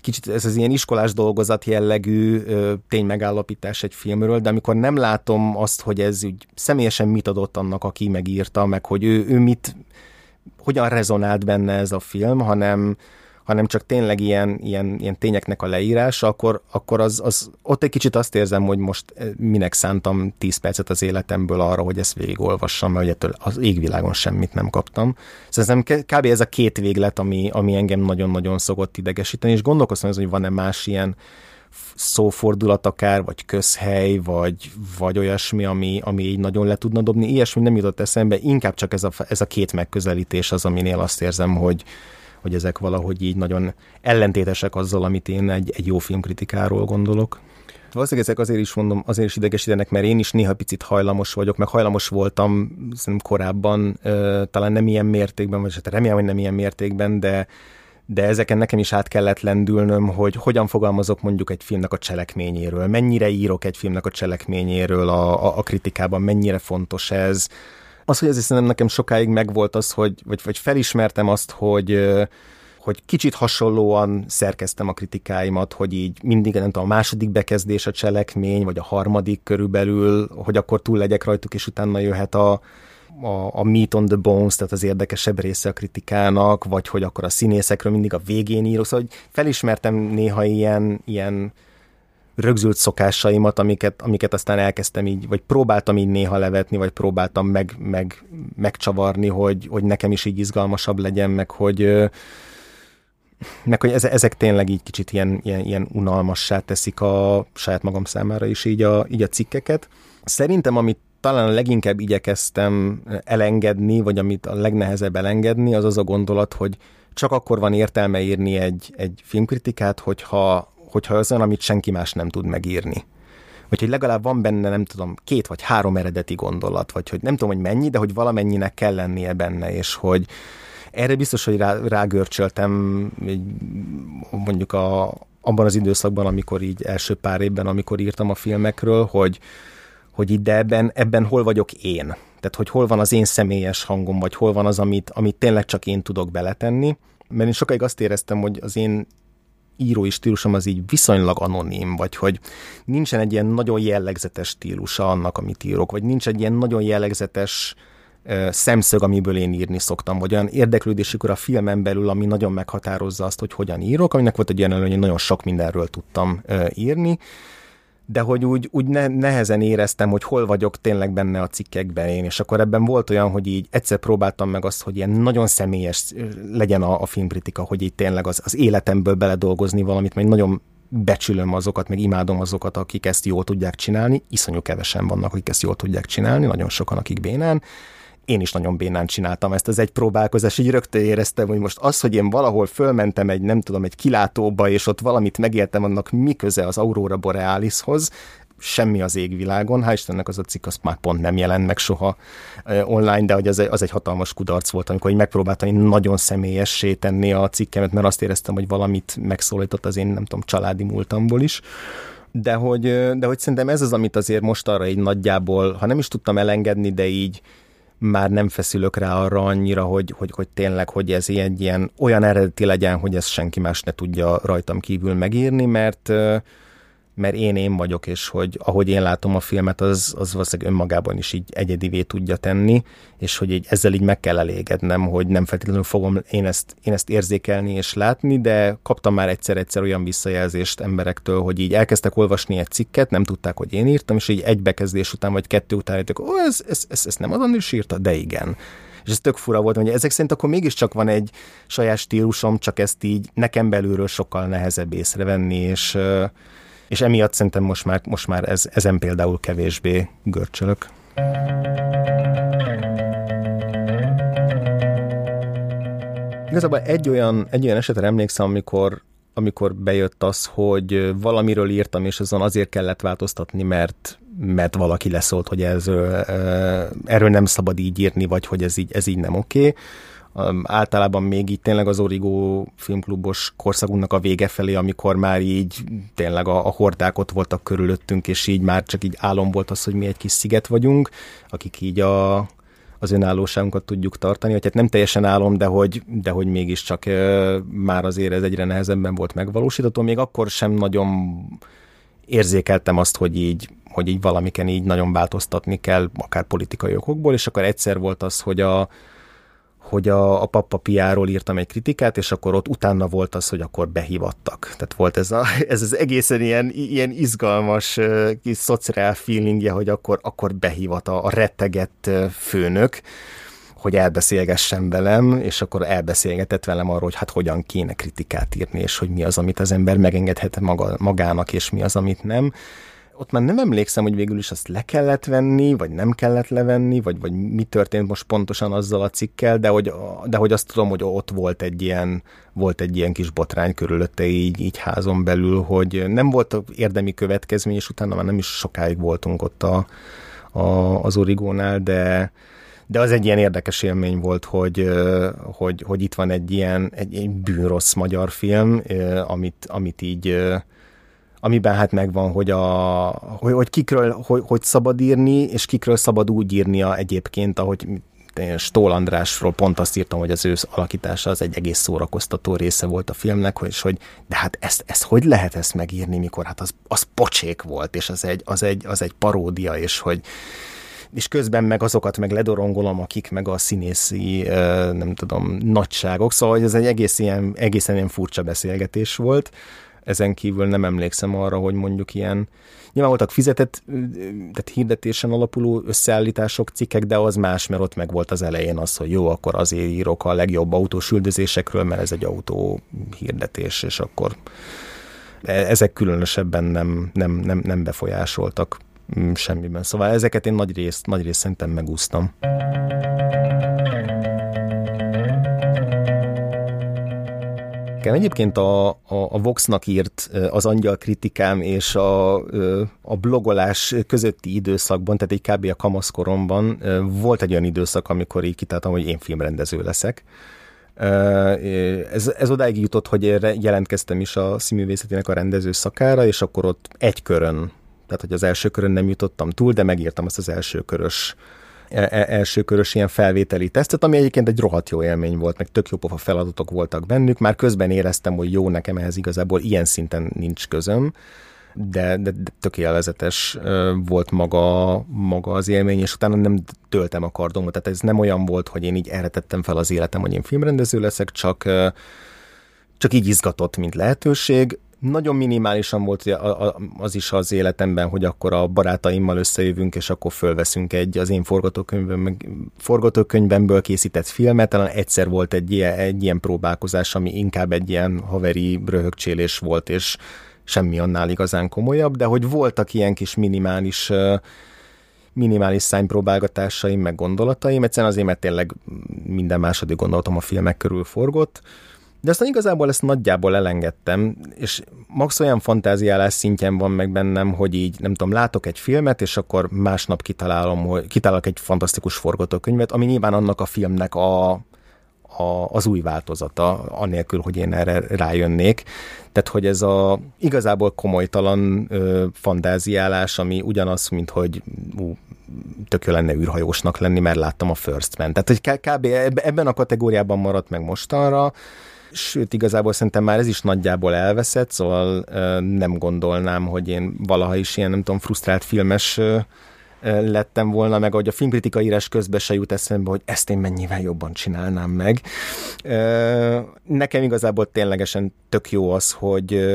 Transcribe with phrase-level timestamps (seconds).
[0.00, 5.56] kicsit ez az ilyen iskolás dolgozat jellegű ö, ténymegállapítás egy filmről, de amikor nem látom
[5.56, 9.76] azt, hogy ez úgy személyesen mit adott annak, aki megírta, meg hogy ő, ő mit,
[10.58, 12.96] hogyan rezonált benne ez a film, hanem,
[13.44, 17.90] hanem csak tényleg ilyen, ilyen, ilyen tényeknek a leírása, akkor, akkor az, az, ott egy
[17.90, 22.14] kicsit azt érzem, hogy most eh, minek szántam 10 percet az életemből arra, hogy ezt
[22.14, 25.16] végigolvassam, mert ettől az égvilágon semmit nem kaptam.
[25.48, 26.26] Szerintem kb.
[26.26, 30.86] ez a két véglet, ami, ami engem nagyon-nagyon szokott idegesíteni, és gondolkoztam, hogy van-e más
[30.86, 31.16] ilyen
[31.94, 37.28] szófordulat akár, vagy közhely, vagy, vagy olyasmi, ami, ami így nagyon le tudna dobni.
[37.28, 41.22] Ilyesmi nem jutott eszembe, inkább csak ez a, ez a két megközelítés az, aminél azt
[41.22, 41.84] érzem, hogy,
[42.42, 47.40] hogy ezek valahogy így nagyon ellentétesek azzal, amit én egy, egy jó filmkritikáról gondolok.
[47.92, 51.56] Valószínűleg ezek azért is mondom, azért is idegesítenek, mert én is néha picit hajlamos vagyok,
[51.56, 53.98] meg hajlamos voltam szerintem korábban,
[54.50, 57.46] talán nem ilyen mértékben, vagy hát remélem, hogy nem ilyen mértékben, de
[58.06, 62.86] de ezeken nekem is át kellett lendülnöm, hogy hogyan fogalmazok mondjuk egy filmnek a cselekményéről,
[62.86, 67.48] mennyire írok egy filmnek a cselekményéről a, a, a kritikában, mennyire fontos ez,
[68.12, 72.00] az, hogy ezért szerintem nekem sokáig megvolt az, hogy, vagy, vagy felismertem azt, hogy
[72.82, 77.90] hogy kicsit hasonlóan szerkeztem a kritikáimat, hogy így mindig nem tudom, a második bekezdés a
[77.90, 82.52] cselekmény, vagy a harmadik körülbelül, hogy akkor túl legyek rajtuk, és utána jöhet a,
[83.22, 87.24] a, a meat on the bones, tehát az érdekesebb része a kritikának, vagy hogy akkor
[87.24, 91.52] a színészekről mindig a végén írok, szóval hogy felismertem néha ilyen, ilyen
[92.34, 97.76] rögzült szokásaimat, amiket, amiket aztán elkezdtem így, vagy próbáltam így néha levetni, vagy próbáltam meg,
[97.78, 98.24] meg,
[98.56, 102.10] megcsavarni, hogy, hogy nekem is így izgalmasabb legyen, meg hogy
[103.64, 108.46] meg hogy ezek tényleg így kicsit ilyen, ilyen, ilyen unalmassá teszik a saját magam számára
[108.46, 109.88] is így a, így a cikkeket.
[110.24, 116.04] Szerintem, amit talán a leginkább igyekeztem elengedni, vagy amit a legnehezebb elengedni, az az a
[116.04, 116.76] gondolat, hogy
[117.14, 122.12] csak akkor van értelme írni egy, egy filmkritikát, hogyha hogyha az olyan, amit senki más
[122.12, 123.04] nem tud megírni.
[123.68, 127.36] Vagy hogy legalább van benne, nem tudom, két vagy három eredeti gondolat, vagy hogy nem
[127.36, 130.26] tudom, hogy mennyi, de hogy valamennyinek kell lennie benne, és hogy
[130.90, 132.72] erre biztos, hogy rá, rágörcsöltem
[134.30, 139.38] mondjuk a, abban az időszakban, amikor így első pár évben, amikor írtam a filmekről, hogy,
[140.10, 142.06] hogy itt de ebben, ebben hol vagyok én.
[142.40, 145.64] Tehát, hogy hol van az én személyes hangom, vagy hol van az, amit, amit tényleg
[145.64, 146.96] csak én tudok beletenni.
[147.28, 149.06] Mert én sokáig azt éreztem, hogy az én
[149.82, 152.40] írói stílusom az így viszonylag anonim, vagy hogy
[152.84, 157.74] nincsen egy ilyen nagyon jellegzetes stílusa annak, amit írok, vagy nincs egy ilyen nagyon jellegzetes
[158.50, 163.24] szemszög, amiből én írni szoktam, vagy olyan érdeklődési kör a filmen belül, ami nagyon meghatározza
[163.24, 166.42] azt, hogy hogyan írok, aminek volt egy olyan előny, hogy nagyon sok mindenről tudtam
[166.74, 167.18] írni,
[168.12, 172.24] de hogy úgy, úgy ne, nehezen éreztem, hogy hol vagyok tényleg benne a cikkekben én,
[172.24, 176.12] és akkor ebben volt olyan, hogy így egyszer próbáltam meg azt, hogy ilyen nagyon személyes
[176.52, 181.54] legyen a, a filmkritika, hogy így tényleg az, az életemből beledolgozni valamit, mert nagyon becsülöm
[181.54, 185.76] azokat, meg imádom azokat, akik ezt jól tudják csinálni, iszonyú kevesen vannak, akik ezt jól
[185.76, 187.62] tudják csinálni, nagyon sokan, akik bénán,
[188.24, 192.00] én is nagyon bénán csináltam ezt az egy próbálkozás, így rögtön éreztem, hogy most az,
[192.00, 196.34] hogy én valahol fölmentem egy, nem tudom, egy kilátóba, és ott valamit megéltem, annak mi
[196.34, 198.10] köze az Aurora Borealishoz,
[198.58, 199.84] semmi az égvilágon.
[199.86, 202.16] Hál' Istennek az a cikk az már pont nem jelent meg soha
[202.84, 206.94] online, de hogy az, az egy hatalmas kudarc volt, amikor így megpróbáltam én nagyon személyessé
[206.94, 211.40] tenni a cikkemet, mert azt éreztem, hogy valamit megszólított az én, nem tudom, családi múltamból
[211.40, 211.60] is
[212.32, 212.80] de hogy,
[213.18, 216.38] de hogy szerintem ez az, amit azért most arra így nagyjából, ha nem is tudtam
[216.38, 217.40] elengedni, de így,
[218.02, 222.24] már nem feszülök rá arra annyira, hogy, hogy, hogy tényleg, hogy ez egy ilyen olyan
[222.24, 226.12] eredeti legyen, hogy ezt senki más ne tudja rajtam kívül megírni, mert
[227.14, 231.16] mert én én vagyok, és hogy ahogy én látom a filmet, az, az valószínűleg önmagában
[231.16, 232.82] is így egyedivé tudja tenni,
[233.18, 236.92] és hogy így ezzel így meg kell elégednem, hogy nem feltétlenül fogom én ezt, én
[236.92, 242.58] ezt érzékelni és látni, de kaptam már egyszer-egyszer olyan visszajelzést emberektől, hogy így elkezdtek olvasni
[242.58, 245.96] egy cikket, nem tudták, hogy én írtam, és így egy bekezdés után vagy kettő után
[245.96, 248.56] jöttek, ó, ez, ez, ez, ez nem azon is írta, de igen.
[249.04, 251.30] És ez tök fura volt, hogy ezek szerint akkor mégiscsak van egy
[251.66, 255.98] saját stílusom, csak ezt így nekem belülről sokkal nehezebb észrevenni, és,
[256.92, 260.88] és emiatt szerintem most már, most már ez, ezen például kevésbé görcsölök.
[266.48, 269.02] Igazából egy olyan, egy olyan esetre emlékszem, amikor,
[269.34, 275.48] amikor bejött az, hogy valamiről írtam, és azon azért kellett változtatni, mert, mert valaki leszólt,
[275.48, 275.86] hogy ez,
[277.04, 279.58] erről nem szabad így írni, vagy hogy ez így, ez így nem oké.
[279.58, 279.74] Okay
[280.62, 286.48] általában még így tényleg az Origo filmklubos korszakunknak a vége felé, amikor már így tényleg
[286.48, 289.94] a, a hordák ott voltak körülöttünk, és így már csak így álom volt az, hogy
[289.94, 291.10] mi egy kis sziget vagyunk,
[291.48, 292.36] akik így a,
[292.98, 297.58] az önállóságunkat tudjuk tartani, hogy hát nem teljesen álom, de hogy, de hogy mégiscsak e,
[297.70, 301.08] már azért ez egyre nehezebben volt megvalósítható, még akkor sem nagyon
[302.26, 307.46] érzékeltem azt, hogy így, hogy így valamiken így nagyon változtatni kell, akár politikai okokból, és
[307.46, 308.88] akkor egyszer volt az, hogy a,
[309.82, 313.60] hogy a, a Pappa Piáról írtam egy kritikát, és akkor ott utána volt az, hogy
[313.60, 314.64] akkor behívattak.
[314.64, 317.98] Tehát volt ez, a, ez az egészen ilyen, ilyen izgalmas
[318.42, 323.00] kis szociál feelingje, hogy akkor, akkor behívat a, a rettegett főnök,
[323.76, 328.98] hogy elbeszélgessen velem, és akkor elbeszélgetett velem arról, hogy hát hogyan kéne kritikát írni, és
[328.98, 332.52] hogy mi az, amit az ember megengedhet maga, magának, és mi az, amit nem
[333.16, 337.00] ott már nem emlékszem, hogy végül is azt le kellett venni, vagy nem kellett levenni,
[337.00, 339.92] vagy, vagy mi történt most pontosan azzal a cikkel, de hogy,
[340.24, 344.24] de hogy azt tudom, hogy ott volt egy ilyen, volt egy ilyen kis botrány körülötte
[344.24, 348.98] így, így házon belül, hogy nem volt érdemi következmény, és utána már nem is sokáig
[348.98, 349.86] voltunk ott a,
[350.50, 350.62] a,
[351.02, 352.32] az origónál, de,
[352.86, 354.90] de az egy ilyen érdekes élmény volt, hogy,
[355.52, 358.82] hogy, hogy itt van egy ilyen egy, egy bűnrossz magyar film,
[359.26, 360.36] amit, amit így
[361.44, 362.60] amiben hát megvan, hogy, a,
[363.38, 367.86] hogy, hogy kikről, hogy, hogy szabad írni, és kikről szabad úgy írnia egyébként, ahogy
[368.56, 373.10] Stól Andrásról pont azt írtam, hogy az ő alakítása az egy egész szórakoztató része volt
[373.10, 376.74] a filmnek, és hogy de hát ezt, ezt hogy lehet ezt megírni, mikor hát az,
[376.88, 380.20] az pocsék volt, és az egy, az, egy, az egy paródia, és hogy
[381.14, 384.42] és közben meg azokat meg ledorongolom, akik meg a színészi,
[384.92, 389.50] nem tudom, nagyságok, szóval ez egy egész ilyen, egészen ilyen furcsa beszélgetés volt,
[390.04, 392.48] ezen kívül nem emlékszem arra, hogy mondjuk ilyen,
[392.92, 393.82] nyilván voltak fizetett,
[394.26, 398.96] tehát hirdetésen alapuló összeállítások, cikkek, de az más, mert ott meg volt az elején az,
[398.96, 402.80] hogy jó, akkor azért írok a legjobb autós üldözésekről, mert ez egy autó
[403.18, 404.36] hirdetés, és akkor
[405.42, 408.78] e, ezek különösebben nem, nem, nem, nem befolyásoltak
[409.18, 409.82] mm, semmiben.
[409.82, 412.34] Szóval ezeket én nagy részt, nagy részt szerintem megúsztam.
[418.12, 422.34] Nekem egyébként a, a, a Voxnak írt az angyal kritikám és a,
[423.02, 425.70] a blogolás közötti időszakban, tehát egy kb.
[425.70, 426.82] a kamaszkoromban
[427.20, 430.24] volt egy olyan időszak, amikor így kitáltam, hogy én filmrendező leszek.
[432.12, 433.22] Ez, ez odáig jutott, hogy
[433.62, 437.72] jelentkeztem is a színművészetének a rendező szakára, és akkor ott egy körön,
[438.06, 441.34] tehát hogy az első körön nem jutottam túl, de megírtam azt az első körös
[442.10, 446.16] elsőkörös ilyen felvételi tesztet, ami egyébként egy rohadt jó élmény volt, meg tök jó pofa
[446.16, 447.38] feladatok voltak bennük.
[447.38, 451.12] Már közben éreztem, hogy jó, nekem ehhez igazából ilyen szinten nincs közöm,
[451.74, 453.58] de, de, de tökéletes
[454.06, 457.72] volt maga, maga az élmény, és utána nem töltem a kardomat.
[457.72, 460.42] Tehát ez nem olyan volt, hogy én így erre tettem fel az életem, hogy én
[460.42, 461.64] filmrendező leszek, csak
[463.02, 464.78] csak így izgatott, mint lehetőség.
[465.02, 466.38] Nagyon minimálisan volt
[466.98, 471.42] az is az életemben, hogy akkor a barátaimmal összejövünk, és akkor fölveszünk egy az én
[472.76, 474.68] forgatókönyvemből készített filmet.
[474.68, 479.88] Talán egyszer volt egy ilyen, egy ilyen próbálkozás, ami inkább egy ilyen haveri röhögcsélés volt,
[479.88, 480.16] és
[480.64, 484.12] semmi annál igazán komolyabb, de hogy voltak ilyen kis minimális
[485.32, 488.74] minimális szánypróbálgatásaim, meg gondolataim, egyszerűen azért, mert tényleg
[489.24, 491.62] minden második gondolatom a filmek körül forgott,
[492.22, 497.74] de aztán igazából ezt nagyjából elengedtem, és max olyan fantáziálás szintjen van meg bennem, hogy
[497.74, 502.92] így, nem tudom, látok egy filmet, és akkor másnap kitalálom, hogy kitálok egy fantasztikus forgatókönyvet,
[502.92, 504.50] ami nyilván annak a filmnek a,
[505.38, 508.82] a, az új változata, anélkül, hogy én erre rájönnék.
[509.32, 514.62] Tehát, hogy ez a igazából komolytalan ö, fantáziálás, ami ugyanaz, mint hogy
[514.98, 515.16] ú,
[515.88, 518.32] tök jó lenne űrhajósnak lenni, mert láttam a First Man.
[518.32, 519.06] Tehát, hogy kb.
[519.34, 521.52] ebben a kategóriában maradt meg mostanra,
[522.12, 525.24] sőt, igazából szerintem már ez is nagyjából elveszett, szóval
[525.60, 529.20] nem gondolnám, hogy én valaha is ilyen, nem tudom, frusztrált filmes
[530.02, 534.00] lettem volna, meg hogy a filmkritika írás közben se jut eszembe, hogy ezt én mennyivel
[534.00, 535.20] jobban csinálnám meg.
[536.86, 539.66] Nekem igazából ténylegesen tök jó az, hogy,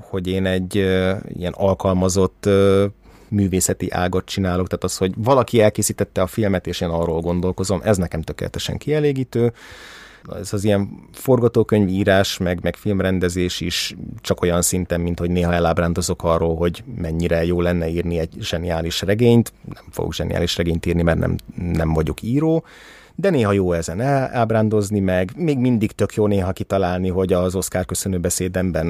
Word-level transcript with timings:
hogy 0.00 0.26
én 0.26 0.46
egy 0.46 0.74
ilyen 1.32 1.54
alkalmazott 1.56 2.48
művészeti 3.28 3.90
ágat 3.90 4.24
csinálok, 4.24 4.66
tehát 4.66 4.84
az, 4.84 4.96
hogy 4.96 5.12
valaki 5.16 5.60
elkészítette 5.60 6.22
a 6.22 6.26
filmet, 6.26 6.66
és 6.66 6.80
én 6.80 6.88
arról 6.88 7.20
gondolkozom, 7.20 7.80
ez 7.84 7.96
nekem 7.96 8.22
tökéletesen 8.22 8.78
kielégítő 8.78 9.52
ez 10.40 10.52
az 10.52 10.64
ilyen 10.64 11.08
forgatókönyvírás, 11.12 12.38
meg, 12.38 12.58
meg 12.62 12.76
filmrendezés 12.76 13.60
is 13.60 13.96
csak 14.20 14.42
olyan 14.42 14.62
szinten, 14.62 15.00
mint 15.00 15.18
hogy 15.18 15.30
néha 15.30 15.52
elábrándozok 15.52 16.24
arról, 16.24 16.56
hogy 16.56 16.84
mennyire 16.96 17.44
jó 17.44 17.60
lenne 17.60 17.88
írni 17.88 18.18
egy 18.18 18.36
zseniális 18.40 19.02
regényt. 19.02 19.52
Nem 19.74 19.84
fogok 19.90 20.14
zseniális 20.14 20.56
regényt 20.56 20.86
írni, 20.86 21.02
mert 21.02 21.18
nem, 21.18 21.36
nem 21.56 21.92
vagyok 21.92 22.22
író, 22.22 22.64
de 23.20 23.30
néha 23.30 23.52
jó 23.52 23.72
ezen 23.72 24.00
ábrándozni 24.00 25.00
meg, 25.00 25.30
még 25.36 25.58
mindig 25.58 25.92
tök 25.92 26.14
jó 26.14 26.26
néha 26.26 26.52
kitalálni, 26.52 27.08
hogy 27.08 27.32
az 27.32 27.54
Oscar 27.54 27.84
köszönő 27.84 28.18
beszédemben 28.18 28.86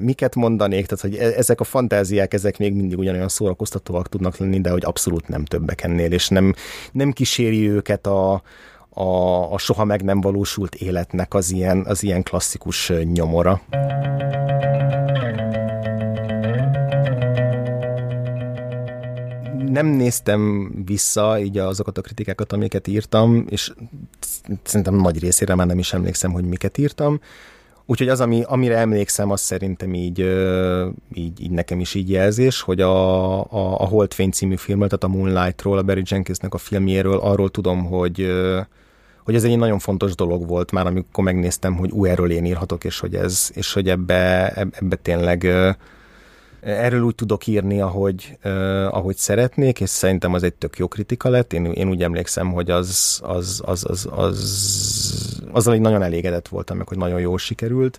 miket 0.00 0.34
mondanék, 0.34 0.86
tehát 0.86 1.04
hogy 1.04 1.14
e-, 1.14 1.38
ezek 1.38 1.60
a 1.60 1.64
fantáziák, 1.64 2.34
ezek 2.34 2.58
még 2.58 2.74
mindig 2.74 2.98
ugyanolyan 2.98 3.28
szórakoztatóak 3.28 4.08
tudnak 4.08 4.36
lenni, 4.36 4.60
de 4.60 4.70
hogy 4.70 4.84
abszolút 4.84 5.28
nem 5.28 5.44
többek 5.44 5.82
ennél, 5.82 6.12
és 6.12 6.28
nem, 6.28 6.54
nem 6.92 7.12
kíséri 7.12 7.68
őket 7.70 8.06
a, 8.06 8.42
a, 8.94 9.52
a 9.52 9.58
soha 9.58 9.84
meg 9.84 10.02
nem 10.02 10.20
valósult 10.20 10.74
életnek 10.74 11.34
az 11.34 11.50
ilyen, 11.50 11.84
az 11.86 12.02
ilyen 12.02 12.22
klasszikus 12.22 12.92
nyomora. 13.12 13.60
nem 19.74 19.86
néztem 19.86 20.72
vissza 20.84 21.40
így 21.40 21.58
azokat 21.58 21.98
a 21.98 22.00
kritikákat, 22.00 22.52
amiket 22.52 22.86
írtam, 22.86 23.44
és 23.48 23.72
szerintem 24.62 24.94
nagy 24.94 25.18
részére 25.18 25.54
már 25.54 25.66
nem 25.66 25.78
is 25.78 25.92
emlékszem, 25.92 26.32
hogy 26.32 26.44
miket 26.44 26.78
írtam. 26.78 27.20
Úgyhogy 27.86 28.08
az, 28.08 28.20
ami, 28.20 28.42
amire 28.46 28.76
emlékszem, 28.76 29.30
az 29.30 29.40
szerintem 29.40 29.94
így, 29.94 30.18
így, 31.14 31.40
így 31.40 31.50
nekem 31.50 31.80
is 31.80 31.94
így 31.94 32.10
jelzés, 32.10 32.60
hogy 32.60 32.80
a, 32.80 33.40
a, 33.40 33.80
a 33.80 33.84
Holdfény 33.84 34.30
című 34.30 34.56
filmet, 34.56 34.88
tehát 34.88 35.04
a 35.04 35.18
Moonlightról, 35.18 35.78
a 35.78 35.82
Barry 35.82 36.02
Jenkinsnek 36.06 36.54
a 36.54 36.58
filmjéről, 36.58 37.18
arról 37.18 37.50
tudom, 37.50 37.84
hogy 37.84 38.32
hogy 39.24 39.34
ez 39.34 39.44
egy 39.44 39.58
nagyon 39.58 39.78
fontos 39.78 40.14
dolog 40.14 40.46
volt 40.46 40.70
már, 40.70 40.86
amikor 40.86 41.24
megnéztem, 41.24 41.76
hogy 41.76 41.90
ú, 41.90 42.04
erről 42.04 42.30
én 42.30 42.44
írhatok, 42.44 42.84
és 42.84 42.98
hogy, 42.98 43.14
ez, 43.14 43.50
és 43.54 43.72
hogy 43.72 43.88
ebbe, 43.88 44.52
ebbe 44.52 44.96
tényleg 44.96 45.46
Erről 46.64 47.02
úgy 47.02 47.14
tudok 47.14 47.46
írni, 47.46 47.80
ahogy, 47.80 48.38
uh, 48.44 48.50
ahogy 48.96 49.16
szeretnék, 49.16 49.80
és 49.80 49.90
szerintem 49.90 50.34
az 50.34 50.42
egy 50.42 50.54
tök 50.54 50.78
jó 50.78 50.88
kritika 50.88 51.28
lett. 51.28 51.52
Én, 51.52 51.64
én 51.64 51.88
úgy 51.88 52.02
emlékszem, 52.02 52.52
hogy 52.52 52.70
az, 52.70 53.20
az, 53.22 53.62
az, 53.64 53.84
az, 53.88 54.08
az, 54.10 55.44
azzal 55.52 55.74
egy 55.74 55.80
nagyon 55.80 56.02
elégedett 56.02 56.48
voltam, 56.48 56.76
meg 56.76 56.88
hogy 56.88 56.98
nagyon 56.98 57.20
jól 57.20 57.38
sikerült 57.38 57.98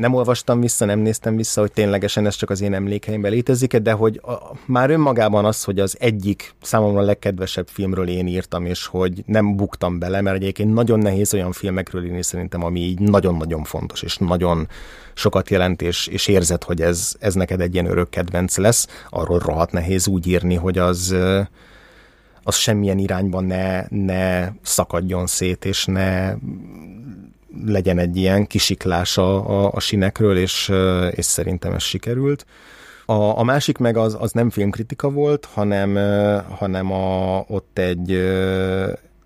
nem 0.00 0.14
olvastam 0.14 0.60
vissza, 0.60 0.84
nem 0.84 0.98
néztem 0.98 1.36
vissza, 1.36 1.60
hogy 1.60 1.72
ténylegesen 1.72 2.26
ez 2.26 2.34
csak 2.34 2.50
az 2.50 2.60
én 2.60 2.74
emlékeimben 2.74 3.30
létezik 3.30 3.76
de 3.76 3.92
hogy 3.92 4.20
a, 4.22 4.32
már 4.66 4.90
önmagában 4.90 5.44
az, 5.44 5.64
hogy 5.64 5.78
az 5.78 5.96
egyik 5.98 6.54
számomra 6.62 7.00
legkedvesebb 7.00 7.68
filmről 7.68 8.08
én 8.08 8.26
írtam, 8.26 8.66
és 8.66 8.86
hogy 8.86 9.22
nem 9.26 9.56
buktam 9.56 9.98
bele, 9.98 10.20
mert 10.20 10.36
egyébként 10.36 10.74
nagyon 10.74 10.98
nehéz 10.98 11.34
olyan 11.34 11.52
filmekről 11.52 12.04
írni 12.04 12.22
szerintem, 12.22 12.64
ami 12.64 12.80
így 12.80 12.98
nagyon-nagyon 12.98 13.64
fontos, 13.64 14.02
és 14.02 14.16
nagyon 14.16 14.68
sokat 15.14 15.50
jelent, 15.50 15.82
és, 15.82 16.06
és 16.06 16.28
érzed, 16.28 16.62
hogy 16.64 16.80
ez, 16.80 17.14
ez 17.18 17.34
neked 17.34 17.60
egy 17.60 17.74
ilyen 17.74 17.86
örök 17.90 18.08
kedvenc 18.10 18.56
lesz, 18.56 18.86
arról 19.10 19.38
rohadt 19.38 19.72
nehéz 19.72 20.08
úgy 20.08 20.26
írni, 20.26 20.54
hogy 20.54 20.78
az 20.78 21.14
az 22.42 22.56
semmilyen 22.56 22.98
irányban 22.98 23.44
ne, 23.44 23.84
ne 23.88 24.48
szakadjon 24.62 25.26
szét, 25.26 25.64
és 25.64 25.84
ne 25.84 26.34
legyen 27.66 27.98
egy 27.98 28.16
ilyen 28.16 28.46
kisiklás 28.46 29.18
a, 29.18 29.64
a, 29.64 29.70
a 29.72 29.80
sinekről, 29.80 30.36
és, 30.36 30.72
és 31.10 31.24
szerintem 31.24 31.72
ez 31.72 31.82
sikerült. 31.82 32.46
A, 33.06 33.38
a 33.38 33.42
másik 33.42 33.78
meg 33.78 33.96
az, 33.96 34.16
az 34.20 34.32
nem 34.32 34.50
filmkritika 34.50 35.10
volt, 35.10 35.44
hanem, 35.44 35.94
hanem 36.58 36.92
a, 36.92 37.44
ott 37.48 37.78
egy, 37.78 38.10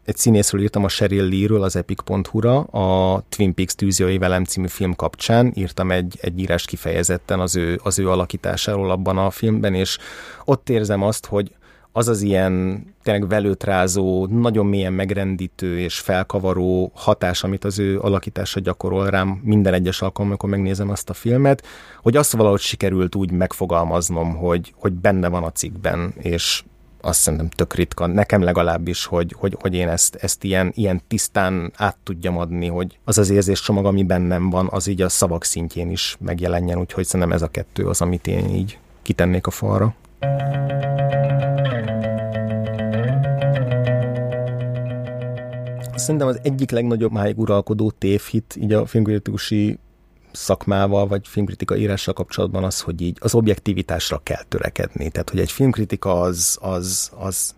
egy 0.04 0.16
színészről 0.16 0.60
írtam 0.60 0.84
a 0.84 0.88
Sheryl 0.88 1.28
Lee-ről 1.28 1.62
az 1.62 1.76
epic.hu-ra, 1.76 2.58
a 2.60 3.22
Twin 3.28 3.54
Peaks 3.54 3.74
tűzjai 3.74 4.18
velem 4.18 4.44
című 4.44 4.66
film 4.66 4.94
kapcsán 4.94 5.52
írtam 5.54 5.90
egy, 5.90 6.18
egy 6.20 6.40
írás 6.40 6.64
kifejezetten 6.64 7.40
az 7.40 7.56
ő, 7.56 7.80
az 7.82 7.98
ő 7.98 8.10
alakításáról 8.10 8.90
abban 8.90 9.18
a 9.18 9.30
filmben, 9.30 9.74
és 9.74 9.98
ott 10.44 10.68
érzem 10.68 11.02
azt, 11.02 11.26
hogy 11.26 11.54
az 11.96 12.08
az 12.08 12.22
ilyen 12.22 12.84
tényleg 13.02 13.28
velőtrázó, 13.28 14.26
nagyon 14.26 14.66
mélyen 14.66 14.92
megrendítő 14.92 15.78
és 15.78 15.98
felkavaró 15.98 16.90
hatás, 16.94 17.44
amit 17.44 17.64
az 17.64 17.78
ő 17.78 18.00
alakítása 18.00 18.60
gyakorol 18.60 19.10
rám 19.10 19.40
minden 19.44 19.74
egyes 19.74 20.02
alkalommal, 20.02 20.36
amikor 20.36 20.58
megnézem 20.58 20.90
azt 20.90 21.10
a 21.10 21.14
filmet, 21.14 21.66
hogy 22.02 22.16
azt 22.16 22.32
valahogy 22.32 22.60
sikerült 22.60 23.14
úgy 23.14 23.30
megfogalmaznom, 23.30 24.36
hogy, 24.36 24.72
hogy 24.76 24.92
benne 24.92 25.28
van 25.28 25.42
a 25.42 25.52
cikkben, 25.52 26.14
és 26.18 26.62
azt 27.00 27.20
szerintem 27.20 27.48
tök 27.48 27.74
ritka, 27.74 28.06
nekem 28.06 28.42
legalábbis, 28.42 29.04
hogy, 29.04 29.34
hogy, 29.38 29.56
hogy 29.60 29.74
én 29.74 29.88
ezt, 29.88 30.14
ezt 30.14 30.44
ilyen, 30.44 30.72
ilyen 30.74 31.00
tisztán 31.08 31.72
át 31.76 31.96
tudjam 32.02 32.38
adni, 32.38 32.66
hogy 32.66 32.98
az 33.04 33.18
az 33.18 33.30
érzéscsomag, 33.30 33.86
ami 33.86 34.02
bennem 34.02 34.50
van, 34.50 34.68
az 34.70 34.86
így 34.86 35.02
a 35.02 35.08
szavak 35.08 35.44
szintjén 35.44 35.90
is 35.90 36.16
megjelenjen, 36.20 36.78
úgyhogy 36.78 37.04
szerintem 37.04 37.36
ez 37.36 37.42
a 37.42 37.48
kettő 37.48 37.86
az, 37.86 38.00
amit 38.00 38.26
én 38.26 38.48
így 38.48 38.78
kitennék 39.02 39.46
a 39.46 39.50
falra. 39.50 39.94
Szerintem 45.94 46.28
az 46.28 46.40
egyik 46.42 46.70
legnagyobb 46.70 47.12
máig 47.12 47.38
uralkodó 47.38 47.90
tévhit 47.90 48.56
így 48.60 48.72
a 48.72 48.86
filmkritikusi 48.86 49.78
szakmával, 50.32 51.06
vagy 51.06 51.28
filmkritika 51.28 51.76
írással 51.76 52.14
kapcsolatban 52.14 52.64
az, 52.64 52.80
hogy 52.80 53.00
így 53.00 53.16
az 53.20 53.34
objektivitásra 53.34 54.20
kell 54.22 54.42
törekedni. 54.48 55.10
Tehát, 55.10 55.30
hogy 55.30 55.40
egy 55.40 55.50
filmkritika 55.50 56.20
az, 56.20 56.58
az, 56.60 57.10
az 57.18 57.54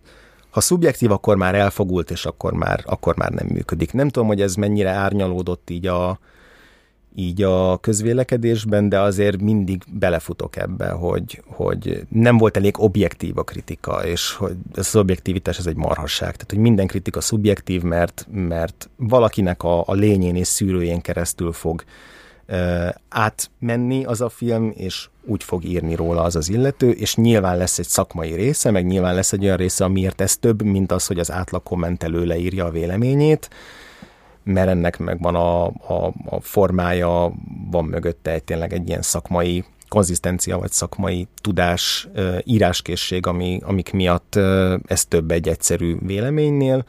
ha 0.50 0.60
szubjektív, 0.60 1.10
akkor 1.10 1.36
már 1.36 1.54
elfogult, 1.54 2.10
és 2.10 2.26
akkor 2.26 2.52
már, 2.52 2.82
akkor 2.84 3.16
már 3.16 3.30
nem 3.30 3.46
működik. 3.46 3.92
Nem 3.92 4.08
tudom, 4.08 4.28
hogy 4.28 4.40
ez 4.40 4.54
mennyire 4.54 4.90
árnyalódott 4.90 5.70
így 5.70 5.86
a, 5.86 6.18
így 7.18 7.42
a 7.42 7.76
közvélekedésben, 7.76 8.88
de 8.88 9.00
azért 9.00 9.40
mindig 9.40 9.82
belefutok 9.92 10.56
ebbe, 10.56 10.88
hogy, 10.88 11.42
hogy 11.46 12.06
nem 12.08 12.38
volt 12.38 12.56
elég 12.56 12.74
objektív 12.78 13.38
a 13.38 13.42
kritika, 13.42 14.06
és 14.06 14.32
hogy 14.32 14.56
ez 14.74 14.86
az 14.86 14.96
objektivitás 14.96 15.58
ez 15.58 15.66
egy 15.66 15.76
marhasság. 15.76 16.32
Tehát, 16.32 16.50
hogy 16.50 16.58
minden 16.58 16.86
kritika 16.86 17.20
szubjektív, 17.20 17.82
mert, 17.82 18.26
mert 18.30 18.90
valakinek 18.96 19.62
a, 19.62 19.82
a 19.86 19.92
lényén 19.92 20.36
és 20.36 20.46
szűrőjén 20.46 21.00
keresztül 21.00 21.52
fog 21.52 21.84
uh, 22.48 22.88
átmenni 23.08 24.04
az 24.04 24.20
a 24.20 24.28
film, 24.28 24.72
és 24.74 25.08
úgy 25.24 25.44
fog 25.44 25.64
írni 25.64 25.94
róla 25.94 26.22
az 26.22 26.36
az 26.36 26.48
illető, 26.48 26.90
és 26.90 27.16
nyilván 27.16 27.56
lesz 27.56 27.78
egy 27.78 27.88
szakmai 27.88 28.34
része, 28.34 28.70
meg 28.70 28.86
nyilván 28.86 29.14
lesz 29.14 29.32
egy 29.32 29.44
olyan 29.44 29.56
része, 29.56 29.84
amiért 29.84 30.20
ez 30.20 30.36
több, 30.36 30.62
mint 30.62 30.92
az, 30.92 31.06
hogy 31.06 31.18
az 31.18 31.30
átlag 31.30 31.62
kommentelő 31.62 32.24
leírja 32.24 32.64
a 32.64 32.70
véleményét, 32.70 33.48
mert 34.46 34.68
ennek 34.68 34.98
megvan 34.98 35.34
a, 35.34 35.64
a, 35.66 36.12
a 36.24 36.40
formája, 36.40 37.32
van 37.70 37.84
mögötte 37.84 38.30
egy, 38.30 38.44
tényleg 38.44 38.72
egy 38.72 38.88
ilyen 38.88 39.02
szakmai 39.02 39.64
konzisztencia 39.88 40.58
vagy 40.58 40.70
szakmai 40.70 41.28
tudás, 41.40 42.08
íráskészség, 42.44 43.26
ami, 43.26 43.60
amik 43.64 43.92
miatt 43.92 44.36
ez 44.86 45.04
több 45.04 45.30
egy 45.30 45.48
egyszerű 45.48 45.96
véleménynél, 46.00 46.84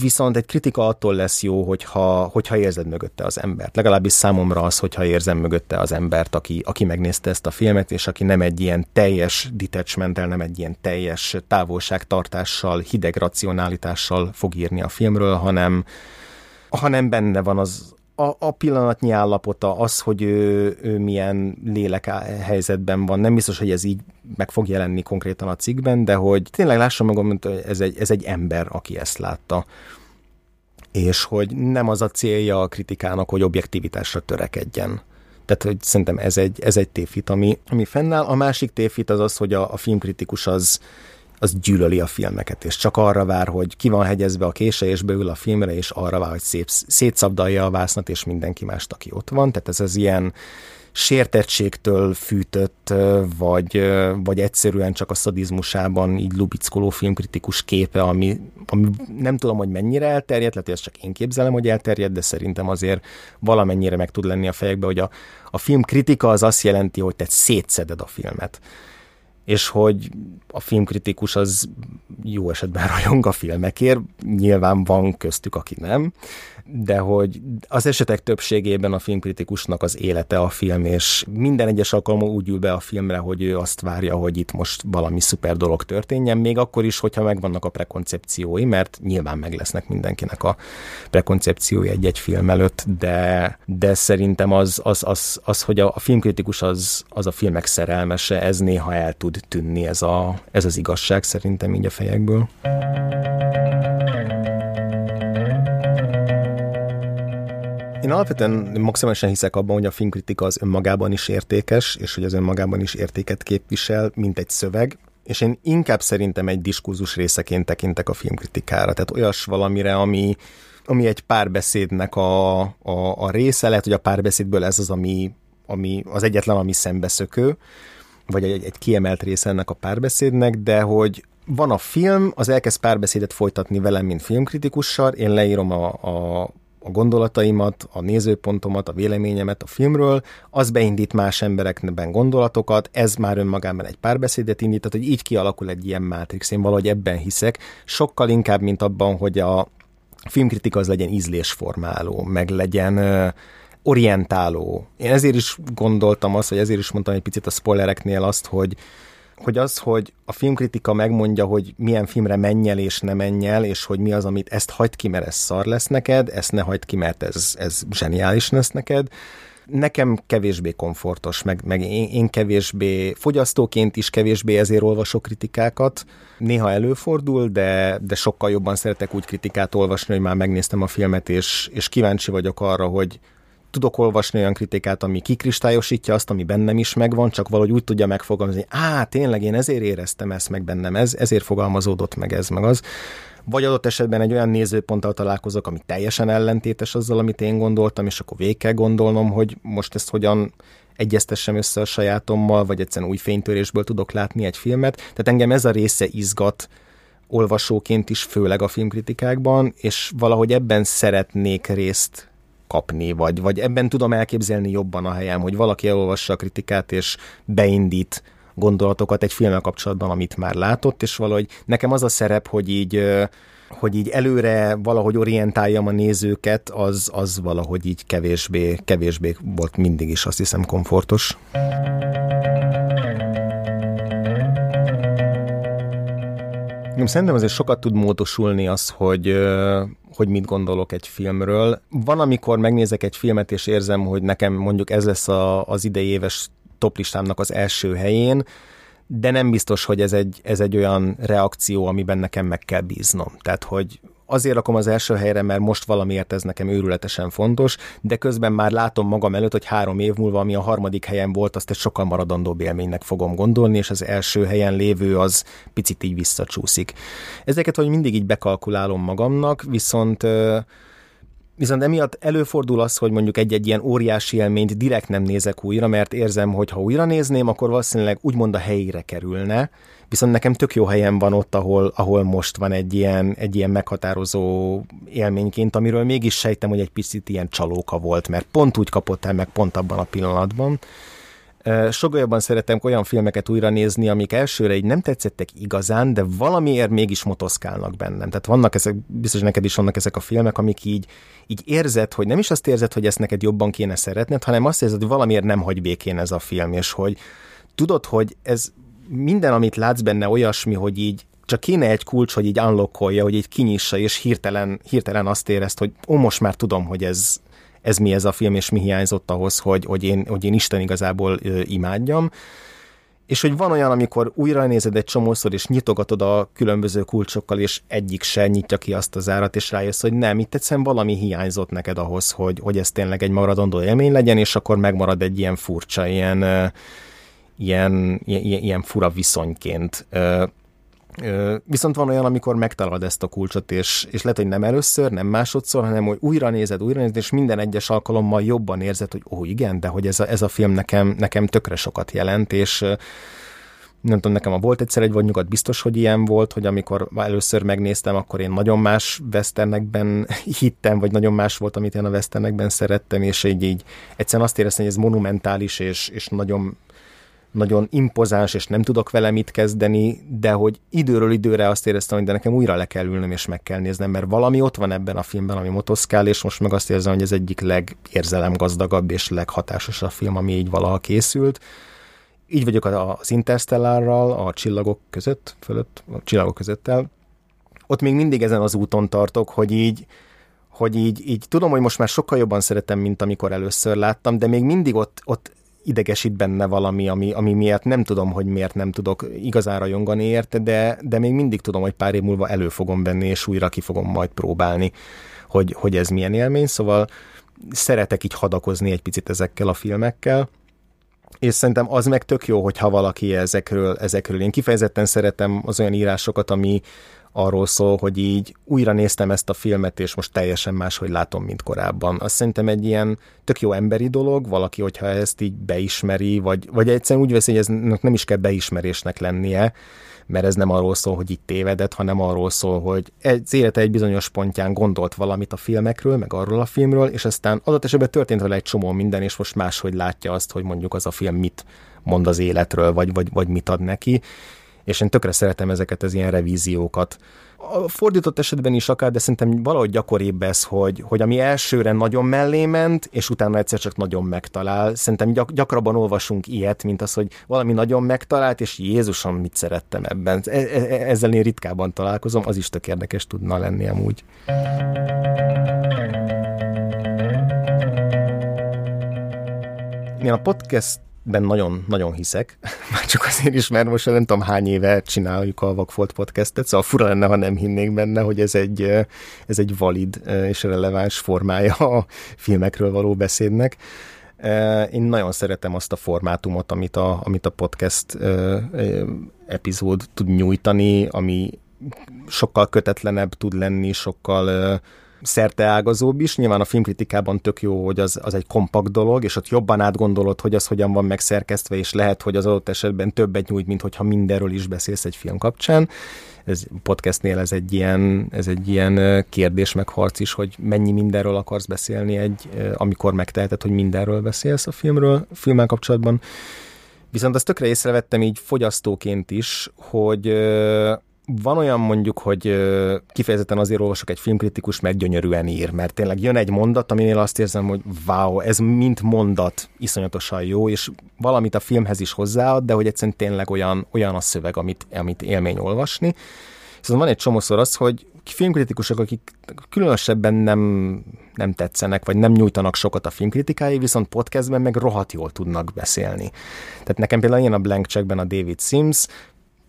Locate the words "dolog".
85.56-85.82, 424.08-424.48, 498.90-499.24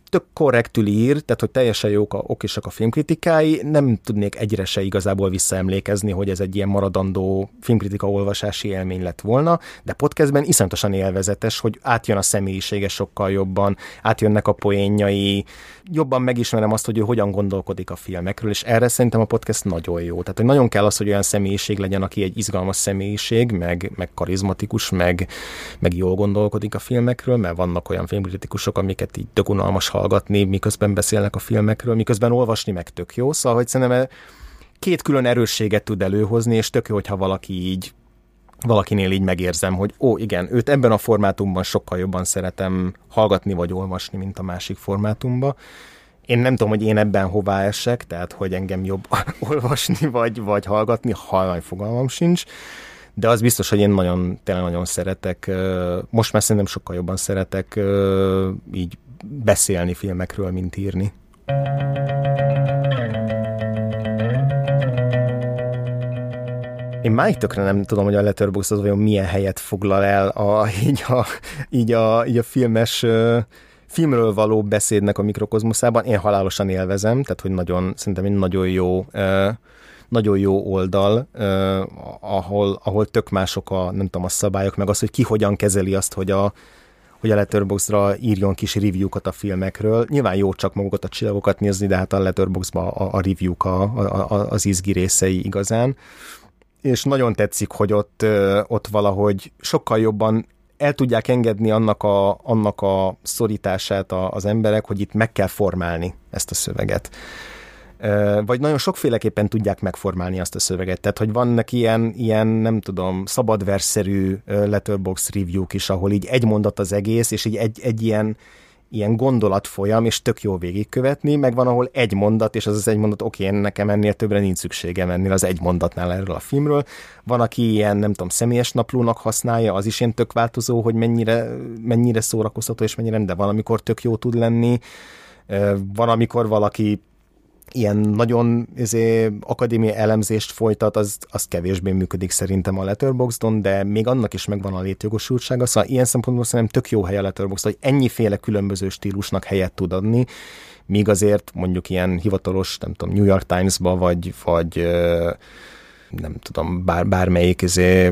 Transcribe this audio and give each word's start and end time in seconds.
tök 0.09 0.23
korrektül 0.33 0.87
ír, 0.87 1.21
tehát 1.21 1.39
hogy 1.39 1.49
teljesen 1.49 1.89
jók 1.89 2.13
a, 2.13 2.23
okisak 2.27 2.65
a 2.65 2.69
filmkritikái, 2.69 3.61
nem 3.63 3.99
tudnék 4.03 4.39
egyre 4.39 4.65
se 4.65 4.81
igazából 4.81 5.29
visszaemlékezni, 5.29 6.11
hogy 6.11 6.29
ez 6.29 6.39
egy 6.39 6.55
ilyen 6.55 6.67
maradandó 6.67 7.49
filmkritika 7.61 8.09
olvasási 8.09 8.67
élmény 8.67 9.03
lett 9.03 9.21
volna, 9.21 9.59
de 9.83 9.93
podcastben 9.93 10.43
iszonyatosan 10.43 10.93
élvezetes, 10.93 11.59
hogy 11.59 11.79
átjön 11.81 12.17
a 12.17 12.21
személyisége 12.21 12.87
sokkal 12.87 13.31
jobban, 13.31 13.77
átjönnek 14.01 14.47
a 14.47 14.51
poénjai, 14.51 15.45
jobban 15.91 16.21
megismerem 16.21 16.71
azt, 16.71 16.85
hogy 16.85 16.97
ő 16.97 17.01
hogyan 17.01 17.31
gondolkodik 17.31 17.89
a 17.89 17.95
filmekről, 17.95 18.49
és 18.49 18.63
erre 18.63 18.87
szerintem 18.87 19.21
a 19.21 19.25
podcast 19.25 19.63
nagyon 19.63 20.01
jó. 20.01 20.21
Tehát, 20.21 20.37
hogy 20.37 20.45
nagyon 20.45 20.67
kell 20.67 20.85
az, 20.85 20.97
hogy 20.97 21.07
olyan 21.07 21.21
személyiség 21.21 21.77
legyen, 21.77 22.01
aki 22.01 22.23
egy 22.23 22.37
izgalmas 22.37 22.75
személyiség, 22.75 23.51
meg, 23.51 23.91
meg 23.95 24.09
karizmatikus, 24.13 24.89
meg, 24.89 25.27
meg 25.79 25.93
jól 25.93 26.15
gondolkodik 26.15 26.75
a 26.75 26.79
filmekről, 26.79 27.37
mert 27.37 27.55
vannak 27.55 27.89
olyan 27.89 28.07
filmkritikusok, 28.07 28.77
amiket 28.77 29.17
így 29.17 29.27
tök 29.33 29.49
hallgatni, 29.95 30.43
miközben 30.43 30.93
beszélnek 30.93 31.35
a 31.35 31.39
filmekről, 31.39 31.95
miközben 31.95 32.31
olvasni 32.31 32.71
meg 32.71 32.89
tök 32.89 33.15
jó. 33.15 33.31
Szóval, 33.31 33.57
hogy 33.57 33.67
szerintem 33.67 34.07
két 34.79 35.01
külön 35.01 35.25
erősséget 35.25 35.83
tud 35.83 36.01
előhozni, 36.01 36.55
és 36.55 36.69
tök 36.69 36.87
jó, 36.87 36.95
hogyha 36.95 37.17
valaki 37.17 37.53
így 37.53 37.93
valakinél 38.65 39.11
így 39.11 39.21
megérzem, 39.21 39.75
hogy 39.75 39.93
ó, 39.99 40.17
igen, 40.17 40.47
őt 40.51 40.69
ebben 40.69 40.91
a 40.91 40.97
formátumban 40.97 41.63
sokkal 41.63 41.97
jobban 41.97 42.23
szeretem 42.23 42.93
hallgatni 43.09 43.53
vagy 43.53 43.73
olvasni, 43.73 44.17
mint 44.17 44.39
a 44.39 44.43
másik 44.43 44.77
formátumban. 44.77 45.55
Én 46.25 46.39
nem 46.39 46.55
tudom, 46.55 46.69
hogy 46.69 46.83
én 46.83 46.97
ebben 46.97 47.27
hová 47.27 47.63
esek, 47.63 48.03
tehát 48.07 48.33
hogy 48.33 48.53
engem 48.53 48.83
jobb 48.83 49.07
olvasni 49.49 50.07
vagy, 50.07 50.41
vagy 50.41 50.65
hallgatni, 50.65 51.11
halvány 51.15 51.61
fogalmam 51.61 52.07
sincs, 52.07 52.43
de 53.13 53.29
az 53.29 53.41
biztos, 53.41 53.69
hogy 53.69 53.79
én 53.79 53.89
nagyon, 53.89 54.39
tényleg 54.43 54.63
nagyon 54.63 54.85
szeretek, 54.85 55.51
most 56.09 56.33
már 56.33 56.41
szerintem 56.41 56.65
sokkal 56.65 56.95
jobban 56.95 57.17
szeretek 57.17 57.79
így 58.73 58.97
beszélni 59.29 59.93
filmekről, 59.93 60.51
mint 60.51 60.77
írni. 60.77 61.13
Én 67.01 67.11
máig 67.11 67.37
tökre 67.37 67.63
nem 67.63 67.83
tudom, 67.83 68.03
hogy 68.03 68.15
a 68.15 68.21
Letterboxd 68.21 68.71
az 68.71 68.79
vajon 68.79 68.97
milyen 68.97 69.25
helyet 69.25 69.59
foglal 69.59 70.03
el 70.03 70.27
a, 70.27 70.67
így, 70.87 71.03
a, 71.07 71.25
így, 71.69 71.91
a, 71.91 72.25
így 72.25 72.37
a 72.37 72.43
filmes 72.43 73.05
filmről 73.87 74.33
való 74.33 74.63
beszédnek 74.63 75.17
a 75.17 75.23
mikrokozmoszában. 75.23 76.03
Én 76.05 76.17
halálosan 76.17 76.69
élvezem, 76.69 77.23
tehát 77.23 77.41
hogy 77.41 77.51
nagyon, 77.51 77.93
szerintem 77.95 78.25
egy 78.25 78.31
nagyon 78.31 78.69
jó 78.69 79.05
nagyon 80.09 80.37
jó 80.37 80.73
oldal, 80.73 81.27
ahol, 82.19 82.79
ahol 82.83 83.05
tök 83.05 83.29
mások 83.29 83.71
a, 83.71 83.91
nem 83.91 84.05
tudom, 84.05 84.23
a 84.23 84.29
szabályok, 84.29 84.75
meg 84.75 84.89
az, 84.89 84.99
hogy 84.99 85.11
ki 85.11 85.23
hogyan 85.23 85.55
kezeli 85.55 85.95
azt, 85.95 86.13
hogy 86.13 86.31
a, 86.31 86.53
hogy 87.25 87.33
a 87.33 87.39
Letterboxdra 87.39 88.17
írjon 88.17 88.53
kis 88.53 88.75
review-kat 88.75 89.27
a 89.27 89.31
filmekről. 89.31 90.05
Nyilván 90.09 90.35
jó 90.35 90.53
csak 90.53 90.73
magukat 90.73 91.03
a 91.03 91.07
csillagokat 91.07 91.59
nézni, 91.59 91.87
de 91.87 91.95
hát 91.95 92.13
a 92.13 92.19
Letterboxdba 92.19 92.91
a, 92.91 93.13
a 93.13 93.21
review-k 93.21 93.65
a, 93.65 93.81
a, 93.81 94.49
az 94.49 94.65
izgi 94.65 94.91
részei 94.91 95.45
igazán. 95.45 95.95
És 96.81 97.03
nagyon 97.03 97.33
tetszik, 97.33 97.71
hogy 97.71 97.93
ott, 97.93 98.25
ott 98.67 98.87
valahogy 98.87 99.51
sokkal 99.59 99.99
jobban 99.99 100.45
el 100.77 100.93
tudják 100.93 101.27
engedni 101.27 101.71
annak 101.71 102.03
a, 102.03 102.39
annak 102.43 102.81
a 102.81 103.17
szorítását 103.21 104.11
az 104.11 104.45
emberek, 104.45 104.85
hogy 104.85 104.99
itt 104.99 105.13
meg 105.13 105.31
kell 105.31 105.47
formálni 105.47 106.13
ezt 106.29 106.51
a 106.51 106.53
szöveget 106.53 107.09
vagy 108.45 108.59
nagyon 108.59 108.77
sokféleképpen 108.77 109.49
tudják 109.49 109.81
megformálni 109.81 110.39
azt 110.39 110.55
a 110.55 110.59
szöveget. 110.59 110.99
Tehát, 110.99 111.17
hogy 111.17 111.33
vannak 111.33 111.71
ilyen, 111.71 112.13
ilyen 112.15 112.47
nem 112.47 112.81
tudom, 112.81 113.25
szabadverszerű 113.25 114.37
letterbox 114.45 115.29
review-k 115.29 115.73
is, 115.73 115.89
ahol 115.89 116.11
így 116.11 116.25
egy 116.25 116.45
mondat 116.45 116.79
az 116.79 116.93
egész, 116.93 117.31
és 117.31 117.45
így 117.45 117.55
egy, 117.55 117.79
egy 117.83 118.01
ilyen, 118.01 118.37
ilyen 118.89 119.15
gondolatfolyam, 119.15 120.05
és 120.05 120.21
tök 120.21 120.41
jó 120.41 120.57
végigkövetni, 120.57 121.35
meg 121.35 121.55
van, 121.55 121.67
ahol 121.67 121.89
egy 121.93 122.13
mondat, 122.13 122.55
és 122.55 122.67
az 122.67 122.75
az 122.75 122.87
egy 122.87 122.97
mondat, 122.97 123.21
oké, 123.21 123.47
okay, 123.47 123.59
nekem 123.59 123.89
ennél 123.89 124.13
többre 124.13 124.39
nincs 124.39 124.57
szükségem 124.57 125.09
ennél 125.09 125.31
az 125.31 125.43
egy 125.43 125.61
mondatnál 125.61 126.13
erről 126.13 126.35
a 126.35 126.39
filmről. 126.39 126.83
Van, 127.23 127.41
aki 127.41 127.71
ilyen, 127.71 127.97
nem 127.97 128.11
tudom, 128.11 128.29
személyes 128.29 128.71
naplónak 128.71 129.17
használja, 129.17 129.73
az 129.73 129.85
is 129.85 129.99
ilyen 129.99 130.13
tök 130.13 130.33
változó, 130.33 130.81
hogy 130.81 130.95
mennyire, 130.95 131.55
mennyire 131.81 132.21
szórakoztató, 132.21 132.83
és 132.83 132.95
mennyire 132.95 133.17
nem, 133.17 133.25
de 133.25 133.33
valamikor 133.33 133.81
tök 133.81 134.01
jó 134.01 134.15
tud 134.15 134.33
lenni. 134.33 134.79
Van, 135.93 136.09
amikor 136.09 136.47
valaki 136.47 137.01
ilyen 137.71 137.97
nagyon 137.97 138.67
izé, 138.77 139.31
akadémiai 139.41 139.95
elemzést 139.95 140.51
folytat, 140.51 140.97
az, 140.97 141.17
az 141.29 141.43
kevésbé 141.43 141.91
működik 141.91 142.31
szerintem 142.31 142.79
a 142.79 142.83
Letterboxdon, 142.83 143.61
de 143.61 143.83
még 143.83 144.07
annak 144.07 144.33
is 144.33 144.45
megvan 144.45 144.73
a 144.73 144.81
létjogosultsága, 144.81 145.65
szóval 145.65 145.89
ilyen 145.89 146.05
szempontból 146.05 146.45
szerintem 146.45 146.81
tök 146.81 146.91
jó 146.91 147.03
hely 147.03 147.17
a 147.17 147.21
Letterboxd, 147.21 147.63
hogy 147.63 147.77
ennyiféle 147.79 148.37
különböző 148.37 148.89
stílusnak 148.89 149.43
helyet 149.43 149.73
tud 149.73 149.93
adni, 149.93 150.25
míg 150.85 151.09
azért 151.09 151.51
mondjuk 151.53 151.89
ilyen 151.89 152.17
hivatalos, 152.17 152.77
nem 152.77 152.93
tudom, 152.93 153.15
New 153.15 153.25
York 153.25 153.45
Times-ba, 153.45 153.95
vagy, 153.95 154.33
vagy 154.43 154.87
nem 156.09 156.35
tudom, 156.41 156.85
bár, 156.85 157.07
bármelyik 157.07 157.61
izé, 157.61 158.03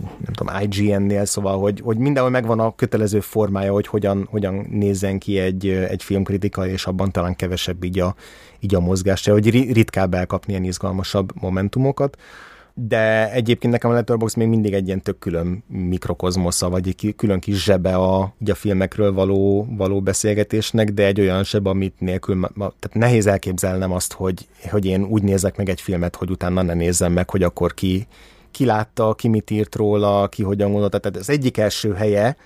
nem 0.00 0.32
tudom, 0.34 0.54
IGN-nél, 0.60 1.24
szóval, 1.24 1.58
hogy, 1.58 1.80
hogy 1.80 1.96
mindenhol 1.96 2.30
megvan 2.30 2.60
a 2.60 2.74
kötelező 2.74 3.20
formája, 3.20 3.72
hogy 3.72 3.86
hogyan, 3.86 4.26
hogyan 4.30 4.66
nézzen 4.70 5.18
ki 5.18 5.38
egy, 5.38 5.68
egy 5.68 6.02
filmkritika, 6.02 6.66
és 6.66 6.86
abban 6.86 7.10
talán 7.10 7.36
kevesebb 7.36 7.84
így 7.84 7.98
a, 7.98 8.14
így 8.62 8.74
a 8.74 8.80
mozgás, 8.80 9.26
hogy 9.26 9.72
ritkább 9.72 10.14
elkapni 10.14 10.52
ilyen 10.52 10.64
izgalmasabb 10.64 11.32
momentumokat 11.40 12.16
de 12.74 13.32
egyébként 13.32 13.72
nekem 13.72 13.90
a 13.90 13.94
Letterboxd 13.94 14.36
még 14.36 14.48
mindig 14.48 14.72
egy 14.72 14.86
ilyen 14.86 15.02
tök 15.02 15.18
külön 15.18 15.64
mikrokozmosza, 15.68 16.68
vagy 16.68 16.88
egy 16.88 17.14
külön 17.16 17.40
kis 17.40 17.64
zsebe 17.64 17.94
a, 17.94 18.20
a 18.46 18.54
filmekről 18.54 19.12
való, 19.12 19.66
való 19.76 20.00
beszélgetésnek, 20.00 20.90
de 20.90 21.06
egy 21.06 21.20
olyan 21.20 21.44
zseb, 21.44 21.66
amit 21.66 22.00
nélkül, 22.00 22.40
tehát 22.56 22.92
nehéz 22.92 23.26
elképzelnem 23.26 23.92
azt, 23.92 24.12
hogy, 24.12 24.46
hogy 24.70 24.84
én 24.84 25.02
úgy 25.04 25.22
nézek 25.22 25.56
meg 25.56 25.68
egy 25.68 25.80
filmet, 25.80 26.16
hogy 26.16 26.30
utána 26.30 26.62
ne 26.62 26.74
nézzem 26.74 27.12
meg, 27.12 27.30
hogy 27.30 27.42
akkor 27.42 27.74
ki, 27.74 28.06
ki 28.50 28.64
látta, 28.64 29.14
ki 29.14 29.28
mit 29.28 29.50
írt 29.50 29.74
róla, 29.74 30.28
ki 30.28 30.42
hogyan 30.42 30.70
gondolta. 30.70 30.98
Tehát 30.98 31.16
az 31.16 31.30
egyik 31.30 31.58
első 31.58 31.92
helye, 31.92 32.36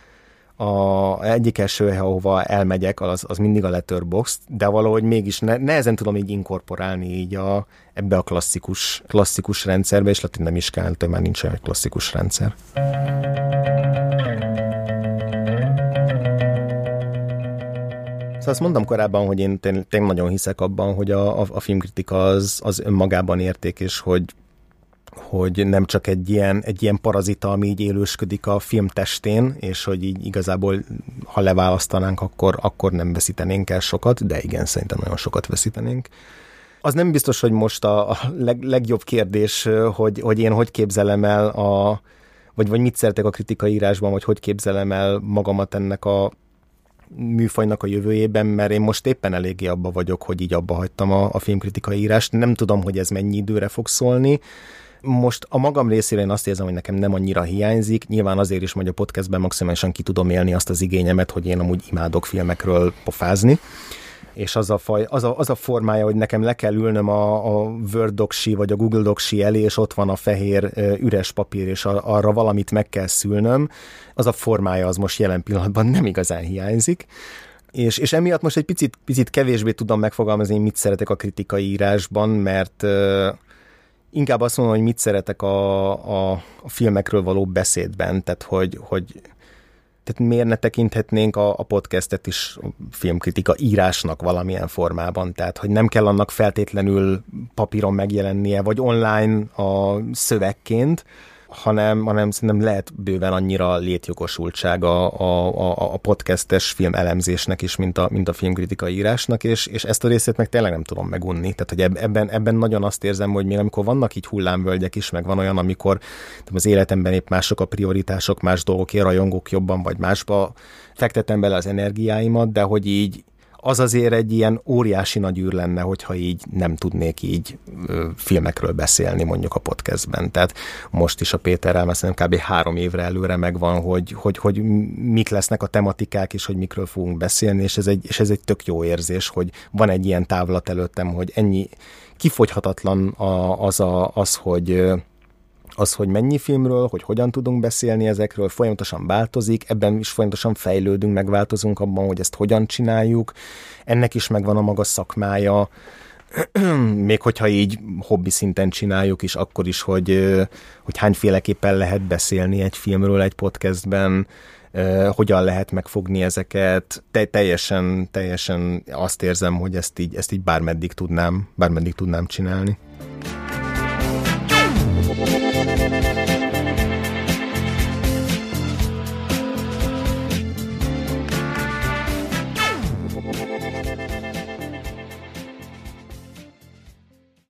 a 0.56 1.22
egyik 1.24 1.58
első 1.58 1.88
hely, 1.88 1.98
ahova 1.98 2.42
elmegyek, 2.42 3.00
az, 3.00 3.24
az 3.28 3.38
mindig 3.38 3.64
a 3.64 3.68
Letterboxd, 3.68 4.40
de 4.48 4.66
valahogy 4.66 5.02
mégis 5.02 5.38
ne, 5.38 5.56
nehezen 5.56 5.96
tudom 5.96 6.16
így 6.16 6.30
inkorporálni 6.30 7.06
így 7.06 7.34
a, 7.34 7.66
ebbe 7.92 8.16
a 8.16 8.22
klasszikus, 8.22 9.02
klasszikus 9.06 9.64
rendszerbe, 9.64 10.10
és 10.10 10.20
latin 10.20 10.44
nem 10.44 10.56
is 10.56 10.70
kell, 10.70 10.94
hogy 10.98 11.08
már 11.08 11.20
nincs 11.20 11.44
egy 11.44 11.60
klasszikus 11.60 12.12
rendszer. 12.12 12.54
Szóval 18.38 18.60
azt 18.60 18.60
mondtam 18.60 18.84
korábban, 18.84 19.26
hogy 19.26 19.38
én 19.38 19.60
tényleg 19.60 20.02
nagyon 20.02 20.28
hiszek 20.28 20.60
abban, 20.60 20.94
hogy 20.94 21.10
a, 21.10 21.40
a, 21.40 21.46
a 21.52 21.60
filmkritika 21.60 22.24
az, 22.24 22.60
az 22.64 22.80
önmagában 22.80 23.40
érték, 23.40 23.80
és 23.80 23.98
hogy 23.98 24.22
hogy 25.16 25.66
nem 25.66 25.84
csak 25.84 26.06
egy 26.06 26.30
ilyen, 26.30 26.62
egy 26.64 26.82
ilyen 26.82 26.98
parazita, 27.00 27.50
ami 27.50 27.66
így 27.66 27.80
élősködik 27.80 28.46
a 28.46 28.58
film 28.58 28.88
testén, 28.88 29.56
és 29.60 29.84
hogy 29.84 30.04
így 30.04 30.26
igazából, 30.26 30.84
ha 31.24 31.40
leválasztanánk, 31.40 32.20
akkor, 32.20 32.58
akkor 32.60 32.92
nem 32.92 33.12
veszítenénk 33.12 33.70
el 33.70 33.80
sokat, 33.80 34.26
de 34.26 34.40
igen, 34.42 34.64
szerintem 34.64 34.98
nagyon 35.00 35.16
sokat 35.16 35.46
veszítenénk. 35.46 36.08
Az 36.80 36.94
nem 36.94 37.12
biztos, 37.12 37.40
hogy 37.40 37.50
most 37.50 37.84
a, 37.84 38.10
a 38.10 38.18
leg, 38.38 38.62
legjobb 38.62 39.02
kérdés, 39.02 39.68
hogy, 39.94 40.20
hogy 40.20 40.38
én 40.38 40.52
hogy 40.52 40.70
képzelem 40.70 41.24
el 41.24 41.46
a, 41.48 42.00
vagy, 42.54 42.68
vagy 42.68 42.80
mit 42.80 42.96
szeretek 42.96 43.24
a 43.24 43.30
kritikai 43.30 43.72
írásban, 43.72 44.10
vagy 44.10 44.24
hogy 44.24 44.40
képzelem 44.40 44.92
el 44.92 45.18
magamat 45.22 45.74
ennek 45.74 46.04
a 46.04 46.32
műfajnak 47.16 47.82
a 47.82 47.86
jövőjében, 47.86 48.46
mert 48.46 48.70
én 48.70 48.80
most 48.80 49.06
éppen 49.06 49.34
eléggé 49.34 49.66
abba 49.66 49.90
vagyok, 49.90 50.22
hogy 50.22 50.40
így 50.40 50.54
abba 50.54 50.74
hagytam 50.74 51.12
a, 51.12 51.28
a 51.32 51.38
filmkritikai 51.38 51.98
írást. 51.98 52.32
Nem 52.32 52.54
tudom, 52.54 52.82
hogy 52.82 52.98
ez 52.98 53.08
mennyi 53.08 53.36
időre 53.36 53.68
fog 53.68 53.88
szólni, 53.88 54.40
most 55.00 55.46
a 55.48 55.58
magam 55.58 55.88
részére 55.88 56.20
én 56.20 56.30
azt 56.30 56.46
érzem, 56.46 56.64
hogy 56.64 56.74
nekem 56.74 56.94
nem 56.94 57.14
annyira 57.14 57.42
hiányzik. 57.42 58.06
Nyilván 58.06 58.38
azért 58.38 58.62
is, 58.62 58.72
hogy 58.72 58.88
a 58.88 58.92
podcastben 58.92 59.40
maximálisan 59.40 59.92
ki 59.92 60.02
tudom 60.02 60.30
élni 60.30 60.54
azt 60.54 60.70
az 60.70 60.80
igényemet, 60.80 61.30
hogy 61.30 61.46
én 61.46 61.60
amúgy 61.60 61.84
imádok 61.90 62.26
filmekről 62.26 62.92
pofázni 63.04 63.58
és 64.36 64.56
az 64.56 64.70
a, 64.70 64.78
faj, 64.78 65.06
az, 65.08 65.24
a, 65.24 65.38
az 65.38 65.50
a 65.50 65.54
formája, 65.54 66.04
hogy 66.04 66.14
nekem 66.14 66.42
le 66.42 66.52
kell 66.52 66.74
ülnöm 66.74 67.08
a, 67.08 67.46
a 67.46 67.76
Word 67.94 68.14
doksi 68.14 68.54
vagy 68.54 68.72
a 68.72 68.76
Google 68.76 69.02
doksi 69.02 69.42
elé, 69.42 69.60
és 69.60 69.76
ott 69.76 69.94
van 69.94 70.08
a 70.08 70.16
fehér 70.16 70.70
üres 71.00 71.32
papír, 71.32 71.68
és 71.68 71.84
arra 71.84 72.32
valamit 72.32 72.70
meg 72.70 72.88
kell 72.88 73.06
szülnöm, 73.06 73.68
az 74.14 74.26
a 74.26 74.32
formája 74.32 74.86
az 74.86 74.96
most 74.96 75.18
jelen 75.18 75.42
pillanatban 75.42 75.86
nem 75.86 76.06
igazán 76.06 76.42
hiányzik. 76.42 77.06
És, 77.72 77.98
és 77.98 78.12
emiatt 78.12 78.42
most 78.42 78.56
egy 78.56 78.64
picit, 78.64 78.98
picit 79.04 79.30
kevésbé 79.30 79.72
tudom 79.72 80.00
megfogalmazni, 80.00 80.58
mit 80.58 80.76
szeretek 80.76 81.10
a 81.10 81.16
kritikai 81.16 81.64
írásban, 81.64 82.28
mert 82.28 82.82
inkább 84.16 84.40
azt 84.40 84.56
mondom, 84.56 84.74
hogy 84.76 84.84
mit 84.84 84.98
szeretek 84.98 85.42
a, 85.42 85.90
a, 85.92 86.32
a 86.62 86.68
filmekről 86.68 87.22
való 87.22 87.44
beszédben, 87.44 88.24
tehát 88.24 88.42
hogy, 88.42 88.78
hogy 88.80 89.04
tehát 90.04 90.30
miért 90.30 90.46
ne 90.46 90.56
tekinthetnénk 90.56 91.36
a, 91.36 91.58
a 91.58 91.62
podcastet 91.62 92.26
is 92.26 92.58
filmkritika 92.90 93.54
írásnak 93.58 94.22
valamilyen 94.22 94.68
formában, 94.68 95.32
tehát 95.32 95.58
hogy 95.58 95.70
nem 95.70 95.86
kell 95.86 96.06
annak 96.06 96.30
feltétlenül 96.30 97.24
papíron 97.54 97.94
megjelennie, 97.94 98.62
vagy 98.62 98.80
online 98.80 99.42
a 99.56 100.00
szövegként, 100.12 101.04
hanem, 101.48 102.04
hanem 102.04 102.30
szerintem 102.30 102.60
lehet 102.60 102.92
bőven 103.02 103.32
annyira 103.32 103.76
létjogosultsága 103.76 105.08
a, 105.08 105.48
a, 105.70 105.92
a 105.94 105.96
podcastes 105.96 106.70
film 106.70 106.94
elemzésnek 106.94 107.62
is, 107.62 107.76
mint 107.76 107.98
a, 107.98 108.08
mint 108.10 108.28
a 108.28 108.32
filmkritika 108.32 108.88
írásnak, 108.88 109.44
és, 109.44 109.66
és 109.66 109.84
ezt 109.84 110.04
a 110.04 110.08
részét 110.08 110.36
meg 110.36 110.48
tényleg 110.48 110.72
nem 110.72 110.82
tudom 110.82 111.08
megunni. 111.08 111.52
Tehát, 111.54 111.70
hogy 111.70 112.02
ebben, 112.02 112.30
ebben 112.30 112.54
nagyon 112.54 112.84
azt 112.84 113.04
érzem, 113.04 113.32
hogy 113.32 113.46
még 113.46 113.58
amikor 113.58 113.84
vannak 113.84 114.14
így 114.14 114.26
hullámvölgyek 114.26 114.94
is, 114.94 115.10
meg 115.10 115.24
van 115.24 115.38
olyan, 115.38 115.58
amikor 115.58 115.98
az 116.54 116.66
életemben 116.66 117.12
épp 117.12 117.28
mások 117.28 117.60
a 117.60 117.64
prioritások, 117.64 118.40
más 118.40 118.64
dolgokért 118.64 119.04
rajongok 119.04 119.50
jobban, 119.50 119.82
vagy 119.82 119.98
másba 119.98 120.52
fektetem 120.94 121.40
bele 121.40 121.56
az 121.56 121.66
energiáimat, 121.66 122.52
de 122.52 122.62
hogy 122.62 122.86
így 122.86 123.24
az 123.66 123.80
azért 123.80 124.12
egy 124.12 124.32
ilyen 124.32 124.60
óriási 124.64 125.18
nagy 125.18 125.38
űr 125.38 125.52
lenne, 125.52 125.80
hogyha 125.80 126.14
így 126.14 126.42
nem 126.50 126.76
tudnék 126.76 127.22
így 127.22 127.58
filmekről 128.16 128.72
beszélni 128.72 129.24
mondjuk 129.24 129.54
a 129.54 129.60
podcastben. 129.60 130.30
Tehát 130.30 130.54
most 130.90 131.20
is 131.20 131.32
a 131.32 131.38
Péterrel, 131.38 131.84
mert 131.84 131.98
szerintem 131.98 132.28
kb. 132.28 132.36
három 132.36 132.76
évre 132.76 133.02
előre 133.02 133.36
megvan, 133.36 133.80
hogy, 133.80 134.12
hogy, 134.12 134.38
hogy 134.38 134.62
mik 134.96 135.28
lesznek 135.28 135.62
a 135.62 135.66
tematikák, 135.66 136.32
és 136.34 136.46
hogy 136.46 136.56
mikről 136.56 136.86
fogunk 136.86 137.16
beszélni, 137.16 137.62
és 137.62 137.76
ez, 137.76 137.86
egy, 137.86 138.04
és 138.06 138.20
ez 138.20 138.30
egy 138.30 138.40
tök 138.40 138.64
jó 138.64 138.84
érzés, 138.84 139.28
hogy 139.28 139.50
van 139.70 139.90
egy 139.90 140.06
ilyen 140.06 140.26
távlat 140.26 140.68
előttem, 140.68 141.08
hogy 141.08 141.32
ennyi 141.34 141.68
kifogyhatatlan 142.16 143.08
a, 143.08 143.64
az, 143.64 143.80
a, 143.80 144.10
az, 144.14 144.34
hogy 144.34 144.92
az, 145.76 145.92
hogy 145.92 146.08
mennyi 146.08 146.38
filmről, 146.38 146.86
hogy 146.90 147.02
hogyan 147.02 147.30
tudunk 147.30 147.60
beszélni 147.60 148.08
ezekről, 148.08 148.48
folyamatosan 148.48 149.06
változik, 149.06 149.64
ebben 149.68 149.98
is 149.98 150.08
folyamatosan 150.08 150.54
fejlődünk, 150.54 151.12
megváltozunk 151.12 151.80
abban, 151.80 152.06
hogy 152.06 152.20
ezt 152.20 152.34
hogyan 152.34 152.66
csináljuk. 152.66 153.32
Ennek 153.84 154.14
is 154.14 154.28
megvan 154.28 154.56
a 154.56 154.60
maga 154.60 154.84
szakmája, 154.84 155.68
még 157.10 157.22
hogyha 157.22 157.48
így 157.48 157.78
hobbi 158.00 158.30
szinten 158.30 158.70
csináljuk 158.70 159.22
is, 159.22 159.34
akkor 159.34 159.66
is, 159.66 159.80
hogy, 159.80 160.36
hogy 160.82 160.96
hányféleképpen 160.96 161.76
lehet 161.76 162.02
beszélni 162.02 162.60
egy 162.60 162.76
filmről 162.76 163.20
egy 163.20 163.34
podcastben, 163.34 164.26
hogyan 165.10 165.44
lehet 165.44 165.72
megfogni 165.72 166.22
ezeket. 166.22 167.04
Te, 167.10 167.24
teljesen, 167.24 168.08
teljesen 168.10 168.82
azt 168.90 169.22
érzem, 169.22 169.54
hogy 169.54 169.76
ezt 169.76 169.98
így, 169.98 170.14
ezt 170.14 170.32
így 170.32 170.40
bármeddig 170.40 170.92
tudnám, 170.92 171.48
bármeddig 171.54 171.94
tudnám 171.94 172.26
csinálni. 172.26 172.78
Thank 175.08 176.16
you. 176.16 176.25